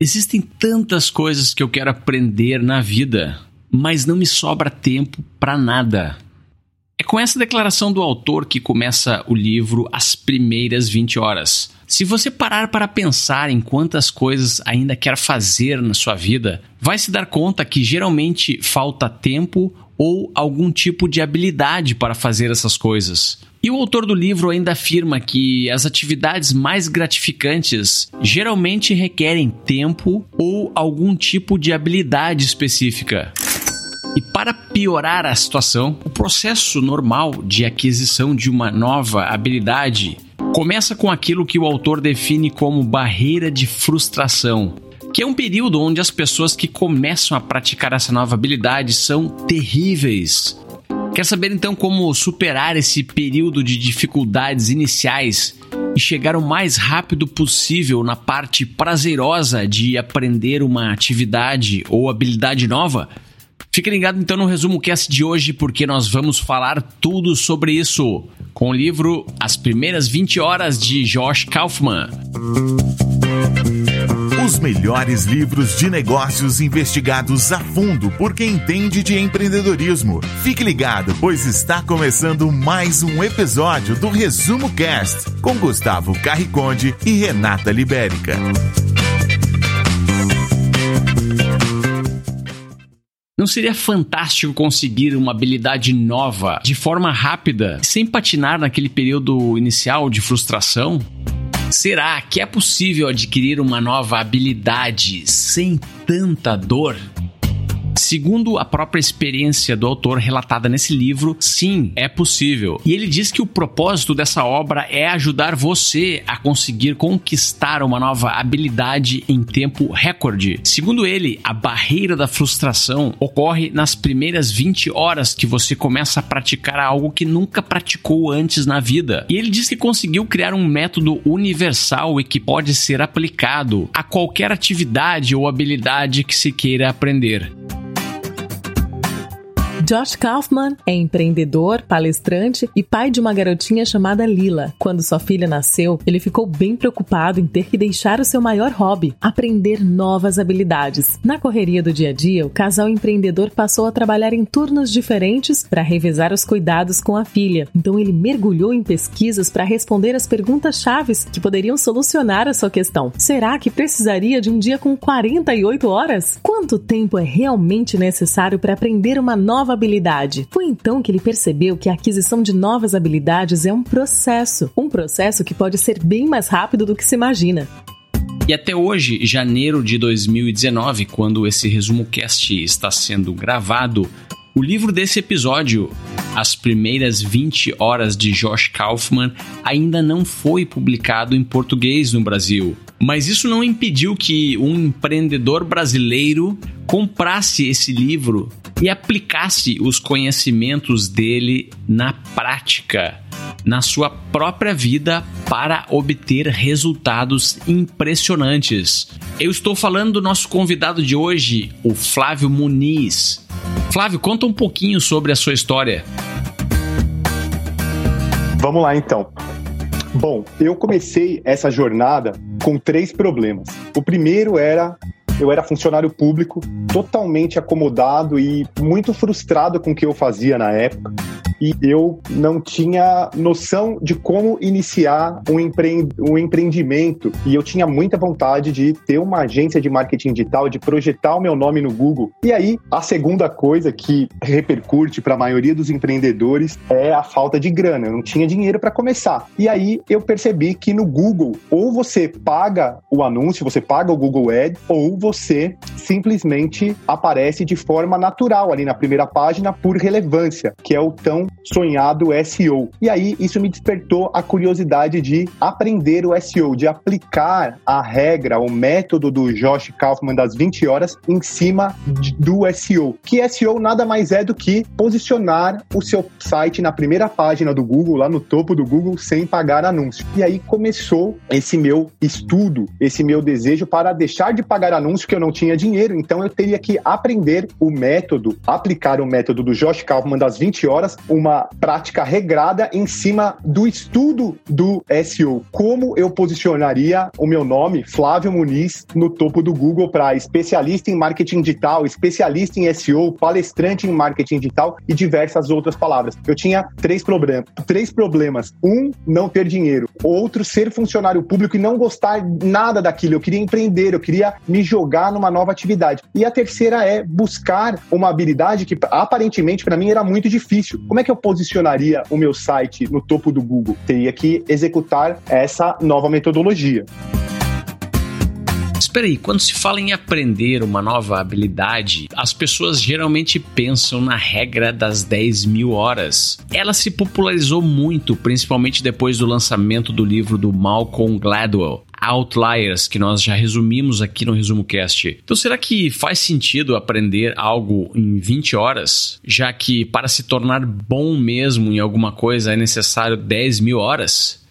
Existem 0.00 0.40
tantas 0.40 1.10
coisas 1.10 1.52
que 1.52 1.60
eu 1.60 1.68
quero 1.68 1.90
aprender 1.90 2.62
na 2.62 2.80
vida, 2.80 3.40
mas 3.68 4.06
não 4.06 4.14
me 4.14 4.26
sobra 4.26 4.70
tempo 4.70 5.24
para 5.40 5.58
nada. 5.58 6.16
É 6.96 7.02
com 7.02 7.18
essa 7.18 7.36
declaração 7.36 7.92
do 7.92 8.00
autor 8.00 8.46
que 8.46 8.60
começa 8.60 9.24
o 9.26 9.34
livro 9.34 9.88
As 9.92 10.14
Primeiras 10.14 10.88
20 10.88 11.18
Horas. 11.18 11.72
Se 11.84 12.04
você 12.04 12.30
parar 12.30 12.68
para 12.68 12.86
pensar 12.86 13.50
em 13.50 13.60
quantas 13.60 14.08
coisas 14.08 14.62
ainda 14.64 14.94
quer 14.94 15.16
fazer 15.16 15.82
na 15.82 15.94
sua 15.94 16.14
vida, 16.14 16.62
vai 16.80 16.96
se 16.96 17.10
dar 17.10 17.26
conta 17.26 17.64
que 17.64 17.82
geralmente 17.82 18.60
falta 18.62 19.08
tempo 19.08 19.74
ou 19.98 20.30
algum 20.34 20.70
tipo 20.70 21.08
de 21.08 21.20
habilidade 21.20 21.94
para 21.94 22.14
fazer 22.14 22.50
essas 22.50 22.76
coisas. 22.76 23.40
E 23.60 23.70
o 23.70 23.74
autor 23.74 24.06
do 24.06 24.14
livro 24.14 24.50
ainda 24.50 24.72
afirma 24.72 25.18
que 25.18 25.68
as 25.68 25.84
atividades 25.84 26.52
mais 26.52 26.86
gratificantes 26.86 28.08
geralmente 28.22 28.94
requerem 28.94 29.50
tempo 29.50 30.24
ou 30.38 30.70
algum 30.76 31.16
tipo 31.16 31.58
de 31.58 31.72
habilidade 31.72 32.44
específica. 32.44 33.32
E 34.16 34.22
para 34.32 34.54
piorar 34.54 35.26
a 35.26 35.34
situação, 35.34 35.98
o 36.04 36.10
processo 36.10 36.80
normal 36.80 37.42
de 37.42 37.64
aquisição 37.64 38.34
de 38.34 38.48
uma 38.48 38.70
nova 38.70 39.24
habilidade 39.24 40.16
começa 40.54 40.94
com 40.94 41.10
aquilo 41.10 41.44
que 41.44 41.58
o 41.58 41.66
autor 41.66 42.00
define 42.00 42.50
como 42.50 42.82
barreira 42.82 43.50
de 43.50 43.66
frustração, 43.66 44.74
que 45.12 45.22
é 45.22 45.26
um 45.26 45.34
período 45.34 45.80
onde 45.80 46.00
as 46.00 46.10
pessoas 46.10 46.54
que 46.54 46.68
começam 46.68 47.36
a 47.36 47.40
praticar 47.40 47.92
essa 47.92 48.12
nova 48.12 48.34
habilidade 48.34 48.92
são 48.92 49.28
terríveis. 49.28 50.58
Quer 51.14 51.24
saber 51.24 51.50
então 51.50 51.74
como 51.74 52.12
superar 52.14 52.76
esse 52.76 53.02
período 53.02 53.64
de 53.64 53.76
dificuldades 53.76 54.68
iniciais 54.70 55.58
e 55.96 56.00
chegar 56.00 56.36
o 56.36 56.42
mais 56.42 56.76
rápido 56.76 57.26
possível 57.26 58.04
na 58.04 58.14
parte 58.14 58.64
prazerosa 58.64 59.66
de 59.66 59.98
aprender 59.98 60.62
uma 60.62 60.92
atividade 60.92 61.84
ou 61.88 62.08
habilidade 62.08 62.68
nova? 62.68 63.08
Fique 63.72 63.90
ligado 63.90 64.20
então 64.20 64.36
no 64.36 64.46
resumo 64.46 64.80
cast 64.80 65.10
de 65.10 65.24
hoje, 65.24 65.52
porque 65.52 65.86
nós 65.86 66.08
vamos 66.08 66.38
falar 66.38 66.80
tudo 67.00 67.34
sobre 67.34 67.72
isso 67.72 68.24
com 68.54 68.70
o 68.70 68.72
livro 68.72 69.26
As 69.38 69.56
Primeiras 69.56 70.08
20 70.08 70.40
Horas 70.40 70.78
de 70.80 71.04
Josh 71.04 71.44
Kaufman. 71.44 72.08
Os 74.48 74.58
melhores 74.58 75.24
livros 75.24 75.76
de 75.76 75.90
negócios 75.90 76.58
investigados 76.58 77.52
a 77.52 77.60
fundo 77.60 78.10
por 78.12 78.32
quem 78.32 78.54
entende 78.54 79.02
de 79.02 79.18
empreendedorismo. 79.18 80.22
Fique 80.42 80.64
ligado, 80.64 81.14
pois 81.20 81.44
está 81.44 81.82
começando 81.82 82.50
mais 82.50 83.02
um 83.02 83.22
episódio 83.22 83.94
do 83.96 84.08
Resumo 84.08 84.72
Cast 84.72 85.30
com 85.42 85.54
Gustavo 85.58 86.18
Carriconde 86.20 86.94
e 87.04 87.12
Renata 87.18 87.70
Libérica. 87.70 88.38
Não 93.38 93.46
seria 93.46 93.74
fantástico 93.74 94.54
conseguir 94.54 95.14
uma 95.14 95.32
habilidade 95.32 95.92
nova 95.92 96.58
de 96.64 96.74
forma 96.74 97.12
rápida, 97.12 97.80
sem 97.82 98.06
patinar 98.06 98.58
naquele 98.58 98.88
período 98.88 99.58
inicial 99.58 100.08
de 100.08 100.22
frustração? 100.22 100.98
Será 101.70 102.20
que 102.22 102.40
é 102.40 102.46
possível 102.46 103.08
adquirir 103.08 103.60
uma 103.60 103.78
nova 103.78 104.18
habilidade 104.18 105.30
sem 105.30 105.78
tanta 106.06 106.56
dor? 106.56 106.96
Segundo 108.08 108.56
a 108.56 108.64
própria 108.64 108.98
experiência 108.98 109.76
do 109.76 109.86
autor 109.86 110.16
relatada 110.16 110.66
nesse 110.66 110.96
livro, 110.96 111.36
sim, 111.38 111.92
é 111.94 112.08
possível. 112.08 112.80
E 112.82 112.94
ele 112.94 113.06
diz 113.06 113.30
que 113.30 113.42
o 113.42 113.46
propósito 113.46 114.14
dessa 114.14 114.42
obra 114.46 114.86
é 114.88 115.06
ajudar 115.08 115.54
você 115.54 116.22
a 116.26 116.38
conseguir 116.38 116.94
conquistar 116.94 117.82
uma 117.82 118.00
nova 118.00 118.30
habilidade 118.30 119.22
em 119.28 119.42
tempo 119.42 119.92
recorde. 119.92 120.58
Segundo 120.64 121.04
ele, 121.04 121.38
a 121.44 121.52
barreira 121.52 122.16
da 122.16 122.26
frustração 122.26 123.12
ocorre 123.20 123.70
nas 123.74 123.94
primeiras 123.94 124.50
20 124.50 124.90
horas 124.92 125.34
que 125.34 125.44
você 125.44 125.76
começa 125.76 126.20
a 126.20 126.22
praticar 126.22 126.80
algo 126.80 127.10
que 127.10 127.26
nunca 127.26 127.60
praticou 127.60 128.32
antes 128.32 128.64
na 128.64 128.80
vida. 128.80 129.26
E 129.28 129.36
ele 129.36 129.50
diz 129.50 129.68
que 129.68 129.76
conseguiu 129.76 130.24
criar 130.24 130.54
um 130.54 130.66
método 130.66 131.20
universal 131.26 132.18
e 132.18 132.24
que 132.24 132.40
pode 132.40 132.74
ser 132.74 133.02
aplicado 133.02 133.90
a 133.92 134.02
qualquer 134.02 134.50
atividade 134.50 135.36
ou 135.36 135.46
habilidade 135.46 136.24
que 136.24 136.34
se 136.34 136.50
queira 136.50 136.88
aprender. 136.88 137.57
Josh 139.88 140.16
Kaufman 140.16 140.76
é 140.86 140.92
empreendedor, 140.92 141.80
palestrante 141.80 142.68
e 142.76 142.82
pai 142.82 143.10
de 143.10 143.20
uma 143.20 143.32
garotinha 143.32 143.86
chamada 143.86 144.26
Lila. 144.26 144.74
Quando 144.78 145.02
sua 145.02 145.18
filha 145.18 145.48
nasceu, 145.48 145.98
ele 146.06 146.20
ficou 146.20 146.44
bem 146.44 146.76
preocupado 146.76 147.40
em 147.40 147.46
ter 147.46 147.70
que 147.70 147.78
deixar 147.78 148.20
o 148.20 148.24
seu 148.24 148.38
maior 148.38 148.70
hobby, 148.70 149.14
aprender 149.18 149.82
novas 149.82 150.38
habilidades. 150.38 151.18
Na 151.24 151.38
correria 151.38 151.82
do 151.82 151.90
dia 151.90 152.10
a 152.10 152.12
dia, 152.12 152.44
o 152.44 152.50
casal 152.50 152.86
empreendedor 152.86 153.50
passou 153.50 153.86
a 153.86 153.90
trabalhar 153.90 154.34
em 154.34 154.44
turnos 154.44 154.92
diferentes 154.92 155.62
para 155.62 155.80
revezar 155.80 156.34
os 156.34 156.44
cuidados 156.44 157.00
com 157.00 157.16
a 157.16 157.24
filha. 157.24 157.66
Então 157.74 157.98
ele 157.98 158.12
mergulhou 158.12 158.74
em 158.74 158.82
pesquisas 158.82 159.48
para 159.48 159.64
responder 159.64 160.14
as 160.14 160.26
perguntas 160.26 160.82
chaves 160.82 161.24
que 161.24 161.40
poderiam 161.40 161.78
solucionar 161.78 162.46
a 162.46 162.52
sua 162.52 162.68
questão. 162.68 163.10
Será 163.16 163.58
que 163.58 163.70
precisaria 163.70 164.38
de 164.38 164.50
um 164.50 164.58
dia 164.58 164.76
com 164.76 164.94
48 164.94 165.88
horas? 165.88 166.38
Quanto 166.42 166.78
tempo 166.78 167.16
é 167.16 167.24
realmente 167.24 167.96
necessário 167.96 168.58
para 168.58 168.74
aprender 168.74 169.18
uma 169.18 169.34
nova 169.34 169.77
habilidade. 169.78 170.48
Foi 170.50 170.64
então 170.64 171.00
que 171.00 171.10
ele 171.10 171.20
percebeu 171.20 171.76
que 171.76 171.88
a 171.88 171.94
aquisição 171.94 172.42
de 172.42 172.52
novas 172.52 172.94
habilidades 172.94 173.64
é 173.64 173.72
um 173.72 173.82
processo, 173.82 174.70
um 174.76 174.88
processo 174.88 175.44
que 175.44 175.54
pode 175.54 175.78
ser 175.78 176.02
bem 176.04 176.26
mais 176.26 176.48
rápido 176.48 176.84
do 176.84 176.96
que 176.96 177.04
se 177.04 177.14
imagina. 177.14 177.68
E 178.48 178.52
até 178.52 178.74
hoje, 178.74 179.24
janeiro 179.24 179.82
de 179.82 179.96
2019, 179.98 181.04
quando 181.04 181.46
esse 181.46 181.68
resumo 181.68 182.04
cast 182.06 182.62
está 182.62 182.90
sendo 182.90 183.32
gravado, 183.32 184.08
o 184.54 184.62
livro 184.62 184.90
desse 184.90 185.20
episódio, 185.20 185.90
As 186.34 186.56
Primeiras 186.56 187.22
20 187.22 187.74
Horas 187.78 188.16
de 188.16 188.32
Josh 188.32 188.68
Kaufman, 188.68 189.32
ainda 189.62 190.02
não 190.02 190.24
foi 190.24 190.64
publicado 190.66 191.36
em 191.36 191.44
português 191.44 192.12
no 192.12 192.20
Brasil. 192.20 192.76
Mas 193.00 193.28
isso 193.28 193.48
não 193.48 193.62
impediu 193.62 194.16
que 194.16 194.58
um 194.58 194.74
empreendedor 194.86 195.64
brasileiro 195.64 196.58
comprasse 196.86 197.68
esse 197.68 197.92
livro 197.92 198.48
e 198.80 198.88
aplicasse 198.88 199.78
os 199.80 199.98
conhecimentos 199.98 201.08
dele 201.08 201.70
na 201.86 202.12
prática, 202.34 203.20
na 203.64 203.82
sua 203.82 204.08
própria 204.08 204.72
vida, 204.72 205.24
para 205.48 205.84
obter 205.90 206.46
resultados 206.46 207.58
impressionantes. 207.66 209.08
Eu 209.40 209.50
estou 209.50 209.74
falando 209.74 210.14
do 210.14 210.22
nosso 210.22 210.48
convidado 210.48 211.02
de 211.02 211.16
hoje, 211.16 211.72
o 211.82 211.94
Flávio 211.94 212.48
Muniz. 212.48 213.46
Flávio, 213.90 214.18
conta 214.18 214.46
um 214.46 214.52
pouquinho 214.52 215.00
sobre 215.00 215.32
a 215.32 215.36
sua 215.36 215.52
história. 215.52 216.04
Vamos 218.58 218.82
lá 218.82 218.96
então. 218.96 219.32
Bom, 220.14 220.44
eu 220.58 220.74
comecei 220.74 221.40
essa 221.44 221.70
jornada 221.70 222.32
com 222.62 222.78
três 222.78 223.12
problemas. 223.12 223.68
O 223.96 224.02
primeiro 224.02 224.58
era 224.58 224.96
eu 225.40 225.52
era 225.52 225.62
funcionário 225.62 226.10
público, 226.10 226.60
totalmente 226.92 227.58
acomodado 227.58 228.38
e 228.38 228.66
muito 228.80 229.14
frustrado 229.14 229.80
com 229.80 229.92
o 229.92 229.94
que 229.94 230.04
eu 230.04 230.12
fazia 230.12 230.58
na 230.58 230.72
época 230.72 231.12
e 231.60 231.74
eu 231.82 232.20
não 232.30 232.60
tinha 232.60 233.30
noção 233.34 233.98
de 234.00 234.14
como 234.14 234.58
iniciar 234.60 235.42
um, 235.50 235.58
empre 235.58 236.08
um 236.18 236.38
empreendimento. 236.38 237.32
E 237.44 237.54
eu 237.54 237.62
tinha 237.62 237.86
muita 237.86 238.16
vontade 238.16 238.72
de 238.72 238.92
ter 238.92 239.18
uma 239.18 239.40
agência 239.40 239.80
de 239.80 239.90
marketing 239.90 240.32
digital, 240.32 240.68
de 240.68 240.78
projetar 240.78 241.34
o 241.36 241.40
meu 241.40 241.56
nome 241.56 241.80
no 241.80 241.92
Google. 241.92 242.30
E 242.42 242.52
aí, 242.52 242.78
a 242.90 243.00
segunda 243.00 243.48
coisa 243.48 243.92
que 243.92 244.28
repercute 244.42 245.20
para 245.20 245.34
a 245.34 245.38
maioria 245.38 245.74
dos 245.74 245.90
empreendedores 245.90 246.78
é 246.88 247.12
a 247.12 247.22
falta 247.22 247.58
de 247.58 247.70
grana. 247.70 248.06
Eu 248.06 248.12
não 248.12 248.22
tinha 248.22 248.46
dinheiro 248.46 248.78
para 248.78 248.90
começar. 248.90 249.46
E 249.58 249.68
aí 249.68 250.00
eu 250.08 250.20
percebi 250.20 250.74
que 250.74 250.94
no 250.94 251.04
Google, 251.04 251.52
ou 251.70 251.92
você 251.92 252.28
paga 252.28 252.98
o 253.10 253.22
anúncio, 253.22 253.64
você 253.64 253.80
paga 253.80 254.12
o 254.12 254.16
Google 254.16 254.50
Ad, 254.50 254.76
ou 254.88 255.16
você 255.16 255.76
simplesmente 255.96 256.96
aparece 257.06 257.64
de 257.64 257.76
forma 257.76 258.16
natural 258.16 258.72
ali 258.72 258.84
na 258.84 258.94
primeira 258.94 259.26
página 259.26 259.72
por 259.72 259.96
relevância, 259.96 260.74
que 260.82 260.94
é 260.94 261.00
o 261.00 261.10
tão 261.10 261.47
sonhado 261.64 262.28
SEO. 262.44 262.90
E 263.00 263.08
aí 263.10 263.36
isso 263.38 263.60
me 263.60 263.68
despertou 263.68 264.30
a 264.34 264.42
curiosidade 264.42 265.20
de 265.20 265.48
aprender 265.60 266.26
o 266.26 266.38
SEO, 266.40 266.74
de 266.74 266.86
aplicar 266.86 267.78
a 267.84 268.02
regra, 268.02 268.58
o 268.58 268.70
método 268.70 269.30
do 269.30 269.52
Josh 269.52 269.92
Kaufman 269.98 270.34
das 270.34 270.54
20 270.54 270.86
horas 270.86 271.16
em 271.28 271.40
cima 271.42 271.94
do 272.38 272.60
SEO. 272.72 273.16
Que 273.22 273.46
SEO 273.48 273.78
nada 273.78 274.04
mais 274.04 274.32
é 274.32 274.42
do 274.42 274.54
que 274.54 274.84
posicionar 274.96 275.82
o 275.94 276.02
seu 276.02 276.24
site 276.38 276.80
na 276.80 276.92
primeira 276.92 277.28
página 277.28 277.74
do 277.74 277.84
Google, 277.84 278.16
lá 278.16 278.28
no 278.28 278.40
topo 278.40 278.74
do 278.74 278.84
Google, 278.84 279.18
sem 279.18 279.46
pagar 279.46 279.84
anúncio. 279.84 280.26
E 280.36 280.42
aí 280.42 280.58
começou 280.58 281.38
esse 281.50 281.76
meu 281.76 282.10
estudo, 282.20 282.86
esse 283.00 283.22
meu 283.22 283.42
desejo 283.42 283.86
para 283.86 284.12
deixar 284.12 284.52
de 284.52 284.62
pagar 284.62 284.92
anúncio, 284.92 285.28
que 285.28 285.34
eu 285.34 285.40
não 285.40 285.52
tinha 285.52 285.76
dinheiro, 285.76 286.18
então 286.18 286.42
eu 286.42 286.48
teria 286.48 286.78
que 286.78 286.98
aprender 287.04 287.68
o 287.78 287.90
método, 287.90 288.56
aplicar 288.66 289.20
o 289.20 289.26
método 289.26 289.62
do 289.62 289.74
Josh 289.74 290.02
Kaufman 290.02 290.38
das 290.38 290.58
20 290.58 290.86
horas, 290.86 291.16
uma 291.38 291.68
prática 291.80 292.24
regrada 292.24 292.90
em 292.92 293.06
cima 293.06 293.56
do 293.64 293.86
estudo 293.86 294.58
do 294.68 295.04
SEO. 295.24 295.64
Como 295.70 296.14
eu 296.16 296.30
posicionaria 296.30 297.30
o 297.38 297.46
meu 297.46 297.64
nome, 297.64 298.04
Flávio 298.04 298.52
Muniz, 298.52 299.06
no 299.14 299.30
topo 299.30 299.62
do 299.62 299.72
Google 299.72 300.10
para 300.10 300.34
especialista 300.34 301.10
em 301.10 301.14
marketing 301.14 301.62
digital, 301.62 302.04
especialista 302.04 302.80
em 302.80 302.92
SEO, 302.92 303.32
palestrante 303.32 304.06
em 304.06 304.12
marketing 304.12 304.60
digital 304.60 304.96
e 305.06 305.14
diversas 305.14 305.70
outras 305.70 305.94
palavras. 305.94 306.36
Eu 306.46 306.54
tinha 306.54 306.88
três 307.00 307.22
problemas. 307.22 307.64
Três 307.86 308.12
problemas. 308.12 308.72
Um, 308.82 309.10
não 309.26 309.48
ter 309.48 309.66
dinheiro. 309.66 310.08
Outro, 310.22 310.64
ser 310.64 310.90
funcionário 310.90 311.42
público 311.42 311.76
e 311.76 311.78
não 311.78 311.96
gostar 311.96 312.44
nada 312.62 313.00
daquilo. 313.00 313.34
Eu 313.34 313.40
queria 313.40 313.60
empreender, 313.60 314.14
eu 314.14 314.20
queria 314.20 314.54
me 314.66 314.82
jogar 314.82 315.32
numa 315.32 315.50
nova 315.50 315.72
atividade. 315.72 316.22
E 316.34 316.44
a 316.44 316.50
terceira 316.50 317.04
é 317.04 317.22
buscar 317.22 317.98
uma 318.10 318.28
habilidade 318.28 318.84
que 318.84 318.98
aparentemente 319.10 319.84
para 319.84 319.96
mim 319.96 320.10
era 320.10 320.24
muito 320.24 320.48
difícil. 320.48 321.00
Como 321.06 321.20
é 321.20 321.24
que 321.24 321.27
eu 321.30 321.36
posicionaria 321.36 322.22
o 322.30 322.36
meu 322.36 322.52
site 322.52 323.10
no 323.10 323.20
topo 323.20 323.52
do 323.52 323.62
Google? 323.62 323.96
Teria 324.06 324.32
que 324.32 324.64
executar 324.68 325.40
essa 325.46 325.96
nova 326.00 326.28
metodologia. 326.28 327.04
Espera 328.98 329.26
aí, 329.26 329.36
quando 329.36 329.60
se 329.60 329.72
fala 329.72 330.00
em 330.00 330.12
aprender 330.12 330.82
uma 330.82 331.00
nova 331.00 331.40
habilidade, 331.40 332.26
as 332.36 332.52
pessoas 332.52 333.00
geralmente 333.00 333.58
pensam 333.58 334.20
na 334.20 334.36
regra 334.36 334.92
das 334.92 335.22
10 335.22 335.64
mil 335.64 335.92
horas. 335.92 336.58
Ela 336.72 336.92
se 336.92 337.10
popularizou 337.10 337.80
muito, 337.80 338.36
principalmente 338.36 339.02
depois 339.02 339.38
do 339.38 339.46
lançamento 339.46 340.12
do 340.12 340.24
livro 340.24 340.58
do 340.58 340.72
Malcolm 340.72 341.38
Gladwell, 341.38 342.04
outliers 342.20 343.06
que 343.08 343.18
nós 343.18 343.42
já 343.42 343.54
resumimos 343.54 344.20
aqui 344.22 344.44
no 344.44 344.52
Resumo 344.52 344.84
Cast. 344.84 345.38
Então, 345.42 345.56
será 345.56 345.76
que 345.76 346.10
faz 346.10 346.38
sentido 346.38 346.96
aprender 346.96 347.54
algo 347.56 348.10
em 348.14 348.38
20 348.38 348.76
horas, 348.76 349.40
já 349.44 349.72
que 349.72 350.04
para 350.04 350.28
se 350.28 350.42
tornar 350.42 350.84
bom 350.84 351.36
mesmo 351.36 351.92
em 351.92 351.98
alguma 351.98 352.32
coisa 352.32 352.72
é 352.72 352.76
necessário 352.76 353.36
10 353.36 353.80
mil 353.80 353.98
horas? 353.98 354.66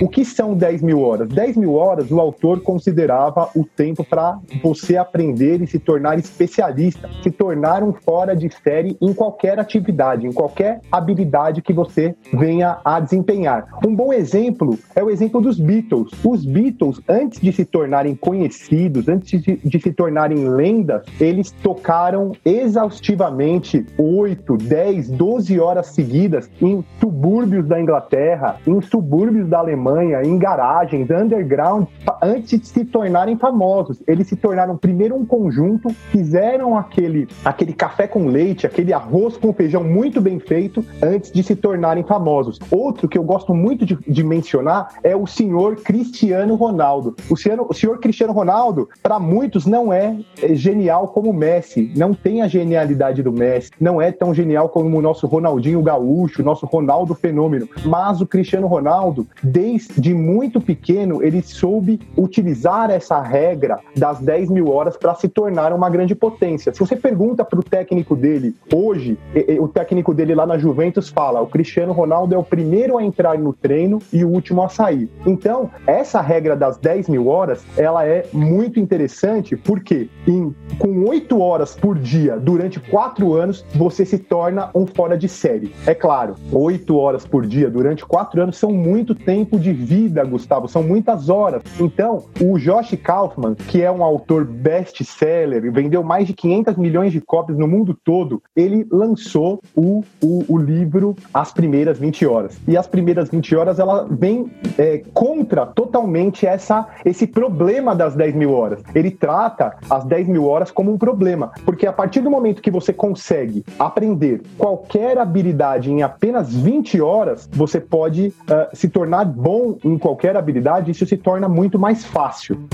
O 0.00 0.08
que 0.08 0.24
são 0.24 0.54
10 0.54 0.80
mil 0.82 1.00
horas? 1.00 1.28
10 1.28 1.56
mil 1.56 1.74
horas 1.74 2.08
o 2.12 2.20
autor 2.20 2.60
considerava 2.60 3.50
o 3.56 3.64
tempo 3.64 4.04
para 4.04 4.38
você 4.62 4.96
aprender 4.96 5.60
e 5.60 5.66
se 5.66 5.80
tornar 5.80 6.20
especialista, 6.20 7.10
se 7.20 7.32
tornar 7.32 7.82
um 7.82 7.92
fora 7.92 8.36
de 8.36 8.48
série 8.62 8.96
em 9.00 9.12
qualquer 9.12 9.58
atividade, 9.58 10.24
em 10.24 10.32
qualquer 10.32 10.80
habilidade 10.92 11.62
que 11.62 11.72
você 11.72 12.14
venha 12.32 12.78
a 12.84 13.00
desempenhar. 13.00 13.66
Um 13.84 13.92
bom 13.92 14.12
exemplo 14.12 14.78
é 14.94 15.02
o 15.02 15.10
exemplo 15.10 15.40
dos 15.40 15.58
Beatles. 15.58 16.12
Os 16.24 16.46
Beatles, 16.46 17.00
antes 17.08 17.40
de 17.40 17.50
se 17.50 17.64
tornarem 17.64 18.14
conhecidos, 18.14 19.08
antes 19.08 19.42
de, 19.42 19.56
de 19.56 19.80
se 19.80 19.92
tornarem 19.92 20.48
lendas, 20.48 21.02
eles 21.20 21.50
tocaram 21.50 22.30
exaustivamente 22.44 23.84
8, 23.98 24.56
10, 24.58 25.10
12 25.10 25.58
horas 25.58 25.88
seguidas 25.88 26.48
em 26.62 26.84
subúrbios 27.00 27.66
da 27.66 27.80
Inglaterra, 27.80 28.60
em 28.64 28.80
subúrbios 28.80 29.48
da 29.48 29.58
Alemanha 29.58 29.87
Em 30.24 30.38
garagens, 30.38 31.08
underground, 31.10 31.86
antes 32.22 32.60
de 32.60 32.66
se 32.66 32.84
tornarem 32.84 33.36
famosos. 33.36 34.02
Eles 34.06 34.26
se 34.26 34.36
tornaram 34.36 34.76
primeiro 34.76 35.14
um 35.14 35.24
conjunto, 35.24 35.90
fizeram 36.10 36.76
aquele, 36.76 37.28
aquele 37.44 37.72
café 37.72 38.06
com 38.06 38.26
leite, 38.26 38.66
aquele 38.66 38.92
arroz 38.92 39.36
com 39.36 39.52
feijão 39.52 39.82
muito 39.82 40.20
bem 40.20 40.38
feito, 40.38 40.84
antes 41.02 41.32
de 41.32 41.42
se 41.42 41.56
tornarem 41.56 42.04
famosos. 42.04 42.58
Outro 42.70 43.08
que 43.08 43.16
eu 43.16 43.22
gosto 43.22 43.54
muito 43.54 43.86
de, 43.86 43.96
de 44.06 44.24
mencionar 44.24 44.88
é 45.02 45.16
o 45.16 45.26
senhor 45.26 45.76
Cristiano 45.76 46.54
Ronaldo. 46.54 47.16
O 47.30 47.36
senhor, 47.36 47.66
o 47.68 47.74
senhor 47.74 47.98
Cristiano 47.98 48.32
Ronaldo, 48.32 48.88
para 49.02 49.18
muitos, 49.18 49.66
não 49.66 49.92
é, 49.92 50.16
é 50.42 50.54
genial 50.54 51.08
como 51.08 51.30
o 51.30 51.34
Messi, 51.34 51.92
não 51.96 52.12
tem 52.14 52.42
a 52.42 52.48
genialidade 52.48 53.22
do 53.22 53.32
Messi, 53.32 53.70
não 53.80 54.00
é 54.00 54.12
tão 54.12 54.34
genial 54.34 54.68
como 54.68 54.96
o 54.96 55.02
nosso 55.02 55.26
Ronaldinho 55.26 55.82
Gaúcho, 55.82 56.42
nosso 56.42 56.66
Ronaldo 56.66 57.14
Fenômeno, 57.14 57.68
mas 57.84 58.20
o 58.20 58.26
Cristiano 58.26 58.66
Ronaldo, 58.66 59.26
desde 59.42 59.77
desde 59.86 60.14
muito 60.14 60.60
pequeno, 60.60 61.22
ele 61.22 61.42
soube 61.42 62.00
utilizar 62.16 62.90
essa 62.90 63.20
regra 63.20 63.78
das 63.96 64.18
10 64.20 64.50
mil 64.50 64.70
horas 64.70 64.96
para 64.96 65.14
se 65.14 65.28
tornar 65.28 65.72
uma 65.72 65.88
grande 65.88 66.14
potência. 66.14 66.72
Se 66.72 66.80
você 66.80 66.96
pergunta 66.96 67.44
para 67.44 67.58
o 67.58 67.62
técnico 67.62 68.16
dele 68.16 68.54
hoje, 68.72 69.18
o 69.60 69.68
técnico 69.68 70.12
dele 70.14 70.34
lá 70.34 70.46
na 70.46 70.58
Juventus 70.58 71.08
fala: 71.08 71.40
o 71.40 71.46
Cristiano 71.46 71.92
Ronaldo 71.92 72.34
é 72.34 72.38
o 72.38 72.42
primeiro 72.42 72.98
a 72.98 73.04
entrar 73.04 73.38
no 73.38 73.52
treino 73.52 74.00
e 74.12 74.24
o 74.24 74.28
último 74.28 74.62
a 74.62 74.68
sair. 74.68 75.08
Então, 75.26 75.70
essa 75.86 76.20
regra 76.20 76.56
das 76.56 76.76
10 76.78 77.08
mil 77.08 77.28
horas, 77.28 77.62
ela 77.76 78.06
é 78.06 78.26
muito 78.32 78.80
interessante 78.80 79.56
porque 79.56 80.08
em, 80.26 80.54
com 80.78 81.04
8 81.04 81.40
horas 81.40 81.76
por 81.76 81.98
dia 81.98 82.36
durante 82.36 82.80
4 82.80 83.34
anos, 83.34 83.64
você 83.74 84.04
se 84.04 84.18
torna 84.18 84.70
um 84.74 84.86
fora 84.86 85.16
de 85.16 85.28
série. 85.28 85.74
É 85.86 85.94
claro, 85.94 86.34
8 86.52 86.96
horas 86.96 87.26
por 87.26 87.46
dia 87.46 87.70
durante 87.70 88.04
4 88.04 88.42
anos 88.42 88.56
são 88.56 88.72
muito 88.72 89.14
tempo 89.14 89.58
de 89.58 89.67
de 89.68 89.72
vida, 89.72 90.24
Gustavo, 90.24 90.68
são 90.68 90.82
muitas 90.82 91.28
horas. 91.28 91.62
Então, 91.78 92.24
o 92.40 92.58
Josh 92.58 92.96
Kaufman, 93.02 93.54
que 93.54 93.82
é 93.82 93.90
um 93.90 94.02
autor 94.02 94.44
best-seller, 94.44 95.70
vendeu 95.72 96.02
mais 96.02 96.26
de 96.26 96.32
500 96.32 96.76
milhões 96.76 97.12
de 97.12 97.20
cópias 97.20 97.58
no 97.58 97.68
mundo 97.68 97.98
todo, 98.04 98.42
ele 98.56 98.86
lançou 98.90 99.60
o, 99.76 100.02
o, 100.22 100.44
o 100.48 100.58
livro 100.58 101.14
As 101.32 101.52
Primeiras 101.52 101.98
20 101.98 102.26
Horas. 102.26 102.58
E 102.66 102.76
As 102.76 102.86
Primeiras 102.86 103.28
20 103.28 103.56
Horas, 103.56 103.78
ela 103.78 104.06
vem 104.10 104.50
é, 104.78 105.02
contra 105.12 105.66
totalmente 105.66 106.46
essa, 106.46 106.86
esse 107.04 107.26
problema 107.26 107.94
das 107.94 108.14
10 108.14 108.34
mil 108.34 108.52
horas. 108.52 108.80
Ele 108.94 109.10
trata 109.10 109.76
as 109.90 110.04
10 110.04 110.28
mil 110.28 110.46
horas 110.46 110.70
como 110.70 110.92
um 110.92 110.98
problema, 110.98 111.52
porque 111.64 111.86
a 111.86 111.92
partir 111.92 112.20
do 112.20 112.30
momento 112.30 112.62
que 112.62 112.70
você 112.70 112.92
consegue 112.92 113.64
aprender 113.78 114.42
qualquer 114.56 115.18
habilidade 115.18 115.90
em 115.90 116.02
apenas 116.02 116.54
20 116.54 117.00
horas, 117.00 117.48
você 117.52 117.80
pode 117.80 118.28
uh, 118.28 118.76
se 118.76 118.88
tornar 118.88 119.24
bom 119.24 119.57
bom 119.58 119.78
em 119.84 119.98
qualquer 119.98 120.36
habilidade, 120.36 120.90
isso 120.90 121.04
se 121.04 121.16
torna 121.16 121.48
muito 121.48 121.78
mais 121.78 122.04
fácil. 122.04 122.68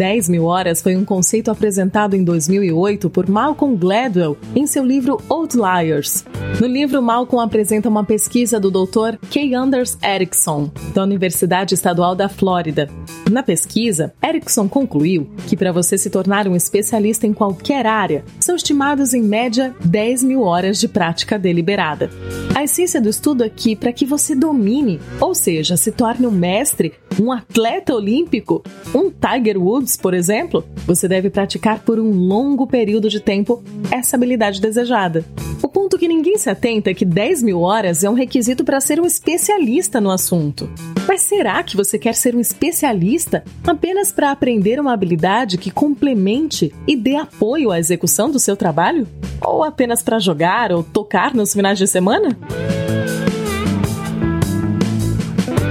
10 0.00 0.30
mil 0.30 0.46
horas 0.46 0.80
foi 0.80 0.96
um 0.96 1.04
conceito 1.04 1.50
apresentado 1.50 2.16
em 2.16 2.24
2008 2.24 3.10
por 3.10 3.28
Malcolm 3.28 3.76
Gladwell 3.76 4.34
em 4.56 4.66
seu 4.66 4.82
livro 4.82 5.20
Outliers. 5.28 6.24
No 6.58 6.66
livro, 6.66 7.02
Malcolm 7.02 7.44
apresenta 7.44 7.86
uma 7.86 8.02
pesquisa 8.02 8.58
do 8.58 8.70
Dr. 8.70 9.18
K. 9.30 9.54
Anders 9.54 9.98
Erickson, 10.02 10.70
da 10.94 11.02
Universidade 11.02 11.74
Estadual 11.74 12.14
da 12.14 12.30
Flórida. 12.30 12.88
Na 13.30 13.42
pesquisa, 13.42 14.12
Erickson 14.24 14.68
concluiu 14.68 15.28
que 15.46 15.56
para 15.56 15.70
você 15.70 15.98
se 15.98 16.08
tornar 16.08 16.48
um 16.48 16.56
especialista 16.56 17.26
em 17.26 17.34
qualquer 17.34 17.86
área, 17.86 18.24
são 18.40 18.56
estimados 18.56 19.12
em 19.12 19.22
média 19.22 19.74
10 19.84 20.24
mil 20.24 20.42
horas 20.42 20.80
de 20.80 20.88
prática 20.88 21.38
deliberada. 21.38 22.10
A 22.54 22.64
essência 22.64 23.00
do 23.00 23.08
estudo 23.08 23.44
é 23.44 23.48
que, 23.48 23.76
para 23.76 23.92
que 23.92 24.04
você 24.04 24.34
domine, 24.34 24.98
ou 25.20 25.34
seja, 25.34 25.76
se 25.76 25.92
torne 25.92 26.26
um 26.26 26.32
mestre, 26.32 26.94
um 27.20 27.30
atleta 27.30 27.94
olímpico, 27.94 28.62
um 28.94 29.10
Tiger 29.10 29.58
Woods, 29.58 29.89
por 29.96 30.14
exemplo, 30.14 30.64
você 30.86 31.06
deve 31.08 31.30
praticar 31.30 31.80
por 31.80 31.98
um 31.98 32.10
longo 32.10 32.66
período 32.66 33.08
de 33.08 33.20
tempo 33.20 33.62
essa 33.90 34.16
habilidade 34.16 34.60
desejada. 34.60 35.24
O 35.62 35.68
ponto 35.68 35.98
que 35.98 36.08
ninguém 36.08 36.38
se 36.38 36.48
atenta 36.48 36.90
é 36.90 36.94
que 36.94 37.04
10 37.04 37.42
mil 37.42 37.60
horas 37.60 38.02
é 38.02 38.10
um 38.10 38.14
requisito 38.14 38.64
para 38.64 38.80
ser 38.80 39.00
um 39.00 39.06
especialista 39.06 40.00
no 40.00 40.10
assunto. 40.10 40.70
Mas 41.06 41.22
será 41.22 41.62
que 41.62 41.76
você 41.76 41.98
quer 41.98 42.14
ser 42.14 42.34
um 42.34 42.40
especialista 42.40 43.44
apenas 43.66 44.12
para 44.12 44.30
aprender 44.30 44.80
uma 44.80 44.92
habilidade 44.92 45.58
que 45.58 45.70
complemente 45.70 46.72
e 46.86 46.96
dê 46.96 47.16
apoio 47.16 47.70
à 47.70 47.78
execução 47.78 48.30
do 48.30 48.38
seu 48.38 48.56
trabalho? 48.56 49.06
Ou 49.40 49.62
apenas 49.62 50.02
para 50.02 50.18
jogar 50.18 50.72
ou 50.72 50.82
tocar 50.82 51.34
nos 51.34 51.52
finais 51.52 51.78
de 51.78 51.86
semana? 51.86 52.36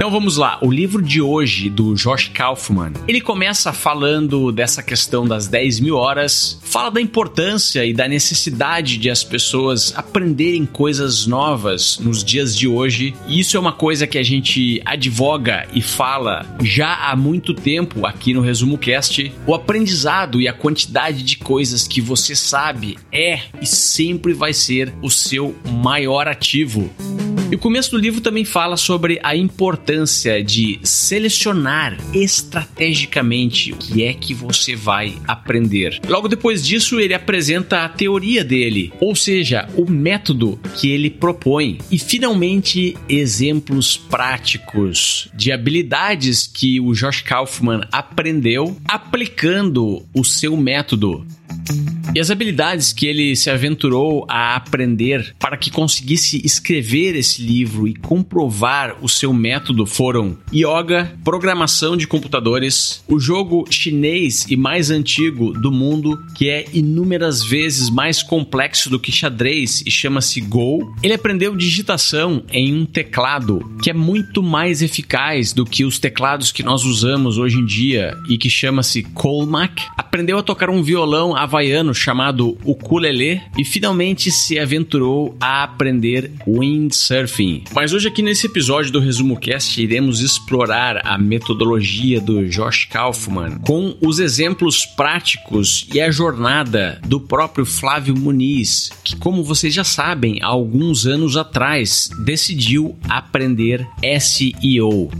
Então 0.00 0.10
vamos 0.10 0.38
lá, 0.38 0.58
o 0.62 0.70
livro 0.70 1.02
de 1.02 1.20
hoje 1.20 1.68
do 1.68 1.94
Josh 1.94 2.30
Kaufman, 2.32 2.94
ele 3.06 3.20
começa 3.20 3.70
falando 3.70 4.50
dessa 4.50 4.82
questão 4.82 5.26
das 5.28 5.46
10 5.46 5.78
mil 5.80 5.94
horas, 5.94 6.58
fala 6.64 6.90
da 6.90 7.02
importância 7.02 7.84
e 7.84 7.92
da 7.92 8.08
necessidade 8.08 8.96
de 8.96 9.10
as 9.10 9.22
pessoas 9.22 9.92
aprenderem 9.94 10.64
coisas 10.64 11.26
novas 11.26 11.98
nos 11.98 12.24
dias 12.24 12.56
de 12.56 12.66
hoje. 12.66 13.14
E 13.28 13.40
isso 13.40 13.58
é 13.58 13.60
uma 13.60 13.74
coisa 13.74 14.06
que 14.06 14.16
a 14.16 14.22
gente 14.22 14.80
advoga 14.86 15.68
e 15.74 15.82
fala 15.82 16.46
já 16.62 17.10
há 17.10 17.14
muito 17.14 17.52
tempo 17.52 18.06
aqui 18.06 18.32
no 18.32 18.40
Resumo 18.40 18.78
Cast. 18.78 19.30
O 19.46 19.54
aprendizado 19.54 20.40
e 20.40 20.48
a 20.48 20.54
quantidade 20.54 21.22
de 21.22 21.36
coisas 21.36 21.86
que 21.86 22.00
você 22.00 22.34
sabe 22.34 22.96
é 23.12 23.40
e 23.60 23.66
sempre 23.66 24.32
vai 24.32 24.54
ser 24.54 24.94
o 25.02 25.10
seu 25.10 25.54
maior 25.70 26.26
ativo. 26.26 26.90
E 27.50 27.56
o 27.56 27.58
começo 27.58 27.90
do 27.90 27.98
livro 27.98 28.20
também 28.20 28.44
fala 28.44 28.76
sobre 28.76 29.18
a 29.24 29.34
importância 29.34 30.40
de 30.40 30.78
selecionar 30.84 31.98
estrategicamente 32.14 33.72
o 33.72 33.76
que 33.76 34.04
é 34.04 34.14
que 34.14 34.32
você 34.32 34.76
vai 34.76 35.16
aprender. 35.26 35.98
Logo 36.06 36.28
depois 36.28 36.64
disso, 36.64 37.00
ele 37.00 37.12
apresenta 37.12 37.84
a 37.84 37.88
teoria 37.88 38.44
dele, 38.44 38.92
ou 39.00 39.16
seja, 39.16 39.68
o 39.76 39.90
método 39.90 40.60
que 40.76 40.90
ele 40.90 41.10
propõe. 41.10 41.78
E 41.90 41.98
finalmente, 41.98 42.96
exemplos 43.08 43.96
práticos 43.96 45.28
de 45.34 45.50
habilidades 45.50 46.46
que 46.46 46.78
o 46.78 46.92
Josh 46.92 47.20
Kaufman 47.20 47.80
aprendeu 47.90 48.76
aplicando 48.86 50.06
o 50.14 50.24
seu 50.24 50.56
método. 50.56 51.26
E 52.12 52.18
as 52.18 52.28
habilidades 52.28 52.92
que 52.92 53.06
ele 53.06 53.36
se 53.36 53.48
aventurou 53.48 54.26
a 54.28 54.56
aprender 54.56 55.32
para 55.38 55.56
que 55.56 55.70
conseguisse 55.70 56.44
escrever 56.44 57.14
esse 57.14 57.40
livro 57.40 57.86
e 57.86 57.94
comprovar 57.94 58.96
o 59.00 59.08
seu 59.08 59.32
método 59.32 59.86
foram 59.86 60.36
yoga, 60.52 61.12
programação 61.22 61.96
de 61.96 62.08
computadores, 62.08 63.04
o 63.06 63.20
jogo 63.20 63.64
chinês 63.70 64.44
e 64.48 64.56
mais 64.56 64.90
antigo 64.90 65.52
do 65.52 65.70
mundo, 65.70 66.20
que 66.36 66.48
é 66.48 66.64
inúmeras 66.72 67.44
vezes 67.44 67.88
mais 67.88 68.24
complexo 68.24 68.90
do 68.90 68.98
que 68.98 69.12
xadrez 69.12 69.80
e 69.86 69.90
chama-se 69.90 70.40
Go. 70.40 70.92
Ele 71.04 71.14
aprendeu 71.14 71.54
digitação 71.54 72.42
em 72.50 72.74
um 72.74 72.84
teclado 72.84 73.60
que 73.80 73.90
é 73.90 73.94
muito 73.94 74.42
mais 74.42 74.82
eficaz 74.82 75.52
do 75.52 75.64
que 75.64 75.84
os 75.84 76.00
teclados 76.00 76.50
que 76.50 76.64
nós 76.64 76.84
usamos 76.84 77.38
hoje 77.38 77.58
em 77.58 77.64
dia 77.64 78.16
e 78.28 78.36
que 78.36 78.50
chama-se 78.50 79.04
Colmac. 79.04 79.80
Aprendeu 79.96 80.38
a 80.38 80.42
tocar 80.42 80.70
um 80.70 80.82
violão 80.82 81.36
havaiano 81.42 81.94
chamado 81.94 82.56
ukulele 82.64 83.40
e 83.58 83.64
finalmente 83.64 84.30
se 84.30 84.58
aventurou 84.58 85.36
a 85.40 85.62
aprender 85.62 86.30
windsurfing. 86.46 87.64
Mas 87.72 87.92
hoje 87.92 88.08
aqui 88.08 88.22
nesse 88.22 88.46
episódio 88.46 88.92
do 88.92 89.00
Resumo 89.00 89.38
Cast 89.38 89.80
iremos 89.80 90.20
explorar 90.20 91.00
a 91.04 91.16
metodologia 91.16 92.20
do 92.20 92.46
Josh 92.46 92.84
Kaufman 92.84 93.58
com 93.66 93.96
os 94.00 94.18
exemplos 94.18 94.84
práticos 94.84 95.86
e 95.92 96.00
a 96.00 96.10
jornada 96.10 97.00
do 97.06 97.20
próprio 97.20 97.64
Flávio 97.64 98.16
Muniz, 98.16 98.90
que 99.02 99.16
como 99.16 99.42
vocês 99.42 99.72
já 99.72 99.84
sabem, 99.84 100.40
há 100.42 100.46
alguns 100.46 101.06
anos 101.06 101.36
atrás 101.36 102.10
decidiu 102.24 102.96
aprender 103.08 103.86
SEO. 104.20 105.10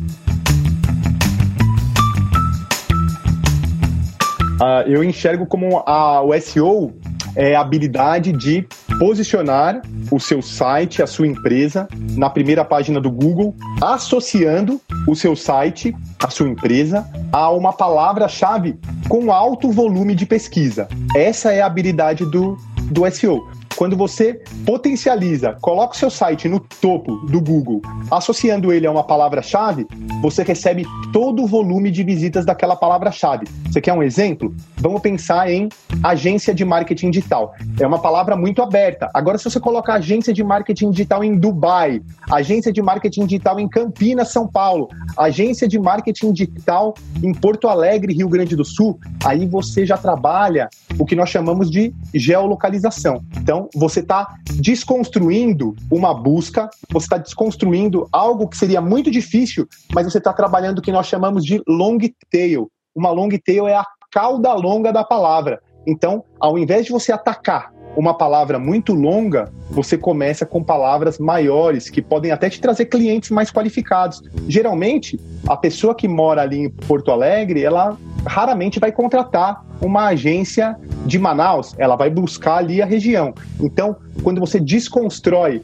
Uh, 4.60 4.86
eu 4.86 5.02
enxergo 5.02 5.46
como 5.46 5.82
a, 5.86 6.20
o 6.20 6.38
SEO 6.38 6.92
é 7.34 7.54
a 7.54 7.62
habilidade 7.62 8.30
de 8.32 8.66
posicionar 8.98 9.80
o 10.10 10.20
seu 10.20 10.42
site, 10.42 11.02
a 11.02 11.06
sua 11.06 11.26
empresa, 11.26 11.88
na 12.16 12.28
primeira 12.28 12.62
página 12.62 13.00
do 13.00 13.10
Google, 13.10 13.54
associando 13.80 14.78
o 15.08 15.16
seu 15.16 15.34
site, 15.34 15.96
a 16.22 16.28
sua 16.28 16.48
empresa, 16.48 17.08
a 17.32 17.50
uma 17.50 17.72
palavra-chave 17.72 18.78
com 19.08 19.32
alto 19.32 19.70
volume 19.70 20.14
de 20.14 20.26
pesquisa. 20.26 20.88
Essa 21.16 21.52
é 21.52 21.62
a 21.62 21.66
habilidade 21.66 22.26
do, 22.26 22.58
do 22.90 23.10
SEO. 23.10 23.48
Quando 23.80 23.96
você 23.96 24.42
potencializa, 24.66 25.56
coloca 25.58 25.94
o 25.94 25.96
seu 25.96 26.10
site 26.10 26.46
no 26.46 26.60
topo 26.60 27.16
do 27.28 27.40
Google, 27.40 27.80
associando 28.10 28.74
ele 28.74 28.86
a 28.86 28.90
uma 28.90 29.02
palavra-chave, 29.02 29.86
você 30.20 30.42
recebe 30.42 30.84
todo 31.14 31.44
o 31.44 31.46
volume 31.46 31.90
de 31.90 32.04
visitas 32.04 32.44
daquela 32.44 32.76
palavra-chave. 32.76 33.46
Você 33.64 33.80
quer 33.80 33.94
um 33.94 34.02
exemplo? 34.02 34.54
Vamos 34.76 35.00
pensar 35.00 35.50
em 35.50 35.70
agência 36.02 36.54
de 36.54 36.64
marketing 36.64 37.10
digital. 37.10 37.54
É 37.78 37.86
uma 37.86 37.98
palavra 37.98 38.36
muito 38.36 38.62
aberta. 38.62 39.10
Agora, 39.14 39.38
se 39.38 39.44
você 39.44 39.60
colocar 39.60 39.94
agência 39.94 40.32
de 40.32 40.42
marketing 40.42 40.90
digital 40.90 41.22
em 41.22 41.36
Dubai, 41.36 42.00
agência 42.30 42.72
de 42.72 42.82
marketing 42.82 43.26
digital 43.26 43.60
em 43.60 43.68
Campinas, 43.68 44.32
São 44.32 44.46
Paulo, 44.46 44.88
agência 45.16 45.68
de 45.68 45.78
marketing 45.78 46.32
digital 46.32 46.94
em 47.22 47.32
Porto 47.32 47.68
Alegre, 47.68 48.14
Rio 48.14 48.28
Grande 48.28 48.56
do 48.56 48.64
Sul, 48.64 48.98
aí 49.24 49.46
você 49.46 49.84
já 49.84 49.96
trabalha 49.96 50.68
o 50.98 51.04
que 51.04 51.16
nós 51.16 51.28
chamamos 51.28 51.70
de 51.70 51.92
geolocalização. 52.14 53.22
Então, 53.36 53.68
você 53.74 54.00
está 54.00 54.34
desconstruindo 54.54 55.74
uma 55.90 56.14
busca, 56.14 56.68
você 56.90 57.06
está 57.06 57.18
desconstruindo 57.18 58.08
algo 58.12 58.48
que 58.48 58.56
seria 58.56 58.80
muito 58.80 59.10
difícil, 59.10 59.66
mas 59.94 60.06
você 60.06 60.18
está 60.18 60.32
trabalhando 60.32 60.78
o 60.78 60.82
que 60.82 60.92
nós 60.92 61.06
chamamos 61.06 61.44
de 61.44 61.62
long 61.66 61.98
tail. 62.30 62.70
Uma 62.94 63.10
long 63.10 63.28
tail 63.44 63.68
é 63.68 63.74
a 63.74 63.84
cauda 64.10 64.52
longa 64.52 64.92
da 64.92 65.04
palavra. 65.04 65.60
Então, 65.86 66.24
ao 66.38 66.58
invés 66.58 66.86
de 66.86 66.92
você 66.92 67.12
atacar 67.12 67.72
uma 67.96 68.14
palavra 68.14 68.58
muito 68.58 68.94
longa, 68.94 69.50
você 69.70 69.98
começa 69.98 70.46
com 70.46 70.62
palavras 70.62 71.18
maiores 71.18 71.90
que 71.90 72.00
podem 72.00 72.30
até 72.30 72.48
te 72.48 72.60
trazer 72.60 72.86
clientes 72.86 73.30
mais 73.30 73.50
qualificados. 73.50 74.22
Geralmente, 74.48 75.18
a 75.48 75.56
pessoa 75.56 75.94
que 75.94 76.06
mora 76.06 76.42
ali 76.42 76.58
em 76.58 76.70
Porto 76.70 77.10
Alegre, 77.10 77.64
ela 77.64 77.96
raramente 78.26 78.78
vai 78.78 78.92
contratar 78.92 79.64
uma 79.80 80.08
agência 80.08 80.76
de 81.06 81.18
Manaus, 81.18 81.74
ela 81.78 81.96
vai 81.96 82.10
buscar 82.10 82.56
ali 82.56 82.82
a 82.82 82.86
região. 82.86 83.34
Então, 83.58 83.96
quando 84.22 84.40
você 84.40 84.60
desconstrói 84.60 85.62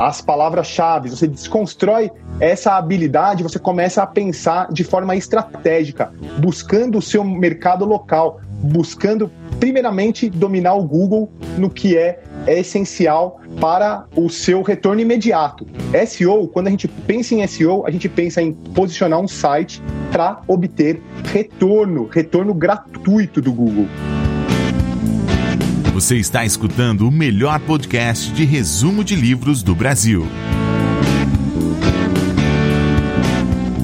as 0.00 0.20
palavras-chave, 0.20 1.10
você 1.10 1.26
desconstrói 1.26 2.10
essa 2.40 2.76
habilidade, 2.76 3.42
você 3.42 3.58
começa 3.58 4.02
a 4.02 4.06
pensar 4.06 4.72
de 4.72 4.84
forma 4.84 5.16
estratégica, 5.16 6.12
buscando 6.38 6.98
o 6.98 7.02
seu 7.02 7.22
mercado 7.22 7.84
local, 7.84 8.40
buscando 8.62 9.30
primeiramente 9.58 10.30
dominar 10.30 10.74
o 10.74 10.84
Google 10.84 11.32
no 11.56 11.68
que 11.68 11.96
é, 11.96 12.22
é 12.46 12.60
essencial 12.60 13.40
para 13.60 14.06
o 14.16 14.28
seu 14.28 14.62
retorno 14.62 15.00
imediato. 15.00 15.66
SEO, 16.06 16.48
quando 16.48 16.68
a 16.68 16.70
gente 16.70 16.86
pensa 16.88 17.34
em 17.34 17.46
SEO, 17.46 17.86
a 17.86 17.90
gente 17.90 18.08
pensa 18.08 18.40
em 18.40 18.52
posicionar 18.52 19.20
um 19.20 19.28
site 19.28 19.82
para 20.12 20.40
obter 20.46 21.02
retorno, 21.24 22.08
retorno 22.10 22.54
gratuito 22.54 23.40
do 23.40 23.52
Google. 23.52 23.86
Você 25.92 26.16
está 26.16 26.44
escutando 26.44 27.08
o 27.08 27.10
melhor 27.10 27.58
podcast 27.60 28.32
de 28.32 28.44
resumo 28.44 29.02
de 29.02 29.16
livros 29.16 29.64
do 29.64 29.74
Brasil. 29.74 30.24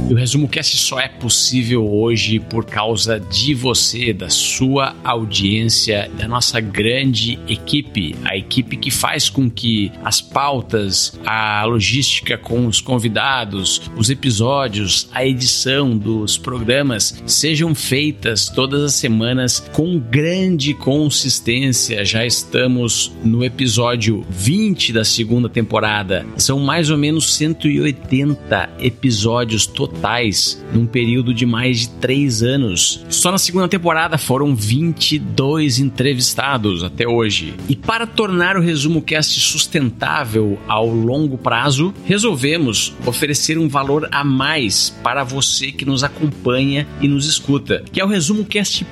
E 0.06 0.12
o 0.12 0.16
Resumo 0.16 0.46
Cast 0.46 0.76
só 0.76 1.00
é 1.00 1.08
possível 1.08 1.90
hoje 1.90 2.38
por 2.38 2.66
causa 2.66 3.18
de 3.18 3.54
você, 3.54 4.12
da 4.12 4.28
sua 4.28 4.94
audiência, 5.02 6.10
da 6.18 6.28
nossa 6.28 6.60
grande 6.60 7.38
equipe, 7.48 8.14
a 8.22 8.36
equipe 8.36 8.76
que 8.76 8.90
faz 8.90 9.30
com 9.30 9.48
que 9.48 9.90
as 10.04 10.20
pautas, 10.20 11.18
a 11.24 11.64
logística 11.64 12.36
com 12.36 12.66
os 12.66 12.82
convidados, 12.82 13.90
os 13.96 14.10
episódios, 14.10 15.08
a 15.10 15.24
edição 15.24 15.96
dos 15.96 16.36
programas 16.36 17.22
sejam 17.24 17.74
feitas 17.74 18.50
todas 18.50 18.82
as 18.82 18.92
semanas 18.92 19.60
com 19.72 19.98
grande 19.98 20.74
consistência. 20.74 22.04
Já 22.04 22.26
estamos 22.26 23.10
no 23.24 23.42
episódio 23.42 24.22
20 24.28 24.92
da 24.92 25.04
segunda 25.04 25.48
temporada. 25.48 26.26
São 26.36 26.58
mais 26.58 26.90
ou 26.90 26.98
menos 26.98 27.34
180 27.36 28.68
episódios 28.78 29.66
totais 29.66 29.93
totais 29.94 30.62
num 30.72 30.86
período 30.86 31.32
de 31.32 31.46
mais 31.46 31.80
de 31.80 31.88
três 31.88 32.42
anos. 32.42 33.04
Só 33.08 33.30
na 33.30 33.38
segunda 33.38 33.68
temporada 33.68 34.18
foram 34.18 34.54
22 34.54 35.78
entrevistados 35.78 36.82
até 36.82 37.06
hoje. 37.06 37.54
E 37.68 37.76
para 37.76 38.06
tornar 38.06 38.56
o 38.56 38.60
Resumo 38.60 39.00
Cast 39.00 39.38
sustentável 39.40 40.58
ao 40.66 40.88
longo 40.88 41.38
prazo, 41.38 41.94
resolvemos 42.04 42.92
oferecer 43.06 43.56
um 43.56 43.68
valor 43.68 44.08
a 44.10 44.24
mais 44.24 44.90
para 45.02 45.22
você 45.22 45.70
que 45.70 45.84
nos 45.84 46.02
acompanha 46.02 46.86
e 47.00 47.06
nos 47.06 47.26
escuta, 47.26 47.84
que 47.92 48.00
é 48.00 48.04
o 48.04 48.08
Resumo 48.08 48.44
Cast. 48.44 48.84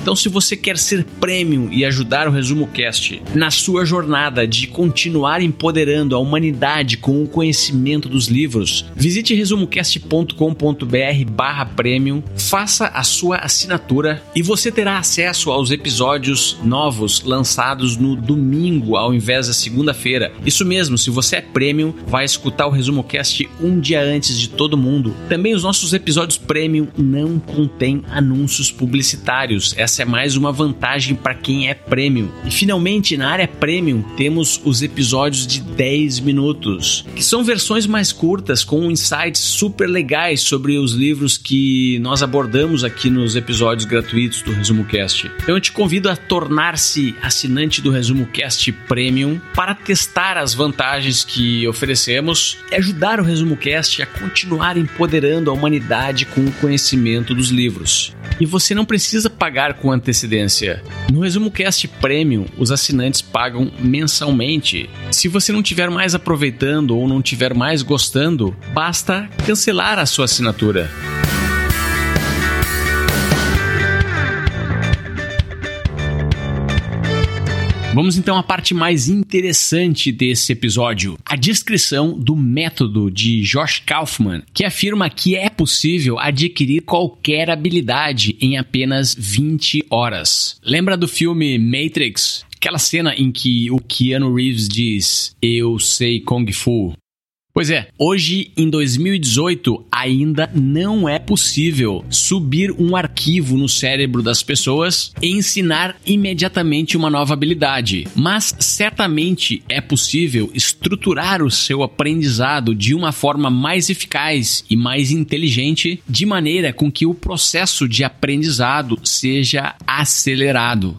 Então, 0.00 0.16
se 0.16 0.28
você 0.28 0.56
quer 0.56 0.78
ser 0.78 1.04
premium 1.20 1.68
e 1.70 1.84
ajudar 1.84 2.26
o 2.26 2.30
Resumo 2.30 2.66
Cast 2.68 3.22
na 3.34 3.50
sua 3.50 3.84
jornada 3.84 4.46
de 4.46 4.66
continuar 4.66 5.42
empoderando 5.42 6.16
a 6.16 6.18
humanidade 6.18 6.96
com 6.96 7.22
o 7.22 7.28
conhecimento 7.28 8.08
dos 8.08 8.28
livros, 8.28 8.86
visite 8.96 9.34
resumocast.com 9.34 10.23
resumo.com.br 10.24 11.30
barra 11.30 11.66
premium, 11.66 12.22
faça 12.36 12.86
a 12.86 13.02
sua 13.02 13.36
assinatura 13.38 14.22
e 14.34 14.42
você 14.42 14.72
terá 14.72 14.98
acesso 14.98 15.50
aos 15.50 15.70
episódios 15.70 16.56
novos 16.64 17.22
lançados 17.22 17.96
no 17.96 18.16
domingo 18.16 18.96
ao 18.96 19.12
invés 19.12 19.46
da 19.46 19.52
segunda-feira. 19.52 20.32
Isso 20.44 20.64
mesmo, 20.64 20.96
se 20.96 21.10
você 21.10 21.36
é 21.36 21.40
premium, 21.40 21.92
vai 22.06 22.24
escutar 22.24 22.66
o 22.66 22.70
Resumo 22.70 23.04
Cast 23.04 23.48
um 23.60 23.78
dia 23.78 24.02
antes 24.02 24.38
de 24.38 24.48
todo 24.48 24.76
mundo. 24.76 25.14
Também 25.28 25.54
os 25.54 25.62
nossos 25.62 25.92
episódios 25.92 26.38
premium 26.38 26.88
não 26.96 27.38
contêm 27.38 28.02
anúncios 28.10 28.70
publicitários. 28.70 29.74
Essa 29.76 30.02
é 30.02 30.04
mais 30.04 30.36
uma 30.36 30.52
vantagem 30.52 31.14
para 31.14 31.34
quem 31.34 31.68
é 31.68 31.74
premium. 31.74 32.28
E 32.44 32.50
finalmente, 32.50 33.16
na 33.16 33.30
área 33.30 33.48
premium, 33.48 34.02
temos 34.16 34.60
os 34.64 34.82
episódios 34.82 35.46
de 35.46 35.60
10 35.60 36.20
minutos, 36.20 37.04
que 37.14 37.22
são 37.22 37.44
versões 37.44 37.86
mais 37.86 38.12
curtas 38.12 38.64
com 38.64 38.90
insights 38.90 39.40
super 39.40 39.88
legais 39.88 40.13
sobre 40.36 40.78
os 40.78 40.92
livros 40.92 41.36
que 41.36 41.98
nós 41.98 42.22
abordamos 42.22 42.84
aqui 42.84 43.10
nos 43.10 43.34
episódios 43.34 43.84
gratuitos 43.84 44.42
do 44.42 44.52
Resumo 44.52 44.84
Cast. 44.84 45.28
Então 45.42 45.56
eu 45.56 45.60
te 45.60 45.72
convido 45.72 46.08
a 46.08 46.14
tornar-se 46.14 47.16
assinante 47.20 47.82
do 47.82 47.90
Resumo 47.90 48.24
Cast 48.26 48.70
Premium 48.86 49.40
para 49.56 49.74
testar 49.74 50.38
as 50.38 50.54
vantagens 50.54 51.24
que 51.24 51.66
oferecemos 51.66 52.58
e 52.70 52.76
ajudar 52.76 53.18
o 53.18 53.24
Resumo 53.24 53.56
Cast 53.56 54.02
a 54.02 54.06
continuar 54.06 54.76
empoderando 54.76 55.50
a 55.50 55.52
humanidade 55.52 56.26
com 56.26 56.42
o 56.42 56.52
conhecimento 56.52 57.34
dos 57.34 57.48
livros. 57.48 58.14
E 58.40 58.46
você 58.46 58.72
não 58.72 58.84
precisa 58.84 59.28
pagar 59.28 59.74
com 59.74 59.90
antecedência. 59.90 60.82
No 61.12 61.20
Resumo 61.20 61.50
Cast 61.50 61.88
Premium, 61.88 62.46
os 62.56 62.70
assinantes 62.70 63.20
pagam 63.20 63.70
mensalmente. 63.80 64.88
Se 65.10 65.26
você 65.26 65.52
não 65.52 65.60
estiver 65.60 65.90
mais 65.90 66.14
aproveitando 66.14 66.96
ou 66.96 67.08
não 67.08 67.18
estiver 67.18 67.52
mais 67.52 67.82
gostando, 67.82 68.56
basta 68.72 69.28
cancelar 69.44 69.98
a 69.98 70.03
sua 70.06 70.26
assinatura. 70.26 70.90
Vamos 77.94 78.18
então 78.18 78.36
à 78.36 78.42
parte 78.42 78.74
mais 78.74 79.08
interessante 79.08 80.10
desse 80.10 80.50
episódio, 80.52 81.16
a 81.24 81.36
descrição 81.36 82.18
do 82.18 82.34
método 82.34 83.08
de 83.08 83.40
Josh 83.42 83.84
Kaufman, 83.86 84.42
que 84.52 84.64
afirma 84.64 85.08
que 85.08 85.36
é 85.36 85.48
possível 85.48 86.18
adquirir 86.18 86.82
qualquer 86.82 87.48
habilidade 87.48 88.36
em 88.40 88.58
apenas 88.58 89.14
20 89.16 89.86
horas. 89.88 90.58
Lembra 90.64 90.96
do 90.96 91.06
filme 91.06 91.56
Matrix? 91.56 92.44
Aquela 92.56 92.78
cena 92.78 93.14
em 93.14 93.30
que 93.30 93.70
o 93.70 93.78
Keanu 93.78 94.34
Reeves 94.34 94.66
diz: 94.66 95.36
Eu 95.40 95.78
sei 95.78 96.20
Kung 96.20 96.50
Fu. 96.50 96.94
Pois 97.54 97.70
é, 97.70 97.86
hoje 97.96 98.50
em 98.56 98.68
2018 98.68 99.84
ainda 99.88 100.50
não 100.52 101.08
é 101.08 101.20
possível 101.20 102.04
subir 102.10 102.72
um 102.72 102.96
arquivo 102.96 103.56
no 103.56 103.68
cérebro 103.68 104.24
das 104.24 104.42
pessoas 104.42 105.12
e 105.22 105.28
ensinar 105.28 105.94
imediatamente 106.04 106.96
uma 106.96 107.08
nova 107.08 107.32
habilidade, 107.32 108.08
mas 108.12 108.56
certamente 108.58 109.62
é 109.68 109.80
possível 109.80 110.50
estruturar 110.52 111.44
o 111.44 111.50
seu 111.50 111.84
aprendizado 111.84 112.74
de 112.74 112.92
uma 112.92 113.12
forma 113.12 113.48
mais 113.48 113.88
eficaz 113.88 114.64
e 114.68 114.76
mais 114.76 115.12
inteligente, 115.12 116.02
de 116.08 116.26
maneira 116.26 116.72
com 116.72 116.90
que 116.90 117.06
o 117.06 117.14
processo 117.14 117.88
de 117.88 118.02
aprendizado 118.02 118.98
seja 119.04 119.76
acelerado. 119.86 120.98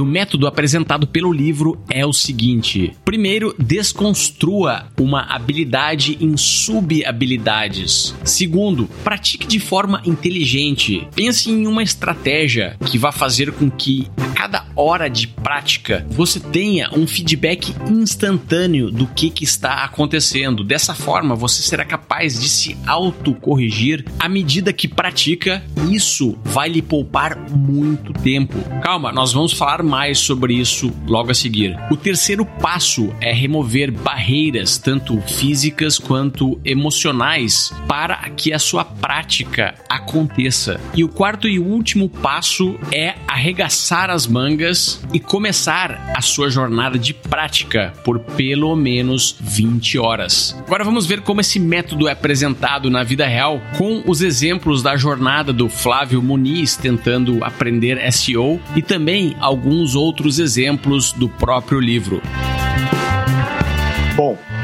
O 0.00 0.04
método 0.04 0.46
apresentado 0.46 1.06
pelo 1.06 1.32
livro 1.32 1.78
é 1.88 2.06
o 2.06 2.12
seguinte: 2.12 2.92
primeiro, 3.04 3.54
desconstrua 3.58 4.86
uma 4.98 5.22
habilidade 5.22 6.16
em 6.20 6.36
subhabilidades. 6.36 8.14
Segundo, 8.24 8.88
pratique 9.04 9.46
de 9.46 9.60
forma 9.60 10.00
inteligente. 10.04 11.06
Pense 11.14 11.50
em 11.50 11.66
uma 11.66 11.82
estratégia 11.82 12.76
que 12.86 12.98
vá 12.98 13.12
fazer 13.12 13.52
com 13.52 13.70
que 13.70 14.08
a 14.16 14.26
cada 14.28 14.66
hora 14.74 15.08
de 15.08 15.28
prática 15.28 16.06
você 16.10 16.40
tenha 16.40 16.90
um 16.92 17.06
feedback 17.06 17.74
instantâneo 17.90 18.90
do 18.90 19.06
que, 19.06 19.28
que 19.28 19.44
está 19.44 19.84
acontecendo. 19.84 20.64
Dessa 20.64 20.94
forma, 20.94 21.34
você 21.34 21.62
será 21.62 21.84
capaz 21.84 22.40
de 22.40 22.48
se 22.48 22.76
autocorrigir 22.86 24.04
à 24.18 24.28
medida 24.28 24.72
que 24.72 24.88
pratica. 24.88 25.62
Isso 25.90 26.38
vai 26.44 26.68
lhe 26.68 26.80
poupar 26.80 27.38
muito 27.50 28.12
tempo. 28.12 28.58
Calma, 28.82 29.12
nós 29.12 29.32
vamos 29.32 29.52
falar 29.52 29.82
mais 29.90 30.20
sobre 30.20 30.54
isso 30.54 30.92
logo 31.06 31.32
a 31.32 31.34
seguir. 31.34 31.76
O 31.90 31.96
terceiro 31.96 32.46
passo 32.46 33.12
é 33.20 33.32
remover 33.32 33.90
barreiras, 33.90 34.78
tanto 34.78 35.20
físicas 35.22 35.98
quanto 35.98 36.60
emocionais, 36.64 37.72
para 37.88 38.16
que 38.30 38.52
a 38.52 38.58
sua 38.58 38.84
prática 38.84 39.74
aconteça. 39.88 40.80
E 40.94 41.02
o 41.02 41.08
quarto 41.08 41.48
e 41.48 41.58
último 41.58 42.08
passo 42.08 42.78
é 42.92 43.16
arregaçar 43.26 44.10
as 44.10 44.26
mangas 44.26 45.02
e 45.12 45.18
começar 45.18 46.12
a 46.16 46.20
sua 46.20 46.48
jornada 46.48 46.96
de 46.96 47.12
prática 47.12 47.92
por 48.04 48.20
pelo 48.20 48.76
menos 48.76 49.36
20 49.40 49.98
horas. 49.98 50.56
Agora 50.66 50.84
vamos 50.84 51.06
ver 51.06 51.22
como 51.22 51.40
esse 51.40 51.58
método 51.58 52.06
é 52.06 52.12
apresentado 52.12 52.88
na 52.88 53.02
vida 53.02 53.26
real 53.26 53.60
com 53.76 54.02
os 54.06 54.20
exemplos 54.20 54.82
da 54.82 54.96
jornada 54.96 55.52
do 55.52 55.68
Flávio 55.68 56.22
Muniz 56.22 56.76
tentando 56.76 57.42
aprender 57.42 57.98
SEO 58.12 58.60
e 58.76 58.82
também 58.82 59.34
alguns 59.40 59.69
alguns 59.70 59.94
outros 59.94 60.40
exemplos 60.40 61.12
do 61.12 61.28
próprio 61.28 61.78
livro. 61.78 62.20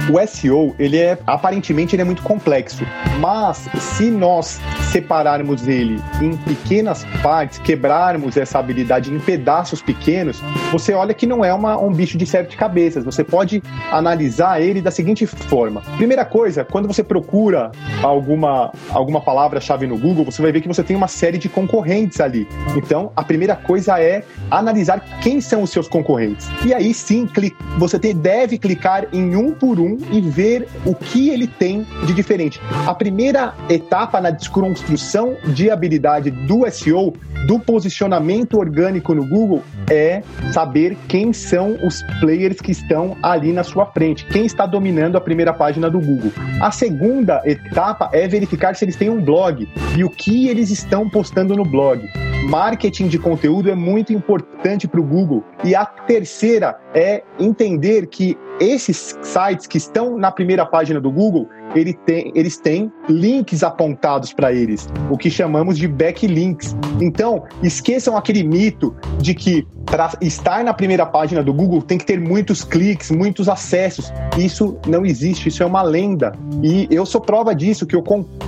O 0.09 0.25
SEO, 0.25 0.75
ele 0.79 0.99
é 0.99 1.19
aparentemente 1.27 1.97
ele 1.97 2.03
é 2.03 2.05
muito 2.05 2.23
complexo, 2.23 2.87
mas 3.19 3.69
se 3.77 4.09
nós 4.09 4.61
separarmos 4.92 5.66
ele 5.66 6.01
em 6.23 6.37
pequenas 6.37 7.05
partes, 7.23 7.59
quebrarmos 7.59 8.37
essa 8.37 8.59
habilidade 8.61 9.12
em 9.12 9.19
pedaços 9.19 9.83
pequenos, 9.83 10.40
você 10.71 10.95
olha 10.95 11.12
que 11.12 11.27
não 11.27 11.45
é 11.45 11.53
uma, 11.53 11.77
um 11.77 11.92
bicho 11.92 12.16
de 12.16 12.25
sete 12.25 12.57
cabeças. 12.57 13.05
Você 13.05 13.25
pode 13.25 13.61
analisar 13.90 14.61
ele 14.61 14.81
da 14.81 14.92
seguinte 14.92 15.27
forma: 15.27 15.83
primeira 15.97 16.25
coisa, 16.25 16.64
quando 16.64 16.87
você 16.87 17.03
procura 17.03 17.73
alguma, 18.01 18.73
alguma 18.90 19.21
palavra-chave 19.21 19.88
no 19.88 19.99
Google, 19.99 20.25
você 20.25 20.40
vai 20.40 20.53
ver 20.53 20.61
que 20.61 20.69
você 20.69 20.85
tem 20.85 20.95
uma 20.95 21.09
série 21.09 21.37
de 21.37 21.49
concorrentes 21.49 22.21
ali. 22.21 22.47
Então, 22.77 23.11
a 23.16 23.25
primeira 23.25 23.57
coisa 23.57 24.01
é 24.01 24.23
analisar 24.51 25.01
quem 25.21 25.40
são 25.40 25.62
os 25.62 25.71
seus 25.71 25.88
concorrentes. 25.88 26.49
E 26.64 26.73
aí 26.73 26.95
sim, 26.95 27.29
você 27.77 27.99
deve 27.99 28.57
clicar 28.57 29.07
em 29.12 29.35
um 29.35 29.53
por 29.53 29.81
um 29.81 29.95
e 30.11 30.20
ver 30.20 30.68
o 30.85 30.94
que 30.94 31.30
ele 31.30 31.46
tem 31.46 31.87
de 32.06 32.12
diferente. 32.12 32.61
A 32.87 32.94
primeira 32.94 33.54
etapa 33.68 34.20
na 34.20 34.30
desconstrução 34.30 35.37
de 35.46 35.70
habilidade 35.70 36.30
do 36.30 36.68
SEO, 36.70 37.12
do 37.46 37.59
posicionamento 37.59 38.59
orgânico 38.59 39.14
no 39.14 39.26
Google, 39.26 39.62
é 39.90 40.22
saber 40.52 40.96
quem 41.09 41.32
são 41.32 41.76
os 41.85 42.02
players 42.20 42.61
que 42.61 42.72
estão 42.72 43.16
ali 43.22 43.52
na 43.52 43.62
sua 43.62 43.87
frente, 43.87 44.26
quem 44.26 44.44
está 44.46 44.66
dominando 44.66 45.16
a 45.16 45.20
primeira 45.20 45.52
página 45.52 45.88
do 45.90 46.00
Google. 46.00 46.32
A 46.61 46.70
segunda 46.70 47.42
etapa 47.44 48.11
é 48.12 48.26
verificar 48.26 48.74
se 48.74 48.85
eles 48.85 48.96
têm 48.96 49.11
um 49.11 49.22
blog 49.22 49.68
e 49.96 50.04
o 50.04 50.11
que 50.11 50.48
eles 50.48 50.70
estão 50.70 51.09
postando 51.09 51.54
no 51.54 51.64
blog. 51.64 52.09
Marketing 52.46 53.09
de 53.09 53.18
conteúdo 53.18 53.68
é 53.68 53.74
muito 53.74 54.12
importante 54.12 54.87
para 54.87 55.00
o 55.00 55.02
Google. 55.02 55.42
E 55.64 55.74
a 55.74 55.85
terceira 55.85 56.78
é 56.94 57.24
entender 57.40 58.06
que 58.06 58.38
esses 58.61 59.18
sites 59.20 59.66
que 59.66 59.76
estão 59.76 60.16
na 60.16 60.30
primeira 60.30 60.64
página 60.64 61.00
do 61.00 61.11
Google, 61.11 61.48
ele 61.79 61.93
tem, 61.93 62.33
eles 62.35 62.57
têm 62.59 62.91
links 63.09 63.62
apontados 63.62 64.33
para 64.33 64.53
eles, 64.53 64.89
o 65.11 65.17
que 65.17 65.31
chamamos 65.31 65.79
de 65.79 65.89
backlinks. 65.89 66.77
Então, 67.01 67.45
esqueçam 67.62 68.17
aquele 68.17 68.43
mito 68.43 68.95
de 69.19 69.35
que 69.35 69.67
para 69.87 70.12
estar 70.21 70.65
na 70.65 70.75
primeira 70.75 71.07
página 71.07 71.43
do 71.43 71.55
Google 71.55 71.81
tem 71.81 71.97
que 71.97 72.05
ter 72.05 72.21
muitos 72.21 72.65
cliques, 72.65 73.11
muitos 73.11 73.49
acessos. 73.49 74.12
Isso 74.37 74.77
não 74.87 75.07
existe, 75.07 75.49
isso 75.49 75.62
é 75.62 75.67
uma 75.67 75.83
lenda. 75.83 76.33
E 76.62 76.89
eu 76.91 77.07
sou 77.07 77.21
prova 77.21 77.55
disso, 77.55 77.87
que 77.87 77.95
eu, 77.95 78.03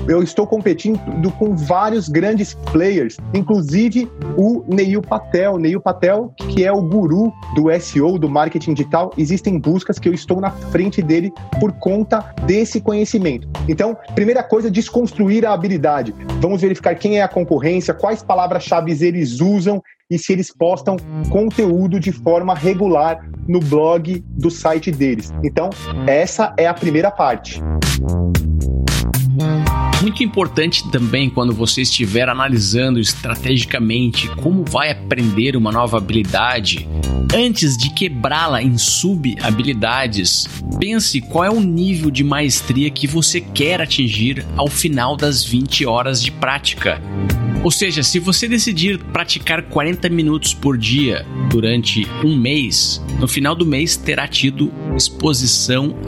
eu 0.08 0.22
estou 0.22 0.46
competindo 0.46 0.98
com 1.38 1.54
vários 1.54 2.08
grandes 2.08 2.54
players, 2.72 3.16
inclusive 3.32 4.10
o 4.36 4.64
Neil 4.66 5.00
Patel. 5.00 5.58
Neil 5.58 5.80
Patel, 5.80 6.34
que 6.36 6.64
é 6.64 6.72
o 6.72 6.82
guru 6.82 7.32
do 7.54 7.66
SEO, 7.80 8.18
do 8.18 8.28
marketing 8.28 8.74
digital, 8.74 9.12
existem 9.16 9.58
buscas 9.58 9.98
que 9.98 10.08
eu 10.08 10.14
estou 10.14 10.40
na 10.40 10.50
frente 10.50 11.00
dele 11.00 11.32
por 11.60 11.72
conta 11.72 12.34
desse 12.44 12.80
conhecimento. 12.80 13.17
Então, 13.68 13.96
primeira 14.14 14.42
coisa, 14.42 14.70
desconstruir 14.70 15.44
a 15.44 15.52
habilidade. 15.52 16.14
Vamos 16.40 16.60
verificar 16.60 16.94
quem 16.94 17.18
é 17.18 17.22
a 17.22 17.28
concorrência, 17.28 17.94
quais 17.94 18.22
palavras-chave 18.22 18.92
eles 19.04 19.40
usam 19.40 19.82
e 20.10 20.18
se 20.18 20.32
eles 20.32 20.50
postam 20.50 20.96
conteúdo 21.30 22.00
de 22.00 22.12
forma 22.12 22.54
regular 22.54 23.28
no 23.46 23.60
blog 23.60 24.24
do 24.28 24.50
site 24.50 24.90
deles. 24.90 25.32
Então, 25.44 25.70
essa 26.06 26.54
é 26.56 26.66
a 26.66 26.74
primeira 26.74 27.10
parte. 27.10 27.62
Muito 30.00 30.22
importante 30.22 30.88
também 30.90 31.28
quando 31.28 31.52
você 31.52 31.82
estiver 31.82 32.28
analisando 32.28 33.00
estrategicamente 33.00 34.28
como 34.36 34.64
vai 34.64 34.90
aprender 34.90 35.56
uma 35.56 35.72
nova 35.72 35.96
habilidade, 35.98 36.88
Antes 37.34 37.76
de 37.76 37.90
quebrá-la 37.90 38.62
em 38.62 38.78
sub-habilidades, 38.78 40.46
pense 40.80 41.20
qual 41.20 41.44
é 41.44 41.50
o 41.50 41.60
nível 41.60 42.10
de 42.10 42.24
maestria 42.24 42.88
que 42.90 43.06
você 43.06 43.38
quer 43.38 43.82
atingir 43.82 44.46
ao 44.56 44.66
final 44.66 45.14
das 45.14 45.44
20 45.44 45.84
horas 45.84 46.22
de 46.22 46.30
prática. 46.30 47.02
Ou 47.62 47.70
seja, 47.70 48.02
se 48.02 48.18
você 48.18 48.48
decidir 48.48 48.98
praticar 48.98 49.64
40 49.64 50.08
minutos 50.08 50.54
por 50.54 50.78
dia 50.78 51.26
durante 51.50 52.06
um 52.24 52.34
mês, 52.34 53.02
no 53.20 53.28
final 53.28 53.54
do 53.54 53.66
mês 53.66 53.94
terá 53.94 54.26
tido 54.26 54.72
exposição 54.96 56.07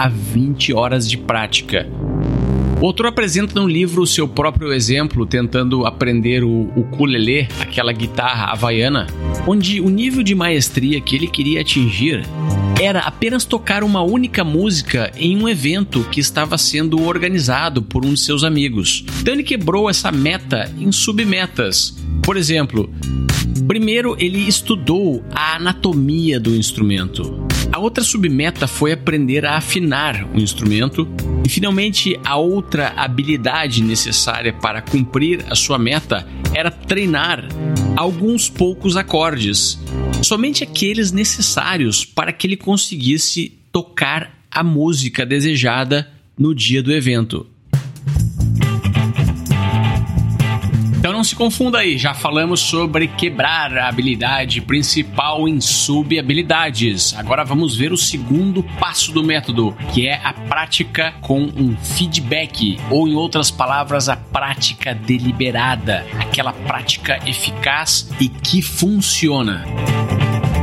A 0.00 0.08
20 0.08 0.72
horas 0.72 1.06
de 1.06 1.18
prática. 1.18 1.86
O 2.80 2.86
autor 2.86 3.04
apresenta 3.04 3.60
no 3.60 3.68
livro 3.68 4.00
o 4.00 4.06
seu 4.06 4.26
próprio 4.26 4.72
exemplo 4.72 5.26
tentando 5.26 5.84
aprender 5.84 6.42
o 6.42 6.72
ukulele, 6.74 7.46
aquela 7.60 7.92
guitarra 7.92 8.50
havaiana, 8.50 9.08
onde 9.46 9.78
o 9.78 9.90
nível 9.90 10.22
de 10.22 10.34
maestria 10.34 11.02
que 11.02 11.14
ele 11.14 11.26
queria 11.26 11.60
atingir 11.60 12.22
era 12.80 13.00
apenas 13.00 13.44
tocar 13.44 13.84
uma 13.84 14.00
única 14.02 14.42
música 14.42 15.12
em 15.18 15.36
um 15.36 15.46
evento 15.46 16.02
que 16.04 16.18
estava 16.18 16.56
sendo 16.56 17.02
organizado 17.02 17.82
por 17.82 18.02
um 18.02 18.14
de 18.14 18.20
seus 18.20 18.42
amigos. 18.42 19.04
Então 19.20 19.34
ele 19.34 19.42
quebrou 19.42 19.90
essa 19.90 20.10
meta 20.10 20.72
em 20.78 20.90
submetas. 20.90 21.94
Por 22.22 22.38
exemplo, 22.38 22.90
primeiro 23.68 24.16
ele 24.18 24.48
estudou 24.48 25.22
a 25.30 25.56
anatomia 25.56 26.40
do 26.40 26.56
instrumento. 26.56 27.49
Outra 27.80 28.04
submeta 28.04 28.68
foi 28.68 28.92
aprender 28.92 29.46
a 29.46 29.56
afinar 29.56 30.28
o 30.34 30.38
instrumento. 30.38 31.08
E 31.42 31.48
finalmente, 31.48 32.14
a 32.22 32.36
outra 32.36 32.88
habilidade 32.94 33.82
necessária 33.82 34.52
para 34.52 34.82
cumprir 34.82 35.46
a 35.48 35.54
sua 35.54 35.78
meta 35.78 36.28
era 36.54 36.70
treinar 36.70 37.48
alguns 37.96 38.50
poucos 38.50 38.98
acordes, 38.98 39.80
somente 40.22 40.62
aqueles 40.62 41.10
necessários 41.10 42.04
para 42.04 42.34
que 42.34 42.46
ele 42.46 42.56
conseguisse 42.56 43.58
tocar 43.72 44.44
a 44.50 44.62
música 44.62 45.24
desejada 45.24 46.06
no 46.38 46.54
dia 46.54 46.82
do 46.82 46.92
evento. 46.92 47.46
Então 51.00 51.14
não 51.14 51.24
se 51.24 51.34
confunda 51.34 51.78
aí, 51.78 51.96
já 51.96 52.12
falamos 52.12 52.60
sobre 52.60 53.08
quebrar 53.08 53.74
a 53.78 53.88
habilidade 53.88 54.60
principal 54.60 55.48
em 55.48 55.58
sub-habilidades. 55.58 57.14
Agora 57.16 57.42
vamos 57.42 57.74
ver 57.74 57.90
o 57.90 57.96
segundo 57.96 58.62
passo 58.78 59.10
do 59.10 59.24
método, 59.24 59.74
que 59.94 60.06
é 60.06 60.20
a 60.22 60.34
prática 60.34 61.14
com 61.22 61.44
um 61.44 61.74
feedback, 61.74 62.78
ou 62.90 63.08
em 63.08 63.14
outras 63.14 63.50
palavras, 63.50 64.10
a 64.10 64.16
prática 64.16 64.94
deliberada, 64.94 66.06
aquela 66.18 66.52
prática 66.52 67.18
eficaz 67.26 68.10
e 68.20 68.28
que 68.28 68.60
funciona. 68.60 69.64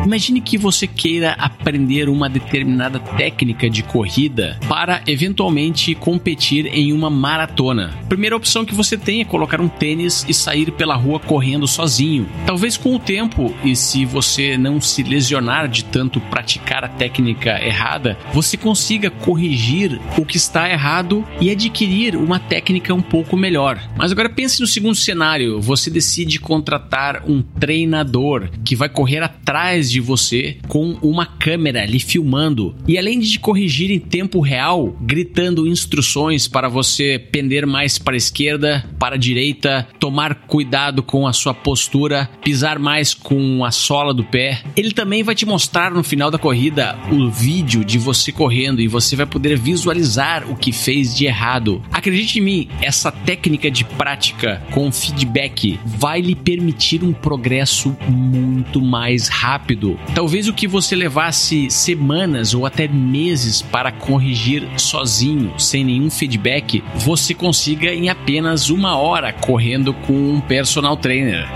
Imagine 0.07 0.39
que 0.39 0.57
você 0.57 0.87
queira 0.87 1.33
aprender 1.33 2.07
uma 2.07 2.29
determinada 2.29 2.97
técnica 2.97 3.69
de 3.69 3.83
corrida 3.83 4.57
para 4.65 5.01
eventualmente 5.05 5.93
competir 5.95 6.65
em 6.67 6.93
uma 6.93 7.09
maratona. 7.09 7.93
Primeira 8.07 8.37
opção 8.37 8.63
que 8.63 8.73
você 8.73 8.95
tem 8.95 9.19
é 9.19 9.25
colocar 9.25 9.59
um 9.59 9.67
tênis 9.67 10.25
e 10.25 10.33
sair 10.33 10.71
pela 10.71 10.95
rua 10.95 11.19
correndo 11.19 11.67
sozinho. 11.67 12.25
Talvez 12.45 12.77
com 12.77 12.95
o 12.95 12.99
tempo 12.99 13.53
e 13.65 13.75
se 13.75 14.05
você 14.05 14.57
não 14.57 14.79
se 14.79 15.03
lesionar 15.03 15.67
de 15.67 15.83
tanto 15.83 16.21
praticar 16.21 16.85
a 16.85 16.87
técnica 16.87 17.61
errada, 17.61 18.17
você 18.31 18.55
consiga 18.55 19.09
corrigir 19.09 19.99
o 20.17 20.25
que 20.25 20.37
está 20.37 20.69
errado 20.69 21.27
e 21.41 21.51
adquirir 21.51 22.15
uma 22.15 22.39
técnica 22.39 22.93
um 22.93 23.01
pouco 23.01 23.35
melhor. 23.35 23.77
Mas 23.97 24.13
agora 24.13 24.29
pense 24.29 24.61
no 24.61 24.67
segundo 24.67 24.95
cenário: 24.95 25.59
você 25.59 25.89
decide 25.89 26.39
contratar 26.39 27.23
um 27.27 27.41
treinador 27.41 28.47
que 28.63 28.73
vai 28.73 28.87
correr 28.87 29.21
atrás 29.21 29.91
de 29.91 29.96
de 29.97 30.01
você 30.01 30.57
com 30.67 30.95
uma 31.01 31.25
câmera 31.25 31.83
lhe 31.85 31.99
filmando. 31.99 32.75
E 32.87 32.97
além 32.97 33.19
de 33.19 33.39
corrigir 33.39 33.89
em 33.89 33.99
tempo 33.99 34.39
real, 34.39 34.95
gritando 35.01 35.67
instruções 35.67 36.47
para 36.47 36.69
você 36.69 37.17
pender 37.17 37.65
mais 37.65 37.97
para 37.97 38.13
a 38.13 38.17
esquerda, 38.17 38.87
para 38.99 39.15
a 39.15 39.17
direita, 39.17 39.87
tomar 39.99 40.35
cuidado 40.35 41.01
com 41.01 41.25
a 41.25 41.33
sua 41.33 41.53
postura, 41.53 42.29
pisar 42.43 42.77
mais 42.77 43.15
com 43.15 43.65
a 43.65 43.71
sola 43.71 44.13
do 44.13 44.23
pé. 44.23 44.61
Ele 44.75 44.91
também 44.91 45.23
vai 45.23 45.33
te 45.33 45.45
mostrar 45.45 45.91
no 45.91 46.03
final 46.03 46.29
da 46.29 46.37
corrida 46.37 46.95
o 47.11 47.29
vídeo 47.31 47.83
de 47.83 47.97
você 47.97 48.31
correndo 48.31 48.79
e 48.79 48.87
você 48.87 49.15
vai 49.15 49.25
poder 49.25 49.57
visualizar 49.57 50.49
o 50.49 50.55
que 50.55 50.71
fez 50.71 51.15
de 51.15 51.25
errado. 51.25 51.81
Acredite 51.91 52.37
em 52.37 52.43
mim, 52.43 52.67
essa 52.81 53.11
técnica 53.11 53.71
de 53.71 53.83
prática 53.83 54.61
com 54.71 54.91
feedback 54.91 55.79
vai 55.85 56.21
lhe 56.21 56.35
permitir 56.35 57.03
um 57.03 57.13
progresso 57.13 57.97
muito 58.07 58.79
mais 58.79 59.27
rápido 59.27 59.86
Talvez 60.15 60.47
o 60.47 60.53
que 60.53 60.67
você 60.67 60.95
levasse 60.95 61.69
semanas 61.69 62.53
ou 62.53 62.65
até 62.65 62.87
meses 62.87 63.61
para 63.61 63.91
corrigir 63.91 64.67
sozinho, 64.77 65.57
sem 65.59 65.83
nenhum 65.83 66.09
feedback, 66.09 66.83
você 66.95 67.33
consiga 67.33 67.93
em 67.93 68.09
apenas 68.09 68.69
uma 68.69 68.97
hora 68.97 69.31
correndo 69.31 69.93
com 69.93 70.13
um 70.13 70.41
personal 70.41 70.97
trainer. 70.97 71.47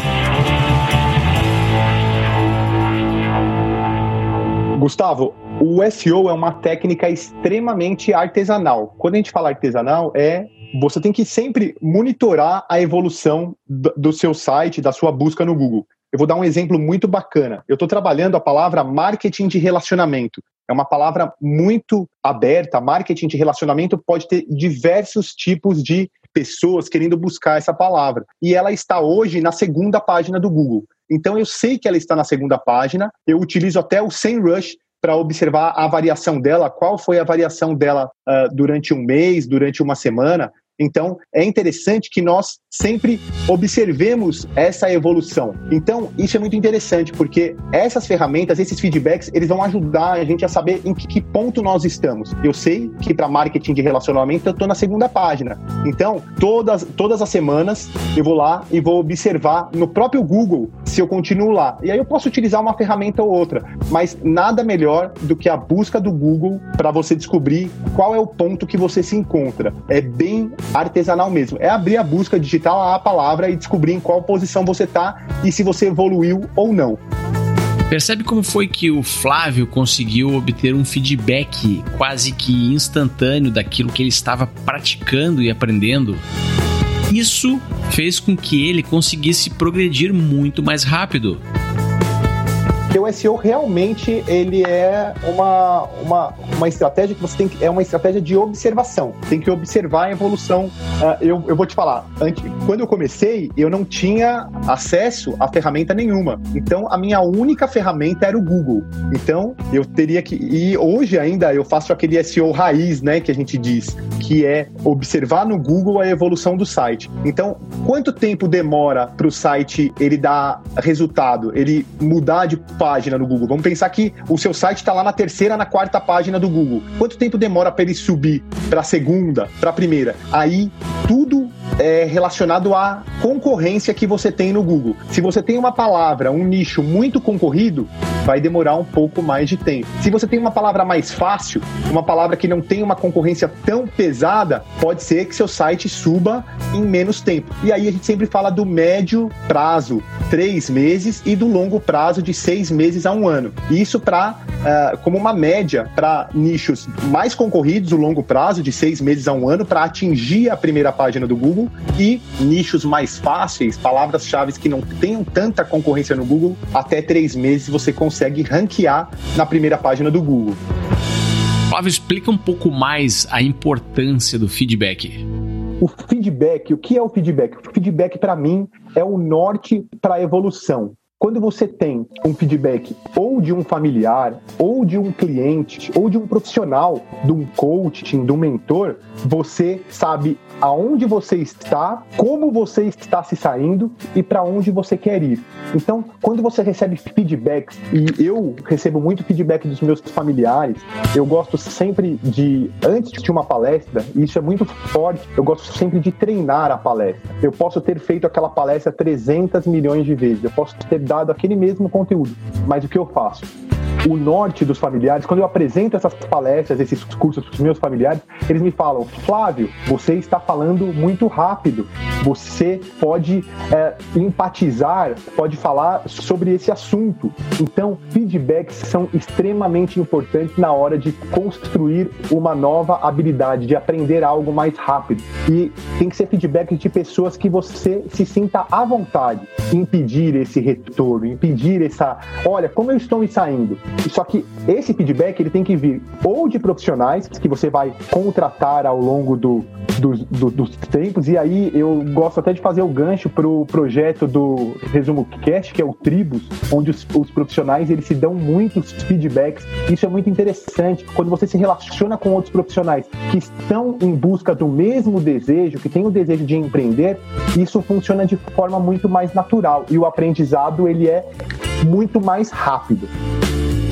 Gustavo, 4.79 5.33
o 5.59 5.79
SEO 5.91 6.27
é 6.27 6.33
uma 6.33 6.53
técnica 6.53 7.07
extremamente 7.07 8.13
artesanal. 8.13 8.95
Quando 8.97 9.13
a 9.13 9.17
gente 9.17 9.29
fala 9.29 9.49
artesanal, 9.49 10.11
é 10.15 10.47
você 10.79 10.99
tem 10.99 11.11
que 11.11 11.23
sempre 11.23 11.75
monitorar 11.81 12.65
a 12.69 12.81
evolução 12.81 13.55
do 13.67 14.11
seu 14.11 14.33
site, 14.33 14.81
da 14.81 14.91
sua 14.91 15.11
busca 15.11 15.45
no 15.45 15.53
Google. 15.53 15.85
Eu 16.11 16.17
vou 16.17 16.27
dar 16.27 16.35
um 16.35 16.43
exemplo 16.43 16.77
muito 16.77 17.07
bacana. 17.07 17.63
Eu 17.67 17.75
estou 17.75 17.87
trabalhando 17.87 18.35
a 18.35 18.41
palavra 18.41 18.83
marketing 18.83 19.47
de 19.47 19.57
relacionamento. 19.57 20.41
É 20.69 20.73
uma 20.73 20.85
palavra 20.85 21.33
muito 21.41 22.07
aberta. 22.23 22.81
Marketing 22.81 23.27
de 23.27 23.37
relacionamento 23.37 23.97
pode 23.97 24.27
ter 24.27 24.45
diversos 24.49 25.33
tipos 25.33 25.81
de 25.81 26.09
pessoas 26.33 26.89
querendo 26.89 27.17
buscar 27.17 27.57
essa 27.57 27.73
palavra. 27.73 28.25
E 28.41 28.55
ela 28.55 28.71
está 28.71 28.99
hoje 28.99 29.41
na 29.41 29.51
segunda 29.51 29.99
página 29.99 30.39
do 30.39 30.49
Google. 30.49 30.85
Então 31.09 31.37
eu 31.37 31.45
sei 31.45 31.77
que 31.77 31.87
ela 31.87 31.97
está 31.97 32.15
na 32.15 32.23
segunda 32.23 32.57
página. 32.57 33.11
Eu 33.27 33.39
utilizo 33.39 33.79
até 33.79 34.01
o 34.01 34.09
SEMrush 34.09 34.77
para 35.01 35.15
observar 35.15 35.73
a 35.75 35.87
variação 35.87 36.39
dela, 36.39 36.69
qual 36.69 36.97
foi 36.97 37.19
a 37.19 37.23
variação 37.23 37.73
dela 37.73 38.09
uh, 38.29 38.55
durante 38.55 38.93
um 38.93 39.03
mês, 39.03 39.47
durante 39.47 39.81
uma 39.81 39.95
semana. 39.95 40.51
Então, 40.79 41.17
é 41.33 41.43
interessante 41.43 42.09
que 42.09 42.21
nós 42.21 42.59
sempre 42.69 43.19
observemos 43.47 44.47
essa 44.55 44.91
evolução. 44.91 45.53
Então, 45.71 46.09
isso 46.17 46.37
é 46.37 46.39
muito 46.39 46.55
interessante, 46.55 47.11
porque 47.11 47.55
essas 47.71 48.07
ferramentas, 48.07 48.59
esses 48.59 48.79
feedbacks, 48.79 49.29
eles 49.33 49.49
vão 49.49 49.61
ajudar 49.61 50.13
a 50.13 50.23
gente 50.23 50.43
a 50.45 50.47
saber 50.47 50.81
em 50.85 50.93
que, 50.93 51.21
ponto 51.21 51.61
nós 51.61 51.85
estamos. 51.85 52.33
Eu 52.43 52.53
sei 52.53 52.89
que 53.01 53.13
para 53.13 53.27
marketing 53.27 53.73
de 53.73 53.81
relacionamento 53.81 54.47
eu 54.47 54.53
estou 54.53 54.67
na 54.67 54.75
segunda 54.75 55.07
página. 55.07 55.59
Então, 55.85 56.23
todas, 56.39 56.87
todas 56.95 57.21
as 57.21 57.29
semanas 57.29 57.89
eu 58.15 58.23
vou 58.23 58.33
lá 58.33 58.63
e 58.71 58.79
vou 58.79 58.99
observar 58.99 59.69
no 59.73 59.87
próprio 59.87 60.23
Google 60.23 60.69
se 60.85 61.01
eu 61.01 61.07
continuo 61.07 61.51
lá. 61.51 61.77
E 61.83 61.91
aí 61.91 61.97
eu 61.97 62.05
posso 62.05 62.27
utilizar 62.27 62.61
uma 62.61 62.73
ferramenta 62.73 63.21
ou 63.21 63.29
outra, 63.29 63.63
mas 63.89 64.17
nada 64.23 64.63
melhor 64.63 65.13
do 65.21 65.35
que 65.35 65.49
a 65.49 65.57
busca 65.57 65.99
do 65.99 66.11
Google 66.11 66.59
para 66.75 66.91
você 66.91 67.15
descobrir 67.15 67.69
qual 67.95 68.15
é 68.15 68.19
o 68.19 68.27
ponto 68.27 68.65
que 68.65 68.77
você 68.77 69.03
se 69.03 69.15
encontra. 69.15 69.73
É 69.87 70.01
bem 70.01 70.51
artesanal 70.73 71.29
mesmo. 71.29 71.57
É 71.59 71.69
abrir 71.69 71.97
a 71.97 72.03
busca, 72.03 72.39
digitar 72.39 72.75
lá 72.75 72.95
a 72.95 72.99
palavra 72.99 73.49
e 73.49 73.55
descobrir 73.55 73.93
em 73.93 73.99
qual 73.99 74.21
posição 74.21 74.65
você 74.65 74.83
está 74.83 75.25
e 75.43 75.51
se 75.51 75.63
você 75.63 75.87
evoluiu 75.87 76.49
ou 76.55 76.73
não. 76.73 76.97
Percebe 77.89 78.23
como 78.23 78.41
foi 78.41 78.67
que 78.67 78.89
o 78.89 79.03
Flávio 79.03 79.67
conseguiu 79.67 80.33
obter 80.35 80.73
um 80.73 80.85
feedback 80.85 81.83
quase 81.97 82.31
que 82.31 82.73
instantâneo 82.73 83.51
daquilo 83.51 83.91
que 83.91 84.01
ele 84.01 84.07
estava 84.07 84.47
praticando 84.47 85.41
e 85.41 85.51
aprendendo? 85.51 86.17
Isso 87.11 87.59
fez 87.89 88.17
com 88.17 88.37
que 88.37 88.65
ele 88.69 88.81
conseguisse 88.81 89.49
progredir 89.49 90.13
muito 90.13 90.63
mais 90.63 90.85
rápido. 90.85 91.37
Porque 92.91 92.99
o 92.99 93.13
SEO 93.13 93.35
realmente 93.37 94.21
ele 94.27 94.65
é 94.65 95.13
uma, 95.23 95.83
uma, 96.03 96.33
uma 96.57 96.67
estratégia 96.67 97.15
que 97.15 97.21
você 97.21 97.37
tem 97.37 97.47
que, 97.47 97.63
é 97.63 97.69
uma 97.69 97.81
estratégia 97.81 98.19
de 98.19 98.35
observação. 98.35 99.13
Tem 99.29 99.39
que 99.39 99.49
observar 99.49 100.07
a 100.07 100.11
evolução. 100.11 100.65
Uh, 100.65 101.15
eu, 101.21 101.41
eu 101.47 101.55
vou 101.55 101.65
te 101.65 101.73
falar, 101.73 102.05
antes, 102.19 102.43
quando 102.65 102.81
eu 102.81 102.87
comecei, 102.87 103.49
eu 103.55 103.69
não 103.69 103.85
tinha 103.85 104.49
acesso 104.67 105.33
a 105.39 105.47
ferramenta 105.47 105.93
nenhuma. 105.93 106.41
Então 106.53 106.85
a 106.91 106.97
minha 106.97 107.21
única 107.21 107.65
ferramenta 107.65 108.25
era 108.25 108.37
o 108.37 108.41
Google. 108.41 108.83
Então 109.15 109.55
eu 109.71 109.85
teria 109.85 110.21
que. 110.21 110.35
E 110.35 110.77
hoje 110.77 111.17
ainda 111.17 111.53
eu 111.53 111.63
faço 111.63 111.93
aquele 111.93 112.21
SEO 112.21 112.51
raiz, 112.51 113.01
né? 113.01 113.21
Que 113.21 113.31
a 113.31 113.33
gente 113.33 113.57
diz, 113.57 113.95
que 114.19 114.45
é 114.45 114.67
observar 114.83 115.45
no 115.45 115.57
Google 115.57 116.01
a 116.01 116.07
evolução 116.09 116.57
do 116.57 116.65
site. 116.65 117.09
Então, 117.23 117.55
quanto 117.85 118.11
tempo 118.11 118.49
demora 118.49 119.07
para 119.07 119.27
o 119.27 119.31
site 119.31 119.93
ele 119.97 120.17
dar 120.17 120.61
resultado, 120.75 121.57
ele 121.57 121.85
mudar 122.01 122.47
de 122.47 122.57
página 122.81 123.15
no 123.15 123.27
Google. 123.27 123.47
Vamos 123.47 123.61
pensar 123.61 123.87
que 123.91 124.11
o 124.27 124.39
seu 124.39 124.55
site 124.55 124.77
está 124.77 124.91
lá 124.91 125.03
na 125.03 125.13
terceira, 125.13 125.55
na 125.55 125.67
quarta 125.67 126.01
página 126.01 126.39
do 126.39 126.49
Google. 126.49 126.81
Quanto 126.97 127.15
tempo 127.15 127.37
demora 127.37 127.71
para 127.71 127.83
ele 127.83 127.93
subir 127.93 128.43
para 128.71 128.81
a 128.81 128.83
segunda, 128.83 129.47
para 129.59 129.69
a 129.69 129.73
primeira? 129.73 130.15
Aí 130.31 130.71
tudo 131.07 131.40
é 131.81 132.05
relacionado 132.05 132.75
à 132.75 133.03
concorrência 133.21 133.93
que 133.93 134.05
você 134.05 134.31
tem 134.31 134.53
no 134.53 134.61
Google. 134.61 134.95
Se 135.09 135.19
você 135.19 135.41
tem 135.41 135.57
uma 135.57 135.71
palavra, 135.71 136.31
um 136.31 136.43
nicho 136.43 136.83
muito 136.83 137.19
concorrido, 137.19 137.89
vai 138.23 138.39
demorar 138.39 138.75
um 138.75 138.83
pouco 138.83 139.21
mais 139.21 139.49
de 139.49 139.57
tempo. 139.57 139.87
Se 140.01 140.09
você 140.11 140.27
tem 140.27 140.37
uma 140.37 140.51
palavra 140.51 140.85
mais 140.85 141.11
fácil, 141.11 141.61
uma 141.89 142.03
palavra 142.03 142.37
que 142.37 142.47
não 142.47 142.61
tem 142.61 142.83
uma 142.83 142.95
concorrência 142.95 143.51
tão 143.65 143.87
pesada, 143.87 144.63
pode 144.79 145.01
ser 145.01 145.25
que 145.25 145.35
seu 145.35 145.47
site 145.47 145.89
suba 145.89 146.45
em 146.73 146.81
menos 146.81 147.19
tempo. 147.19 147.53
E 147.63 147.71
aí 147.71 147.87
a 147.87 147.91
gente 147.91 148.05
sempre 148.05 148.27
fala 148.27 148.49
do 148.49 148.65
médio 148.65 149.29
prazo, 149.47 150.03
três 150.29 150.69
meses, 150.69 151.21
e 151.25 151.35
do 151.35 151.47
longo 151.47 151.79
prazo 151.79 152.21
de 152.21 152.33
seis 152.33 152.69
meses 152.69 153.05
a 153.05 153.11
um 153.11 153.27
ano. 153.27 153.51
Isso 153.69 153.99
para 153.99 154.31
uh, 154.31 154.35
ah, 154.65 154.97
como 155.01 155.17
uma 155.17 155.33
média 155.33 155.89
para 155.95 156.29
nichos 156.33 156.87
mais 157.05 157.33
concorridos, 157.33 157.91
o 157.91 157.97
longo 157.97 158.21
prazo 158.21 158.61
de 158.61 158.71
seis 158.71 159.01
meses 159.01 159.27
a 159.27 159.33
um 159.33 159.49
ano, 159.49 159.65
para 159.65 159.83
atingir 159.83 160.49
a 160.49 160.57
primeira 160.57 160.91
página 160.91 161.25
do 161.25 161.35
Google 161.35 161.70
e 161.99 162.21
nichos 162.39 162.85
mais 162.85 163.17
fáceis, 163.17 163.77
palavras-chave 163.77 164.53
que 164.53 164.69
não 164.69 164.81
tenham 164.81 165.23
tanta 165.23 165.63
concorrência 165.63 166.15
no 166.15 166.25
Google, 166.25 166.57
até 166.73 167.01
três 167.01 167.35
meses 167.35 167.69
você 167.69 167.91
consegue 167.91 168.41
ranquear 168.41 169.09
na 169.35 169.45
primeira 169.45 169.77
página 169.77 170.09
do 170.09 170.21
Google. 170.21 170.55
Flávio, 171.69 171.89
explica 171.89 172.29
um 172.29 172.37
pouco 172.37 172.69
mais 172.69 173.27
a 173.31 173.41
importância 173.41 174.37
do 174.37 174.47
feedback. 174.47 175.25
O 175.79 175.87
feedback, 175.87 176.73
o 176.73 176.77
que 176.77 176.97
é 176.97 177.01
o 177.01 177.09
feedback? 177.09 177.57
O 177.57 177.73
feedback, 177.73 178.19
para 178.19 178.35
mim, 178.35 178.67
é 178.93 179.03
o 179.03 179.17
norte 179.17 179.83
para 180.01 180.15
a 180.15 180.21
evolução. 180.21 180.93
Quando 181.21 181.39
você 181.39 181.67
tem 181.67 182.07
um 182.25 182.33
feedback 182.33 182.97
ou 183.15 183.39
de 183.39 183.53
um 183.53 183.63
familiar, 183.63 184.41
ou 184.57 184.83
de 184.83 184.97
um 184.97 185.11
cliente, 185.11 185.91
ou 185.95 186.09
de 186.09 186.17
um 186.17 186.25
profissional, 186.25 186.99
de 187.23 187.31
um 187.31 187.45
coaching, 187.55 188.25
de 188.25 188.31
um 188.31 188.37
mentor, 188.37 188.95
você 189.23 189.79
sabe 189.87 190.35
aonde 190.59 191.05
você 191.05 191.35
está, 191.35 192.01
como 192.17 192.51
você 192.51 192.85
está 192.85 193.21
se 193.21 193.35
saindo 193.35 193.91
e 194.15 194.23
para 194.23 194.43
onde 194.43 194.71
você 194.71 194.97
quer 194.97 195.21
ir. 195.21 195.39
Então, 195.75 196.03
quando 196.23 196.41
você 196.41 196.63
recebe 196.63 196.95
feedbacks, 196.95 197.79
e 197.93 198.25
eu 198.25 198.55
recebo 198.65 198.99
muito 198.99 199.23
feedback 199.23 199.67
dos 199.67 199.79
meus 199.79 200.01
familiares, 200.01 200.81
eu 201.15 201.25
gosto 201.25 201.55
sempre 201.55 202.19
de, 202.23 202.71
antes 202.83 203.21
de 203.21 203.29
uma 203.29 203.43
palestra, 203.43 204.03
e 204.15 204.23
isso 204.23 204.39
é 204.39 204.41
muito 204.41 204.65
forte, 204.65 205.27
eu 205.37 205.43
gosto 205.43 205.71
sempre 205.77 205.99
de 205.99 206.11
treinar 206.11 206.71
a 206.71 206.77
palestra. 206.77 207.29
Eu 207.43 207.51
posso 207.51 207.79
ter 207.79 207.99
feito 207.99 208.25
aquela 208.25 208.49
palestra 208.49 208.91
300 208.91 209.67
milhões 209.67 210.03
de 210.03 210.15
vezes, 210.15 210.43
eu 210.43 210.51
posso 210.51 210.75
ter 210.89 210.99
dado 211.11 211.29
aquele 211.29 211.57
mesmo 211.57 211.89
conteúdo. 211.89 212.31
Mas 212.65 212.85
o 212.85 212.87
que 212.87 212.97
eu 212.97 213.05
faço? 213.05 213.43
O 214.07 214.17
norte 214.17 214.65
dos 214.65 214.77
familiares, 214.77 215.25
quando 215.25 215.41
eu 215.41 215.45
apresento 215.45 215.95
essas 215.95 216.13
palestras, 216.13 216.79
esses 216.79 217.03
cursos 217.03 217.43
para 217.43 217.53
os 217.53 217.59
meus 217.59 217.77
familiares, 217.77 218.21
eles 218.49 218.61
me 218.61 218.71
falam: 218.71 219.05
Flávio, 219.05 219.69
você 219.87 220.15
está 220.15 220.39
falando 220.39 220.87
muito 220.87 221.27
rápido, 221.27 221.87
você 222.23 222.79
pode 222.99 223.43
é, 223.71 223.95
empatizar, 224.15 225.15
pode 225.35 225.57
falar 225.57 226.03
sobre 226.07 226.53
esse 226.53 226.71
assunto. 226.71 227.31
Então, 227.59 227.97
feedbacks 228.09 228.75
são 228.75 229.07
extremamente 229.13 229.99
importantes 229.99 230.57
na 230.57 230.71
hora 230.71 230.97
de 230.97 231.11
construir 231.11 232.09
uma 232.31 232.55
nova 232.55 232.99
habilidade, 233.01 233.67
de 233.67 233.75
aprender 233.75 234.23
algo 234.23 234.51
mais 234.51 234.77
rápido. 234.77 235.23
E 235.49 235.71
tem 235.99 236.09
que 236.09 236.15
ser 236.15 236.27
feedback 236.27 236.75
de 236.75 236.89
pessoas 236.89 237.37
que 237.37 237.49
você 237.49 238.03
se 238.09 238.25
sinta 238.25 238.65
à 238.71 238.83
vontade 238.83 239.47
em 239.73 239.85
pedir 239.85 240.35
esse 240.35 240.59
retorno, 240.59 241.25
em 241.25 241.37
pedir 241.37 241.81
essa, 241.81 242.17
olha, 242.45 242.67
como 242.67 242.91
eu 242.91 242.97
estou 242.97 243.19
me 243.19 243.27
saindo. 243.27 243.77
Só 244.09 244.23
que 244.23 244.45
esse 244.67 244.93
feedback 244.93 245.39
ele 245.39 245.49
tem 245.49 245.63
que 245.63 245.75
vir 245.75 246.01
ou 246.23 246.47
de 246.47 246.59
profissionais 246.59 247.27
que 247.27 247.47
você 247.47 247.69
vai 247.69 247.93
contratar 248.11 248.85
ao 248.85 248.99
longo 248.99 249.37
do, 249.37 249.63
do, 249.99 250.17
do, 250.25 250.51
dos 250.51 250.75
tempos, 250.75 251.27
e 251.27 251.37
aí 251.37 251.71
eu 251.73 252.03
gosto 252.13 252.39
até 252.39 252.53
de 252.53 252.61
fazer 252.61 252.81
o 252.81 252.87
gancho 252.87 253.29
para 253.29 253.47
o 253.47 253.65
projeto 253.65 254.27
do 254.27 254.75
Resumo 254.91 255.25
Cast, 255.41 255.73
que 255.73 255.81
é 255.81 255.85
o 255.85 255.93
Tribus, 255.93 256.47
onde 256.71 256.91
os, 256.91 257.07
os 257.13 257.31
profissionais 257.31 257.89
eles 257.89 258.05
se 258.05 258.15
dão 258.15 258.33
muitos 258.33 258.91
feedbacks. 258.91 259.65
Isso 259.89 260.05
é 260.05 260.09
muito 260.09 260.29
interessante 260.29 261.05
quando 261.13 261.29
você 261.29 261.47
se 261.47 261.57
relaciona 261.57 262.17
com 262.17 262.31
outros 262.31 262.51
profissionais 262.51 263.05
que 263.31 263.37
estão 263.37 263.97
em 264.01 264.15
busca 264.15 264.53
do 264.53 264.67
mesmo 264.67 265.19
desejo, 265.19 265.79
que 265.79 265.89
têm 265.89 266.05
o 266.05 266.11
desejo 266.11 266.45
de 266.45 266.55
empreender, 266.55 267.17
isso 267.57 267.81
funciona 267.81 268.25
de 268.25 268.35
forma 268.35 268.79
muito 268.79 269.07
mais 269.07 269.33
natural 269.33 269.85
e 269.89 269.97
o 269.97 270.05
aprendizado 270.05 270.87
ele 270.87 271.07
é 271.07 271.25
muito 271.85 272.21
mais 272.21 272.51
rápido. 272.51 273.07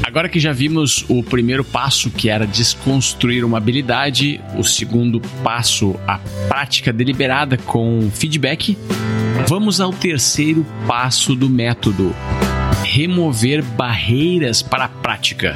Agora 0.09 0.27
que 0.27 0.39
já 0.39 0.51
vimos 0.51 1.05
o 1.07 1.21
primeiro 1.21 1.63
passo, 1.63 2.09
que 2.09 2.29
era 2.29 2.47
desconstruir 2.47 3.45
uma 3.45 3.59
habilidade, 3.59 4.41
o 4.57 4.63
segundo 4.63 5.21
passo, 5.43 5.95
a 6.07 6.17
prática 6.47 6.91
deliberada 6.91 7.57
com 7.57 8.09
feedback, 8.09 8.75
vamos 9.47 9.79
ao 9.79 9.93
terceiro 9.93 10.65
passo 10.87 11.35
do 11.35 11.47
método: 11.47 12.15
remover 12.83 13.61
barreiras 13.61 14.63
para 14.63 14.85
a 14.85 14.89
prática. 14.89 15.55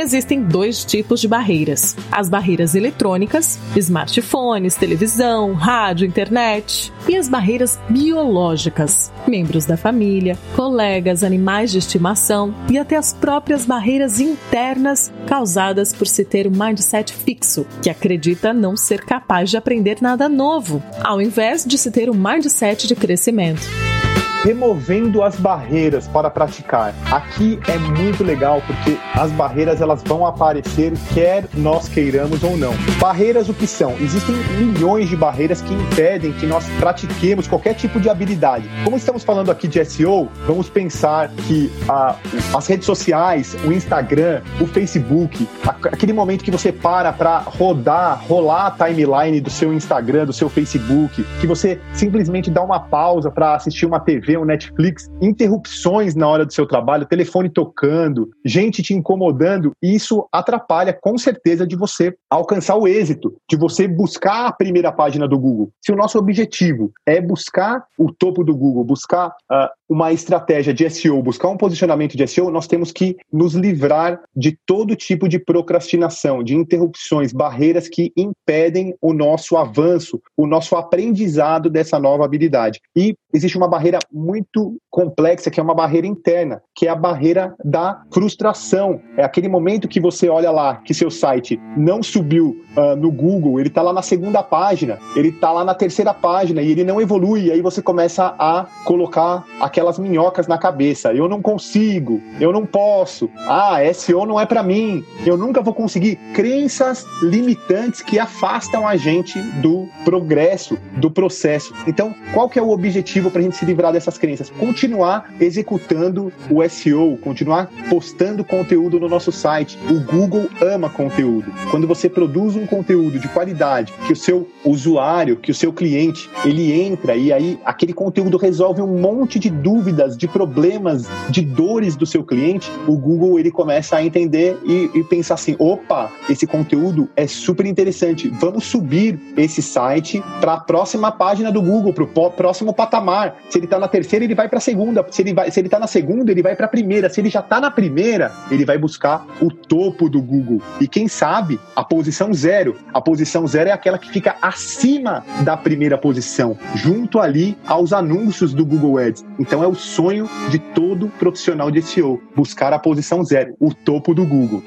Existem 0.00 0.42
dois 0.42 0.82
tipos 0.82 1.20
de 1.20 1.28
barreiras: 1.28 1.94
as 2.10 2.26
barreiras 2.26 2.74
eletrônicas, 2.74 3.58
smartphones, 3.76 4.74
televisão, 4.74 5.52
rádio, 5.52 6.06
internet, 6.06 6.90
e 7.06 7.14
as 7.14 7.28
barreiras 7.28 7.78
biológicas, 7.90 9.12
membros 9.28 9.66
da 9.66 9.76
família, 9.76 10.38
colegas, 10.56 11.22
animais 11.22 11.70
de 11.70 11.76
estimação 11.76 12.54
e 12.70 12.78
até 12.78 12.96
as 12.96 13.12
próprias 13.12 13.66
barreiras 13.66 14.20
internas 14.20 15.12
causadas 15.26 15.92
por 15.92 16.06
se 16.06 16.24
ter 16.24 16.46
um 16.46 16.50
mindset 16.50 17.12
fixo, 17.12 17.66
que 17.82 17.90
acredita 17.90 18.54
não 18.54 18.78
ser 18.78 19.04
capaz 19.04 19.50
de 19.50 19.58
aprender 19.58 19.98
nada 20.00 20.30
novo, 20.30 20.82
ao 21.04 21.20
invés 21.20 21.62
de 21.62 21.76
se 21.76 21.90
ter 21.90 22.08
um 22.08 22.14
mindset 22.14 22.86
de 22.86 22.96
crescimento 22.96 23.89
removendo 24.42 25.22
as 25.22 25.36
barreiras 25.36 26.08
para 26.08 26.30
praticar. 26.30 26.94
Aqui 27.10 27.58
é 27.68 27.78
muito 27.78 28.24
legal 28.24 28.62
porque 28.66 28.96
as 29.14 29.30
barreiras 29.32 29.80
elas 29.80 30.02
vão 30.02 30.26
aparecer 30.26 30.92
quer 31.12 31.44
nós 31.54 31.88
queiramos 31.88 32.42
ou 32.42 32.56
não. 32.56 32.72
Barreiras 32.98 33.48
o 33.48 33.54
que 33.54 33.66
são? 33.66 33.92
Existem 34.00 34.34
milhões 34.58 35.08
de 35.08 35.16
barreiras 35.16 35.60
que 35.60 35.74
impedem 35.74 36.32
que 36.32 36.46
nós 36.46 36.66
pratiquemos 36.78 37.46
qualquer 37.46 37.74
tipo 37.74 38.00
de 38.00 38.08
habilidade. 38.08 38.68
Como 38.84 38.96
estamos 38.96 39.22
falando 39.22 39.50
aqui 39.50 39.68
de 39.68 39.84
SEO, 39.84 40.28
vamos 40.46 40.68
pensar 40.68 41.28
que 41.46 41.70
a, 41.88 42.16
as 42.54 42.66
redes 42.66 42.86
sociais, 42.86 43.56
o 43.64 43.72
Instagram, 43.72 44.40
o 44.60 44.66
Facebook, 44.66 45.46
aquele 45.64 46.12
momento 46.12 46.44
que 46.44 46.50
você 46.50 46.72
para 46.72 47.12
para 47.12 47.38
rodar, 47.38 48.22
rolar 48.26 48.66
a 48.66 48.86
timeline 48.86 49.40
do 49.40 49.50
seu 49.50 49.72
Instagram, 49.72 50.26
do 50.26 50.32
seu 50.32 50.48
Facebook, 50.48 51.24
que 51.40 51.46
você 51.46 51.78
simplesmente 51.92 52.50
dá 52.50 52.62
uma 52.62 52.80
pausa 52.80 53.30
para 53.30 53.54
assistir 53.54 53.84
uma 53.84 54.00
TV 54.00 54.29
TV, 54.30 54.38
um 54.38 54.44
Netflix, 54.44 55.10
interrupções 55.20 56.14
na 56.14 56.28
hora 56.28 56.46
do 56.46 56.52
seu 56.52 56.66
trabalho, 56.66 57.06
telefone 57.06 57.48
tocando, 57.48 58.30
gente 58.44 58.82
te 58.82 58.94
incomodando, 58.94 59.72
e 59.82 59.94
isso 59.94 60.28
atrapalha 60.32 60.92
com 60.92 61.18
certeza 61.18 61.66
de 61.66 61.76
você 61.76 62.14
alcançar 62.28 62.76
o 62.76 62.86
êxito, 62.86 63.34
de 63.48 63.56
você 63.56 63.88
buscar 63.88 64.46
a 64.46 64.52
primeira 64.52 64.92
página 64.92 65.26
do 65.26 65.38
Google. 65.38 65.70
Se 65.80 65.92
o 65.92 65.96
nosso 65.96 66.18
objetivo 66.18 66.92
é 67.04 67.20
buscar 67.20 67.84
o 67.98 68.12
topo 68.12 68.44
do 68.44 68.54
Google, 68.54 68.84
buscar 68.84 69.28
uh, 69.28 69.68
uma 69.88 70.12
estratégia 70.12 70.72
de 70.72 70.88
SEO, 70.88 71.20
buscar 71.20 71.48
um 71.48 71.56
posicionamento 71.56 72.16
de 72.16 72.26
SEO, 72.26 72.50
nós 72.50 72.68
temos 72.68 72.92
que 72.92 73.16
nos 73.32 73.54
livrar 73.54 74.20
de 74.36 74.56
todo 74.64 74.94
tipo 74.94 75.28
de 75.28 75.38
procrastinação, 75.38 76.44
de 76.44 76.54
interrupções, 76.54 77.32
barreiras 77.32 77.88
que 77.88 78.12
impedem 78.16 78.94
o 79.00 79.12
nosso 79.12 79.56
avanço, 79.56 80.20
o 80.36 80.46
nosso 80.46 80.76
aprendizado 80.76 81.68
dessa 81.68 81.98
nova 81.98 82.24
habilidade. 82.24 82.80
E 82.94 83.16
existe 83.34 83.56
uma 83.56 83.68
barreira 83.68 83.98
muito 84.20 84.76
complexa, 84.90 85.50
que 85.50 85.58
é 85.58 85.62
uma 85.62 85.74
barreira 85.74 86.06
interna, 86.06 86.62
que 86.74 86.86
é 86.86 86.90
a 86.90 86.96
barreira 86.96 87.54
da 87.64 88.02
frustração. 88.12 89.00
É 89.16 89.24
aquele 89.24 89.48
momento 89.48 89.88
que 89.88 90.00
você 90.00 90.28
olha 90.28 90.50
lá 90.50 90.76
que 90.76 90.92
seu 90.92 91.10
site 91.10 91.60
não 91.76 92.02
subiu 92.02 92.56
uh, 92.76 92.96
no 92.96 93.10
Google, 93.10 93.58
ele 93.58 93.68
está 93.68 93.82
lá 93.82 93.92
na 93.92 94.02
segunda 94.02 94.42
página, 94.42 94.98
ele 95.16 95.28
está 95.28 95.52
lá 95.52 95.64
na 95.64 95.74
terceira 95.74 96.12
página 96.12 96.60
e 96.60 96.70
ele 96.70 96.84
não 96.84 97.00
evolui, 97.00 97.46
e 97.46 97.52
aí 97.52 97.60
você 97.60 97.80
começa 97.80 98.34
a 98.38 98.66
colocar 98.84 99.44
aquelas 99.60 99.98
minhocas 99.98 100.46
na 100.46 100.58
cabeça. 100.58 101.12
Eu 101.12 101.28
não 101.28 101.40
consigo, 101.40 102.20
eu 102.40 102.52
não 102.52 102.66
posso. 102.66 103.30
Ah, 103.46 103.78
SEO 103.92 104.26
não 104.26 104.38
é 104.40 104.46
para 104.46 104.62
mim. 104.62 105.04
Eu 105.24 105.36
nunca 105.36 105.62
vou 105.62 105.74
conseguir. 105.74 106.16
Crenças 106.34 107.06
limitantes 107.22 108.02
que 108.02 108.18
afastam 108.18 108.86
a 108.86 108.96
gente 108.96 109.40
do 109.60 109.88
progresso, 110.04 110.76
do 110.96 111.10
processo. 111.10 111.72
Então, 111.86 112.14
qual 112.32 112.48
que 112.48 112.58
é 112.58 112.62
o 112.62 112.70
objetivo 112.70 113.30
para 113.30 113.40
a 113.40 113.42
gente 113.42 113.56
se 113.56 113.64
livrar 113.64 113.92
dessas 114.10 114.18
crenças? 114.18 114.50
Continuar 114.50 115.32
executando 115.40 116.32
o 116.50 116.68
SEO, 116.68 117.16
continuar 117.18 117.70
postando 117.88 118.44
conteúdo 118.44 118.98
no 118.98 119.08
nosso 119.08 119.30
site. 119.30 119.78
O 119.88 120.00
Google 120.00 120.48
ama 120.60 120.90
conteúdo. 120.90 121.52
Quando 121.70 121.86
você 121.86 122.08
produz 122.08 122.56
um 122.56 122.66
conteúdo 122.66 123.18
de 123.18 123.28
qualidade, 123.28 123.92
que 124.06 124.12
o 124.12 124.16
seu 124.16 124.48
usuário, 124.64 125.36
que 125.36 125.50
o 125.50 125.54
seu 125.54 125.72
cliente, 125.72 126.28
ele 126.44 126.72
entra 126.72 127.14
e 127.14 127.32
aí 127.32 127.58
aquele 127.64 127.92
conteúdo 127.92 128.36
resolve 128.36 128.82
um 128.82 128.98
monte 128.98 129.38
de 129.38 129.50
dúvidas, 129.50 130.16
de 130.16 130.26
problemas, 130.26 131.08
de 131.28 131.42
dores 131.42 131.94
do 131.94 132.06
seu 132.06 132.24
cliente, 132.24 132.70
o 132.86 132.96
Google 132.96 133.38
ele 133.38 133.50
começa 133.50 133.96
a 133.96 134.04
entender 134.04 134.58
e, 134.64 134.90
e 134.94 135.04
pensar 135.04 135.34
assim: 135.34 135.54
opa, 135.58 136.10
esse 136.28 136.46
conteúdo 136.46 137.08
é 137.14 137.26
super 137.26 137.66
interessante, 137.66 138.28
vamos 138.28 138.64
subir 138.64 139.18
esse 139.36 139.62
site 139.62 140.22
para 140.40 140.54
a 140.54 140.60
próxima 140.60 141.12
página 141.12 141.52
do 141.52 141.62
Google, 141.62 141.92
para 141.92 142.04
o 142.04 142.30
próximo 142.30 142.72
patamar. 142.72 143.36
Se 143.48 143.58
ele 143.58 143.66
está 143.66 143.78
na 143.78 143.88
terceira, 143.88 143.99
ele 144.12 144.34
vai 144.34 144.48
para 144.48 144.58
a 144.58 144.60
segunda. 144.60 145.04
Se 145.10 145.22
ele 145.22 145.34
vai, 145.34 145.50
se 145.50 145.60
ele 145.60 145.68
está 145.68 145.78
na 145.78 145.86
segunda, 145.86 146.30
ele 146.30 146.42
vai 146.42 146.54
para 146.56 146.66
a 146.66 146.68
primeira. 146.68 147.08
Se 147.08 147.20
ele 147.20 147.30
já 147.30 147.40
está 147.40 147.60
na 147.60 147.70
primeira, 147.70 148.32
ele 148.50 148.64
vai 148.64 148.78
buscar 148.78 149.26
o 149.40 149.50
topo 149.50 150.08
do 150.08 150.20
Google. 150.20 150.60
E 150.80 150.86
quem 150.86 151.08
sabe 151.08 151.58
a 151.74 151.84
posição 151.84 152.32
zero. 152.32 152.76
A 152.92 153.00
posição 153.00 153.46
zero 153.46 153.70
é 153.70 153.72
aquela 153.72 153.98
que 153.98 154.10
fica 154.10 154.36
acima 154.40 155.24
da 155.44 155.56
primeira 155.56 155.98
posição, 155.98 156.56
junto 156.74 157.18
ali 157.18 157.56
aos 157.66 157.92
anúncios 157.92 158.52
do 158.54 158.64
Google 158.64 158.98
Ads. 158.98 159.24
Então 159.38 159.62
é 159.62 159.66
o 159.66 159.74
sonho 159.74 160.28
de 160.48 160.58
todo 160.58 161.08
profissional 161.18 161.70
de 161.70 161.82
SEO, 161.82 162.22
buscar 162.34 162.72
a 162.72 162.78
posição 162.78 163.24
zero, 163.24 163.54
o 163.58 163.72
topo 163.72 164.14
do 164.14 164.24
Google. 164.24 164.62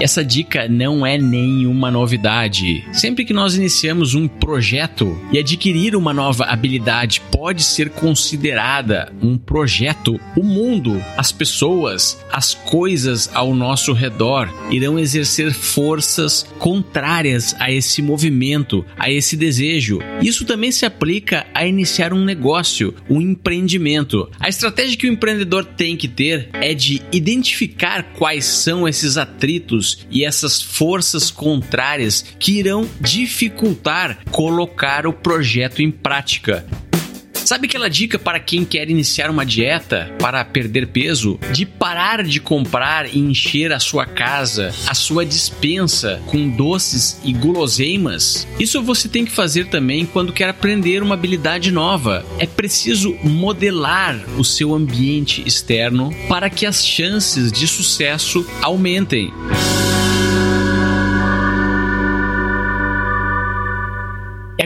Essa 0.00 0.24
dica 0.24 0.68
não 0.68 1.04
é 1.04 1.18
nenhuma 1.18 1.90
novidade. 1.90 2.84
Sempre 2.92 3.24
que 3.24 3.32
nós 3.32 3.56
iniciamos 3.56 4.14
um 4.14 4.28
projeto 4.28 5.18
e 5.32 5.38
adquirir 5.38 5.96
uma 5.96 6.14
nova 6.14 6.44
habilidade 6.44 7.20
pode 7.32 7.64
ser 7.64 7.90
considerada 7.90 9.12
um 9.20 9.36
projeto, 9.36 10.20
o 10.36 10.44
mundo, 10.44 11.02
as 11.16 11.32
pessoas, 11.32 12.24
as 12.32 12.54
coisas 12.54 13.28
ao 13.34 13.52
nosso 13.52 13.92
redor 13.92 14.48
irão 14.70 15.00
exercer 15.00 15.52
forças 15.52 16.46
contrárias 16.60 17.56
a 17.58 17.72
esse 17.72 18.00
movimento, 18.00 18.84
a 18.96 19.10
esse 19.10 19.36
desejo. 19.36 19.98
Isso 20.22 20.44
também 20.44 20.70
se 20.70 20.86
aplica 20.86 21.44
a 21.52 21.66
iniciar 21.66 22.12
um 22.12 22.24
negócio, 22.24 22.94
um 23.10 23.20
empreendimento. 23.20 24.30
A 24.38 24.48
estratégia 24.48 24.96
que 24.96 25.08
o 25.08 25.12
empreendedor 25.12 25.64
tem 25.64 25.96
que 25.96 26.06
ter 26.06 26.50
é 26.52 26.72
de 26.72 27.02
identificar 27.10 28.12
quais 28.16 28.44
são 28.44 28.86
esses 28.86 29.16
atritos 29.16 29.87
e 30.10 30.24
essas 30.24 30.60
forças 30.60 31.30
contrárias 31.30 32.24
que 32.38 32.58
irão 32.58 32.88
dificultar 33.00 34.18
colocar 34.30 35.06
o 35.06 35.12
projeto 35.12 35.80
em 35.80 35.90
prática. 35.90 36.66
Sabe 37.48 37.66
aquela 37.66 37.88
dica 37.88 38.18
para 38.18 38.38
quem 38.38 38.62
quer 38.62 38.90
iniciar 38.90 39.30
uma 39.30 39.46
dieta 39.46 40.14
para 40.20 40.44
perder 40.44 40.88
peso? 40.88 41.40
De 41.50 41.64
parar 41.64 42.22
de 42.22 42.40
comprar 42.40 43.06
e 43.06 43.18
encher 43.18 43.72
a 43.72 43.80
sua 43.80 44.04
casa, 44.04 44.70
a 44.86 44.92
sua 44.92 45.24
dispensa 45.24 46.20
com 46.26 46.46
doces 46.46 47.18
e 47.24 47.32
guloseimas? 47.32 48.46
Isso 48.60 48.82
você 48.82 49.08
tem 49.08 49.24
que 49.24 49.32
fazer 49.32 49.68
também 49.68 50.04
quando 50.04 50.30
quer 50.30 50.50
aprender 50.50 51.02
uma 51.02 51.14
habilidade 51.14 51.72
nova. 51.72 52.22
É 52.38 52.44
preciso 52.44 53.16
modelar 53.24 54.14
o 54.36 54.44
seu 54.44 54.74
ambiente 54.74 55.42
externo 55.46 56.14
para 56.28 56.50
que 56.50 56.66
as 56.66 56.86
chances 56.86 57.50
de 57.50 57.66
sucesso 57.66 58.46
aumentem. 58.60 59.32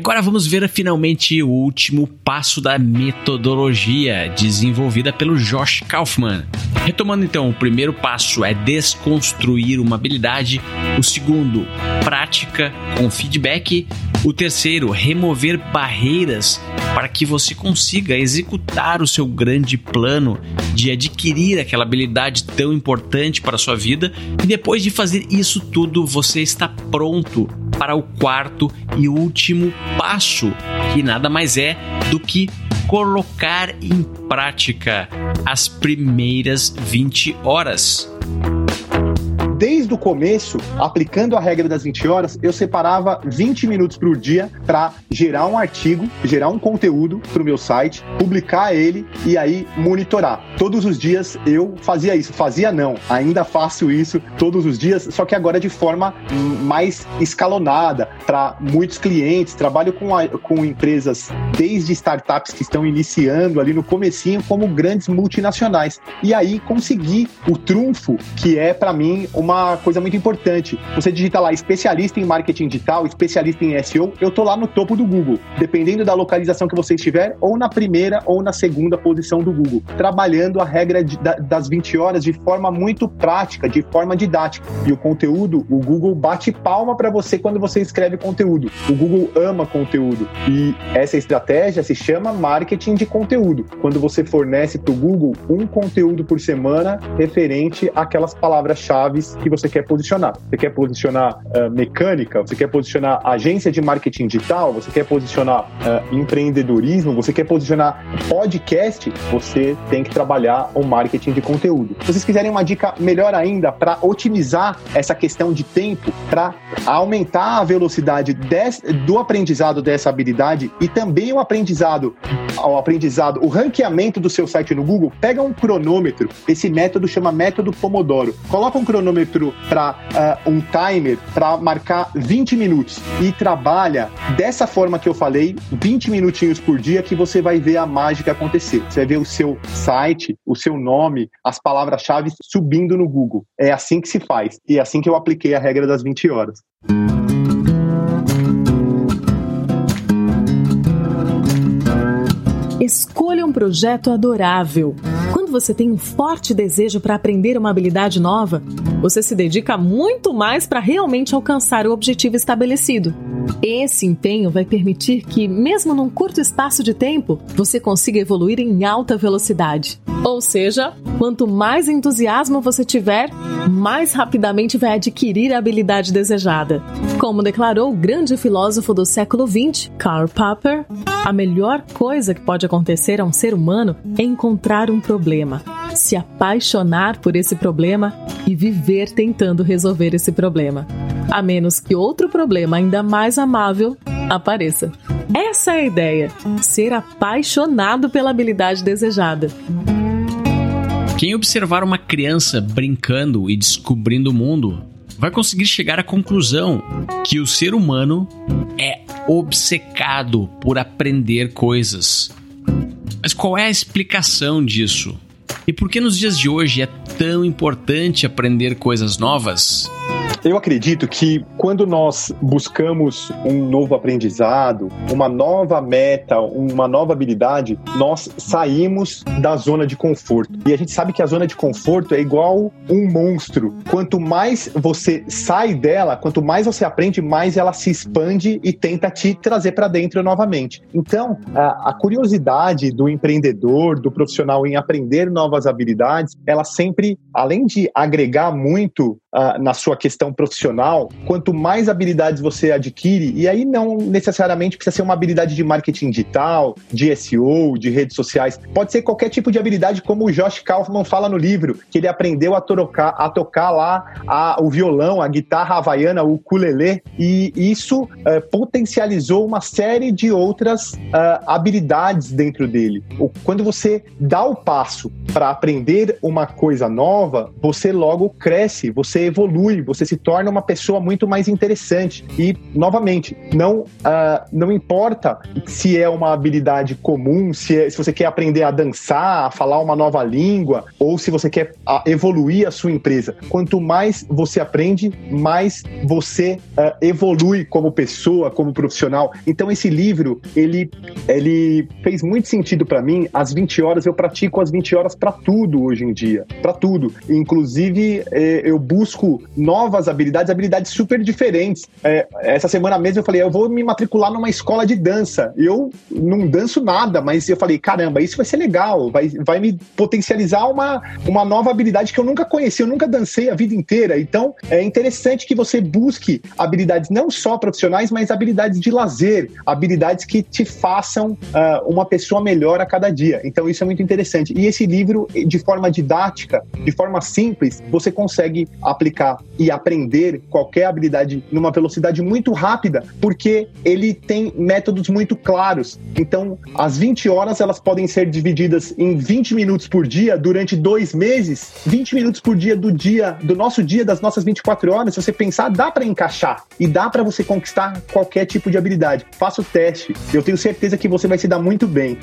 Agora 0.03 0.21
vamos 0.21 0.49
ver 0.49 0.69
finalmente 0.69 1.41
o 1.45 1.49
último 1.49 2.09
passo 2.09 2.61
da 2.61 2.77
metodologia 2.77 4.35
desenvolvida 4.37 5.13
pelo 5.13 5.39
Josh 5.39 5.85
Kaufman. 5.87 6.45
Retomando 6.85 7.25
então, 7.25 7.49
o 7.49 7.55
primeiro 7.55 7.93
passo 7.93 8.45
é 8.45 8.53
desconstruir 8.53 9.79
uma 9.79 9.95
habilidade, 9.95 10.61
o 10.99 11.05
segundo, 11.05 11.65
prática 12.05 12.73
com 12.99 13.09
feedback, 13.09 13.87
o 14.25 14.33
terceiro, 14.33 14.91
remover 14.91 15.57
barreiras 15.73 16.61
para 16.97 17.07
que 17.07 17.25
você 17.25 17.55
consiga 17.55 18.19
executar 18.19 19.03
o 19.03 19.07
seu 19.07 19.25
grande 19.25 19.79
plano 19.79 20.37
de 20.75 20.91
adquirir 20.91 21.61
aquela 21.61 21.85
habilidade 21.85 22.43
tão 22.43 22.73
importante 22.73 23.41
para 23.41 23.55
a 23.55 23.59
sua 23.59 23.77
vida, 23.77 24.13
e 24.43 24.49
depois 24.49 24.83
de 24.83 24.91
fazer 24.91 25.29
isso 25.31 25.61
tudo, 25.61 26.05
você 26.05 26.41
está 26.41 26.69
pronto 26.69 27.62
para 27.83 27.97
o 27.97 28.03
quarto 28.05 28.71
e 28.97 29.09
último 29.09 29.75
passo, 29.99 30.53
que 30.95 31.03
nada 31.03 31.29
mais 31.29 31.57
é 31.57 31.77
do 32.13 32.21
que 32.21 32.49
colocar 32.87 33.71
em 33.83 34.05
prática 34.29 35.09
as 35.45 35.67
primeiras 35.67 36.73
20 36.79 37.39
horas 37.43 38.09
desde 39.63 39.95
o 39.95 39.97
começo, 39.97 40.59
aplicando 40.77 41.37
a 41.37 41.41
regra 41.41 41.69
das 41.69 41.85
20 41.85 42.09
horas, 42.09 42.37
eu 42.43 42.53
separava 42.53 43.21
20 43.25 43.69
minutos 43.69 43.97
por 43.97 44.17
dia 44.17 44.51
para 44.67 44.93
gerar 45.09 45.47
um 45.47 45.57
artigo, 45.57 46.05
gerar 46.25 46.49
um 46.49 46.59
conteúdo 46.59 47.23
para 47.33 47.41
o 47.41 47.45
meu 47.45 47.57
site, 47.57 48.03
publicar 48.19 48.75
ele 48.75 49.07
e 49.25 49.39
aí 49.39 49.65
monitorar. 49.77 50.43
Todos 50.59 50.85
os 50.85 50.99
dias 50.99 51.39
eu 51.47 51.77
fazia 51.81 52.17
isso. 52.17 52.33
Fazia 52.33 52.73
não, 52.73 52.97
ainda 53.09 53.45
faço 53.45 53.89
isso 53.89 54.21
todos 54.37 54.67
os 54.67 54.77
dias, 54.77 55.07
só 55.13 55.25
que 55.25 55.33
agora 55.33 55.61
de 55.61 55.69
forma 55.69 56.13
mais 56.63 57.07
escalonada 57.21 58.09
para 58.27 58.57
muitos 58.59 58.99
clientes. 58.99 59.55
Trabalho 59.55 59.93
com, 59.93 60.17
a, 60.17 60.27
com 60.27 60.65
empresas 60.65 61.31
desde 61.57 61.93
startups 61.93 62.53
que 62.53 62.63
estão 62.63 62.85
iniciando 62.85 63.61
ali 63.61 63.73
no 63.73 63.85
comecinho 63.85 64.43
como 64.43 64.67
grandes 64.67 65.07
multinacionais. 65.07 66.01
E 66.21 66.35
aí 66.35 66.59
consegui 66.59 67.29
o 67.49 67.57
trunfo 67.57 68.17
que 68.35 68.59
é 68.59 68.75
para 68.75 68.93
mim 68.93 69.29
uma 69.33 69.52
uma 69.53 69.77
coisa 69.77 70.01
muito 70.01 70.17
importante. 70.17 70.79
Você 70.95 71.13
digita 71.13 71.41
lá 71.41 71.53
especialista 71.53 72.21
em 72.21 72.25
marketing 72.25 72.69
digital, 72.69 73.07
especialista 73.07 73.65
em 73.65 73.81
SEO, 73.83 74.13
eu 74.21 74.31
tô 74.31 74.43
lá 74.43 74.57
no 74.57 74.67
topo 74.67 74.97
do 74.97 75.05
Google, 75.05 75.39
dependendo 75.59 76.05
da 76.05 76.15
localização 76.15 76.69
que 76.69 76.75
você 76.75 76.95
estiver, 76.95 77.37
ou 77.41 77.57
na 77.57 77.69
primeira 77.69 78.23
ou 78.27 78.43
na 78.43 78.53
segunda 78.53 78.97
posição 78.97 79.41
do 79.41 79.53
Google, 79.53 79.83
trabalhando 79.97 80.61
a 80.61 80.65
regra 80.65 81.05
de, 81.05 81.19
da, 81.19 81.35
das 81.35 81.69
20 81.69 81.99
horas 81.99 82.25
de 82.25 82.33
forma 82.33 82.71
muito 82.71 83.09
prática, 83.09 83.69
de 83.69 83.83
forma 83.83 84.17
didática. 84.17 84.67
E 84.87 84.93
o 84.93 84.97
conteúdo, 84.97 85.67
o 85.71 85.79
Google 85.79 86.15
bate 86.15 86.53
palma 86.53 86.97
para 86.97 87.11
você 87.11 87.39
quando 87.39 87.59
você 87.59 87.81
escreve 87.81 88.17
conteúdo. 88.17 88.71
O 88.89 88.95
Google 88.95 89.31
ama 89.37 89.67
conteúdo. 89.67 90.29
E 90.49 90.75
essa 90.95 91.17
estratégia 91.17 91.83
se 91.83 91.95
chama 91.95 92.33
marketing 92.33 92.95
de 92.95 93.07
conteúdo. 93.07 93.65
Quando 93.81 94.01
você 94.01 94.25
fornece 94.25 94.79
para 94.79 94.93
o 94.93 94.97
Google 94.97 95.33
um 95.49 95.67
conteúdo 95.67 96.25
por 96.25 96.41
semana 96.41 96.99
referente 97.17 97.91
àquelas 97.95 98.35
palavras-chave 98.35 99.23
que 99.43 99.51
você 99.51 99.69
quer 99.69 99.83
posicionar. 99.83 100.35
Você 100.49 100.57
quer 100.57 100.71
posicionar 100.71 101.39
uh, 101.39 101.71
mecânica, 101.71 102.41
você 102.41 102.55
quer 102.55 102.69
posicionar 102.69 103.21
agência 103.25 103.71
de 103.71 103.81
marketing 103.83 104.27
digital, 104.29 104.73
você 104.73 104.91
quer 104.91 105.05
posicionar 105.05 105.65
uh, 105.65 106.15
empreendedorismo, 106.15 107.15
você 107.15 107.33
quer 107.33 107.45
posicionar 107.45 108.03
podcast, 108.29 109.13
você 109.31 109.77
tem 109.91 110.03
que 110.03 110.11
trabalhar 110.11 110.71
o 110.75 110.85
marketing 110.85 111.33
de 111.33 111.41
conteúdo. 111.41 111.97
Se 112.01 112.13
vocês 112.13 112.25
quiserem 112.25 112.51
uma 112.51 112.63
dica 112.63 112.95
melhor 112.99 113.35
ainda 113.35 113.73
para 113.73 113.99
otimizar 114.01 114.79
essa 114.95 115.15
questão 115.15 115.53
de 115.53 115.65
tempo, 115.65 116.13
para 116.31 116.55
aumentar 116.87 117.59
a 117.59 117.65
velocidade 117.65 118.33
do 119.07 119.19
aprendizado 119.19 119.83
dessa 119.83 120.09
habilidade 120.09 120.71
e 120.81 120.89
também 120.89 121.33
o 121.33 121.41
aprendizado, 121.41 122.15
o 122.57 122.77
aprendizado, 122.77 123.41
o 123.43 123.49
ranqueamento 123.49 124.21
do 124.21 124.31
seu 124.31 124.47
site 124.47 124.75
no 124.75 124.85
Google, 124.85 125.13
pega 125.21 125.43
um 125.43 125.53
cronômetro. 125.53 126.29
Esse 126.47 126.71
método 126.71 127.09
chama 127.09 127.33
método 127.33 127.73
Pomodoro. 127.73 128.35
Coloca 128.49 128.79
um 128.79 128.85
cronômetro 128.85 129.32
para 129.69 130.39
uh, 130.47 130.51
um 130.51 130.61
timer 130.61 131.19
para 131.33 131.57
marcar 131.57 132.11
20 132.15 132.57
minutos 132.57 133.01
e 133.21 133.33
trabalha 133.33 134.11
dessa 134.37 134.67
forma 134.67 134.99
que 134.99 135.09
eu 135.09 135.15
falei, 135.15 135.57
20 135.73 136.11
minutinhos 136.11 136.61
por 136.61 136.79
dia, 136.79 137.03
que 137.03 137.15
você 137.15 137.41
vai 137.41 137.59
ver 137.59 137.77
a 137.77 137.87
mágica 137.87 138.33
acontecer. 138.33 138.83
Você 138.89 139.01
vai 139.01 139.07
ver 139.07 139.17
o 139.19 139.25
seu 139.25 139.59
site, 139.65 140.37
o 140.47 140.55
seu 140.55 140.79
nome, 140.79 141.29
as 141.45 141.59
palavras-chave 141.59 142.31
subindo 142.43 142.97
no 142.97 143.09
Google. 143.09 143.45
É 143.59 143.73
assim 143.73 144.01
que 144.01 144.09
se 144.09 144.21
faz. 144.21 144.59
E 144.69 144.79
é 144.79 144.81
assim 144.81 145.01
que 145.01 145.09
eu 145.09 145.17
apliquei 145.17 145.55
a 145.55 145.59
regra 145.59 145.87
das 145.87 146.03
20 146.03 146.31
horas. 146.31 146.61
Escolha 152.81 153.47
um 153.47 153.53
projeto 153.53 154.11
adorável. 154.11 154.97
Você 155.53 155.75
tem 155.75 155.91
um 155.93 155.99
forte 155.99 156.55
desejo 156.55 156.99
para 156.99 157.15
aprender 157.15 157.59
uma 157.59 157.69
habilidade 157.69 158.19
nova, 158.19 158.63
você 159.03 159.23
se 159.23 159.35
dedica 159.35 159.77
muito 159.77 160.33
mais 160.33 160.67
para 160.67 160.81
realmente 160.81 161.35
alcançar 161.35 161.87
o 161.87 161.93
objetivo 161.93 162.37
estabelecido. 162.37 163.15
Esse 163.61 164.07
empenho 164.07 164.51
vai 164.51 164.65
permitir 164.65 165.23
que, 165.27 165.47
mesmo 165.47 165.93
num 165.93 166.09
curto 166.09 166.41
espaço 166.41 166.83
de 166.83 166.95
tempo, 166.95 167.39
você 167.55 167.79
consiga 167.79 168.19
evoluir 168.19 168.61
em 168.61 168.85
alta 168.85 169.15
velocidade. 169.15 170.01
Ou 170.25 170.41
seja, 170.41 170.95
quanto 171.19 171.47
mais 171.47 171.89
entusiasmo 171.89 172.61
você 172.61 172.85
tiver, 172.85 173.29
mais 173.69 174.13
rapidamente 174.13 174.79
vai 174.79 174.95
adquirir 174.95 175.53
a 175.53 175.59
habilidade 175.59 176.13
desejada. 176.13 176.83
Como 177.19 177.43
declarou 177.43 177.93
o 177.93 177.97
grande 177.97 178.37
filósofo 178.37 178.95
do 178.95 179.05
século 179.05 179.47
XX, 179.47 179.91
Karl 179.99 180.29
Popper, 180.29 180.87
a 181.25 181.33
melhor 181.33 181.83
coisa 181.93 182.35
que 182.35 182.41
pode 182.41 182.67
acontecer 182.67 183.21
a 183.21 183.25
um 183.25 183.33
ser 183.33 183.53
humano 183.53 183.97
é 184.19 184.23
encontrar 184.23 184.91
um 184.91 185.01
problema, 185.01 185.42
se 185.95 186.17
apaixonar 186.17 187.19
por 187.19 187.37
esse 187.37 187.57
problema 187.57 188.13
e 188.47 188.55
viver 188.55 189.11
tentando 189.11 189.63
resolver 189.63 190.15
esse 190.15 190.33
problema. 190.33 190.87
A 191.31 191.43
menos 191.43 191.81
que 191.81 191.95
outro 191.95 192.29
problema 192.29 192.77
ainda 192.77 193.03
mais 193.03 193.39
amável 193.39 193.97
apareça. 194.29 194.93
Essa 195.35 195.73
é 195.73 195.81
a 195.81 195.85
ideia: 195.85 196.33
ser 196.61 196.93
apaixonado 196.93 198.11
pela 198.11 198.31
habilidade 198.31 198.83
desejada. 198.83 199.49
Quem 201.19 201.35
observar 201.35 201.85
uma 201.85 201.99
criança 201.99 202.61
brincando 202.61 203.49
e 203.49 203.57
descobrindo 203.57 204.31
o 204.31 204.35
mundo 204.35 204.83
vai 205.19 205.31
conseguir 205.31 205.67
chegar 205.67 206.01
à 206.01 206.03
conclusão 206.03 206.83
que 207.25 207.39
o 207.39 207.47
ser 207.47 207.75
humano 207.75 208.27
é 208.77 209.03
obcecado 209.29 210.49
por 210.61 210.79
aprender 210.79 211.53
coisas. 211.53 212.31
Mas 213.23 213.33
qual 213.33 213.57
é 213.57 213.67
a 213.67 213.71
explicação 213.71 214.65
disso? 214.65 215.17
E 215.67 215.73
por 215.73 215.89
que 215.89 216.01
nos 216.01 216.19
dias 216.19 216.39
de 216.39 216.49
hoje 216.49 216.83
é 216.83 216.87
tão 216.87 217.45
importante 217.45 218.27
aprender 218.27 218.77
coisas 218.77 219.19
novas? 219.19 219.91
Eu 220.45 220.57
acredito 220.57 221.07
que 221.07 221.45
quando 221.57 221.87
nós 221.87 222.33
buscamos 222.43 223.31
um 223.45 223.69
novo 223.69 223.95
aprendizado, 223.95 224.89
uma 225.13 225.29
nova 225.29 225.81
meta, 225.81 226.41
uma 226.41 226.89
nova 226.89 227.13
habilidade, 227.13 227.79
nós 227.97 228.29
saímos 228.37 229.23
da 229.41 229.55
zona 229.55 229.87
de 229.87 229.97
conforto. 229.97 230.59
E 230.67 230.73
a 230.73 230.77
gente 230.77 230.91
sabe 230.91 231.13
que 231.13 231.23
a 231.23 231.27
zona 231.27 231.47
de 231.47 231.55
conforto 231.55 232.13
é 232.13 232.21
igual 232.21 232.73
um 232.91 233.09
monstro. 233.09 233.73
Quanto 233.89 234.19
mais 234.19 234.69
você 234.75 235.23
sai 235.29 235.77
dela, 235.77 236.17
quanto 236.17 236.43
mais 236.43 236.67
você 236.67 236.85
aprende, 236.85 237.23
mais 237.23 237.57
ela 237.57 237.73
se 237.73 237.91
expande 237.91 238.61
e 238.65 238.73
tenta 238.73 239.11
te 239.11 239.37
trazer 239.37 239.73
para 239.73 239.87
dentro 239.87 240.25
novamente. 240.25 240.83
Então, 240.93 241.39
a, 241.55 241.95
curiosidade 241.95 242.91
do 242.91 243.09
empreendedor, 243.09 244.01
do 244.01 244.11
profissional 244.11 244.67
em 244.67 244.75
aprender 244.75 245.31
novas 245.31 245.69
habilidades, 245.69 246.35
ela 246.45 246.65
sempre, 246.65 247.17
além 247.33 247.65
de 247.65 247.89
agregar 247.95 248.51
muito 248.51 249.22
uh, 249.33 249.61
na 249.63 249.75
sua 249.75 249.97
questão 249.97 250.33
profissional, 250.33 251.09
quanto 251.27 251.55
mais 251.55 251.89
habilidades 251.89 252.41
você 252.41 252.73
adquire, 252.73 253.33
e 253.35 253.49
aí 253.49 253.65
não 253.65 253.97
necessariamente 253.97 254.77
precisa 254.77 254.97
ser 254.97 255.03
uma 255.03 255.15
habilidade 255.15 255.55
de 255.55 255.65
marketing 255.65 256.11
digital, 256.11 256.77
de 256.93 257.15
SEO, 257.17 257.79
de 257.79 257.91
redes 257.91 258.15
sociais, 258.15 258.61
pode 258.75 258.93
ser 258.93 259.03
qualquer 259.03 259.29
tipo 259.29 259.51
de 259.51 259.59
habilidade, 259.59 260.03
como 260.03 260.27
o 260.27 260.33
Josh 260.33 260.61
Kaufman 260.61 261.05
fala 261.05 261.29
no 261.29 261.37
livro, 261.37 261.79
que 261.91 261.99
ele 261.99 262.09
aprendeu 262.09 262.55
a 262.55 262.61
tocar, 262.61 263.11
a 263.11 263.29
tocar 263.29 263.71
lá 263.71 264.05
a, 264.27 264.57
o 264.61 264.69
violão, 264.69 265.21
a 265.23 265.29
guitarra 265.29 265.77
havaiana, 265.77 266.23
o 266.23 266.35
ukulele, 266.35 267.03
e 267.19 267.53
isso 267.57 268.03
uh, 268.03 268.09
potencializou 268.51 269.47
uma 269.47 269.61
série 269.61 270.13
de 270.13 270.31
outras 270.31 270.93
uh, 270.93 271.43
habilidades 271.47 272.33
dentro 272.33 272.67
dele. 272.69 273.03
Quando 273.45 273.65
você 273.65 274.05
dá 274.19 274.45
o 274.45 274.55
passo 274.55 275.11
para 275.33 275.51
aprender 275.51 276.19
uma 276.23 276.47
coisa 276.47 276.89
nova, 276.89 277.53
você 277.61 277.93
logo 277.93 278.31
cresce, 278.31 278.91
você 278.91 279.22
evolui, 279.27 279.83
você 279.83 280.05
se 280.05 280.17
torna 280.17 280.51
uma 280.51 280.63
pessoa 280.63 281.01
muito 281.01 281.27
mais 281.27 281.49
interessante. 281.49 282.25
E, 282.39 282.57
novamente, 282.75 283.37
não, 283.53 283.81
uh, 283.81 283.87
não 284.53 284.71
importa 284.73 285.39
se 285.67 285.99
é 285.99 286.09
uma 286.09 286.33
habilidade 286.33 286.95
comum, 286.95 287.53
se, 287.53 287.77
é, 287.77 287.91
se 287.91 287.97
você 287.97 288.13
quer 288.13 288.27
aprender 288.27 288.63
a 288.63 288.71
dançar, 288.71 289.47
a 289.47 289.51
falar 289.51 289.81
uma 289.81 289.97
nova 289.97 290.23
língua, 290.23 290.85
ou 290.99 291.19
se 291.19 291.31
você 291.31 291.49
quer 291.49 291.73
uh, 291.87 292.03
evoluir 292.07 292.67
a 292.67 292.71
sua 292.71 292.91
empresa. 292.91 293.37
Quanto 293.49 293.81
mais 293.81 294.25
você 294.29 294.61
aprende, 294.61 295.13
mais 295.31 295.83
você 296.05 296.59
uh, 296.77 296.97
evolui 297.01 297.65
como 297.65 297.93
pessoa, 297.93 298.51
como 298.51 298.73
profissional. 298.73 299.33
Então, 299.47 299.71
esse 299.71 299.89
livro, 299.89 300.41
ele, 300.57 300.91
ele 301.29 301.89
fez 302.03 302.23
muito 302.23 302.49
sentido 302.49 302.85
para 302.85 303.03
mim. 303.03 303.29
Às 303.33 303.53
20 303.53 303.83
horas, 303.83 304.07
eu 304.07 304.15
pratico 304.15 304.61
as 304.61 304.71
20 304.71 304.97
horas 304.97 305.15
para 305.15 305.33
tudo 305.33 305.85
hoje 305.85 306.05
em 306.05 306.13
dia. 306.13 306.47
Para 306.61 306.73
tudo. 306.73 307.13
Inclusive, 307.29 308.23
eh, 308.31 308.63
eu 308.65 308.79
busco 308.79 309.12
busco 309.13 309.43
novas 309.57 310.09
habilidades, 310.09 310.51
habilidades 310.51 310.91
super 310.91 311.23
diferentes. 311.23 311.87
É, 312.03 312.27
essa 312.41 312.69
semana 312.69 312.99
mesmo 312.99 313.21
eu 313.21 313.25
falei, 313.25 313.43
eu 313.43 313.51
vou 313.51 313.69
me 313.69 313.83
matricular 313.85 314.33
numa 314.33 314.49
escola 314.49 314.87
de 314.87 314.97
dança. 314.97 315.53
Eu 315.57 315.91
não 316.11 316.47
danço 316.47 316.83
nada, 316.83 317.21
mas 317.21 317.49
eu 317.49 317.57
falei, 317.57 317.79
caramba, 317.79 318.21
isso 318.21 318.37
vai 318.37 318.47
ser 318.47 318.57
legal, 318.57 319.11
vai, 319.11 319.29
vai 319.29 319.61
me 319.61 319.79
potencializar 319.97 320.67
uma, 320.67 321.03
uma 321.27 321.45
nova 321.45 321.71
habilidade 321.71 322.13
que 322.13 322.19
eu 322.19 322.25
nunca 322.25 322.45
conheci, 322.45 322.83
eu 322.83 322.87
nunca 322.87 323.07
dancei 323.07 323.51
a 323.51 323.55
vida 323.55 323.75
inteira. 323.75 324.19
Então 324.19 324.55
é 324.71 324.83
interessante 324.83 325.47
que 325.47 325.55
você 325.55 325.81
busque 325.81 326.41
habilidades 326.57 327.11
não 327.11 327.31
só 327.31 327.59
profissionais, 327.59 328.11
mas 328.11 328.31
habilidades 328.31 328.81
de 328.81 328.91
lazer, 328.91 329.51
habilidades 329.67 330.25
que 330.25 330.43
te 330.43 330.65
façam 330.65 331.33
uh, 331.33 331.89
uma 331.89 332.07
pessoa 332.07 332.43
melhor 332.43 332.81
a 332.81 332.87
cada 332.87 333.11
dia. 333.11 333.41
Então 333.45 333.69
isso 333.69 333.85
é 333.85 333.87
muito 333.87 334.03
interessante. 334.03 334.55
E 334.57 334.67
esse 334.67 334.87
livro, 334.87 335.29
de 335.33 335.59
forma 335.59 335.91
didática, 335.91 336.63
de 336.85 336.93
forma 336.93 337.21
simples, 337.21 337.83
você 337.91 338.11
consegue 338.11 338.69
aplicar 338.83 339.02
e 339.59 339.71
aprender 339.71 340.43
qualquer 340.51 340.85
habilidade 340.85 341.43
numa 341.51 341.71
velocidade 341.71 342.23
muito 342.23 342.53
rápida, 342.53 343.05
porque 343.21 343.69
ele 343.85 344.15
tem 344.15 344.53
métodos 344.57 345.09
muito 345.09 345.37
claros. 345.37 345.99
Então, 346.17 346.59
as 346.75 346.99
20 346.99 347.29
horas 347.29 347.61
elas 347.61 347.81
podem 347.81 348.07
ser 348.07 348.29
divididas 348.29 348.95
em 348.99 349.17
20 349.17 349.55
minutos 349.55 349.89
por 349.89 350.07
dia 350.07 350.37
durante 350.37 350.77
dois 350.77 351.15
meses, 351.15 351.73
20 351.87 352.15
minutos 352.15 352.41
por 352.41 352.57
dia 352.57 352.77
do 352.77 352.93
dia, 352.93 353.37
do 353.43 353.55
nosso 353.55 353.83
dia, 353.83 354.05
das 354.05 354.21
nossas 354.21 354.45
24 354.45 354.93
horas. 354.93 355.15
Se 355.15 355.23
você 355.23 355.33
pensar, 355.33 355.69
dá 355.69 355.91
para 355.91 356.05
encaixar 356.05 356.65
e 356.79 356.87
dá 356.87 357.09
para 357.09 357.23
você 357.23 357.45
conquistar 357.45 358.01
qualquer 358.13 358.47
tipo 358.47 358.71
de 358.71 358.79
habilidade. 358.79 359.27
Faça 359.39 359.61
o 359.61 359.65
teste. 359.65 360.15
Eu 360.33 360.43
tenho 360.43 360.57
certeza 360.57 360.97
que 360.97 361.09
você 361.09 361.27
vai 361.27 361.39
se 361.39 361.49
dar 361.49 361.59
muito 361.59 361.87
bem. 361.87 362.19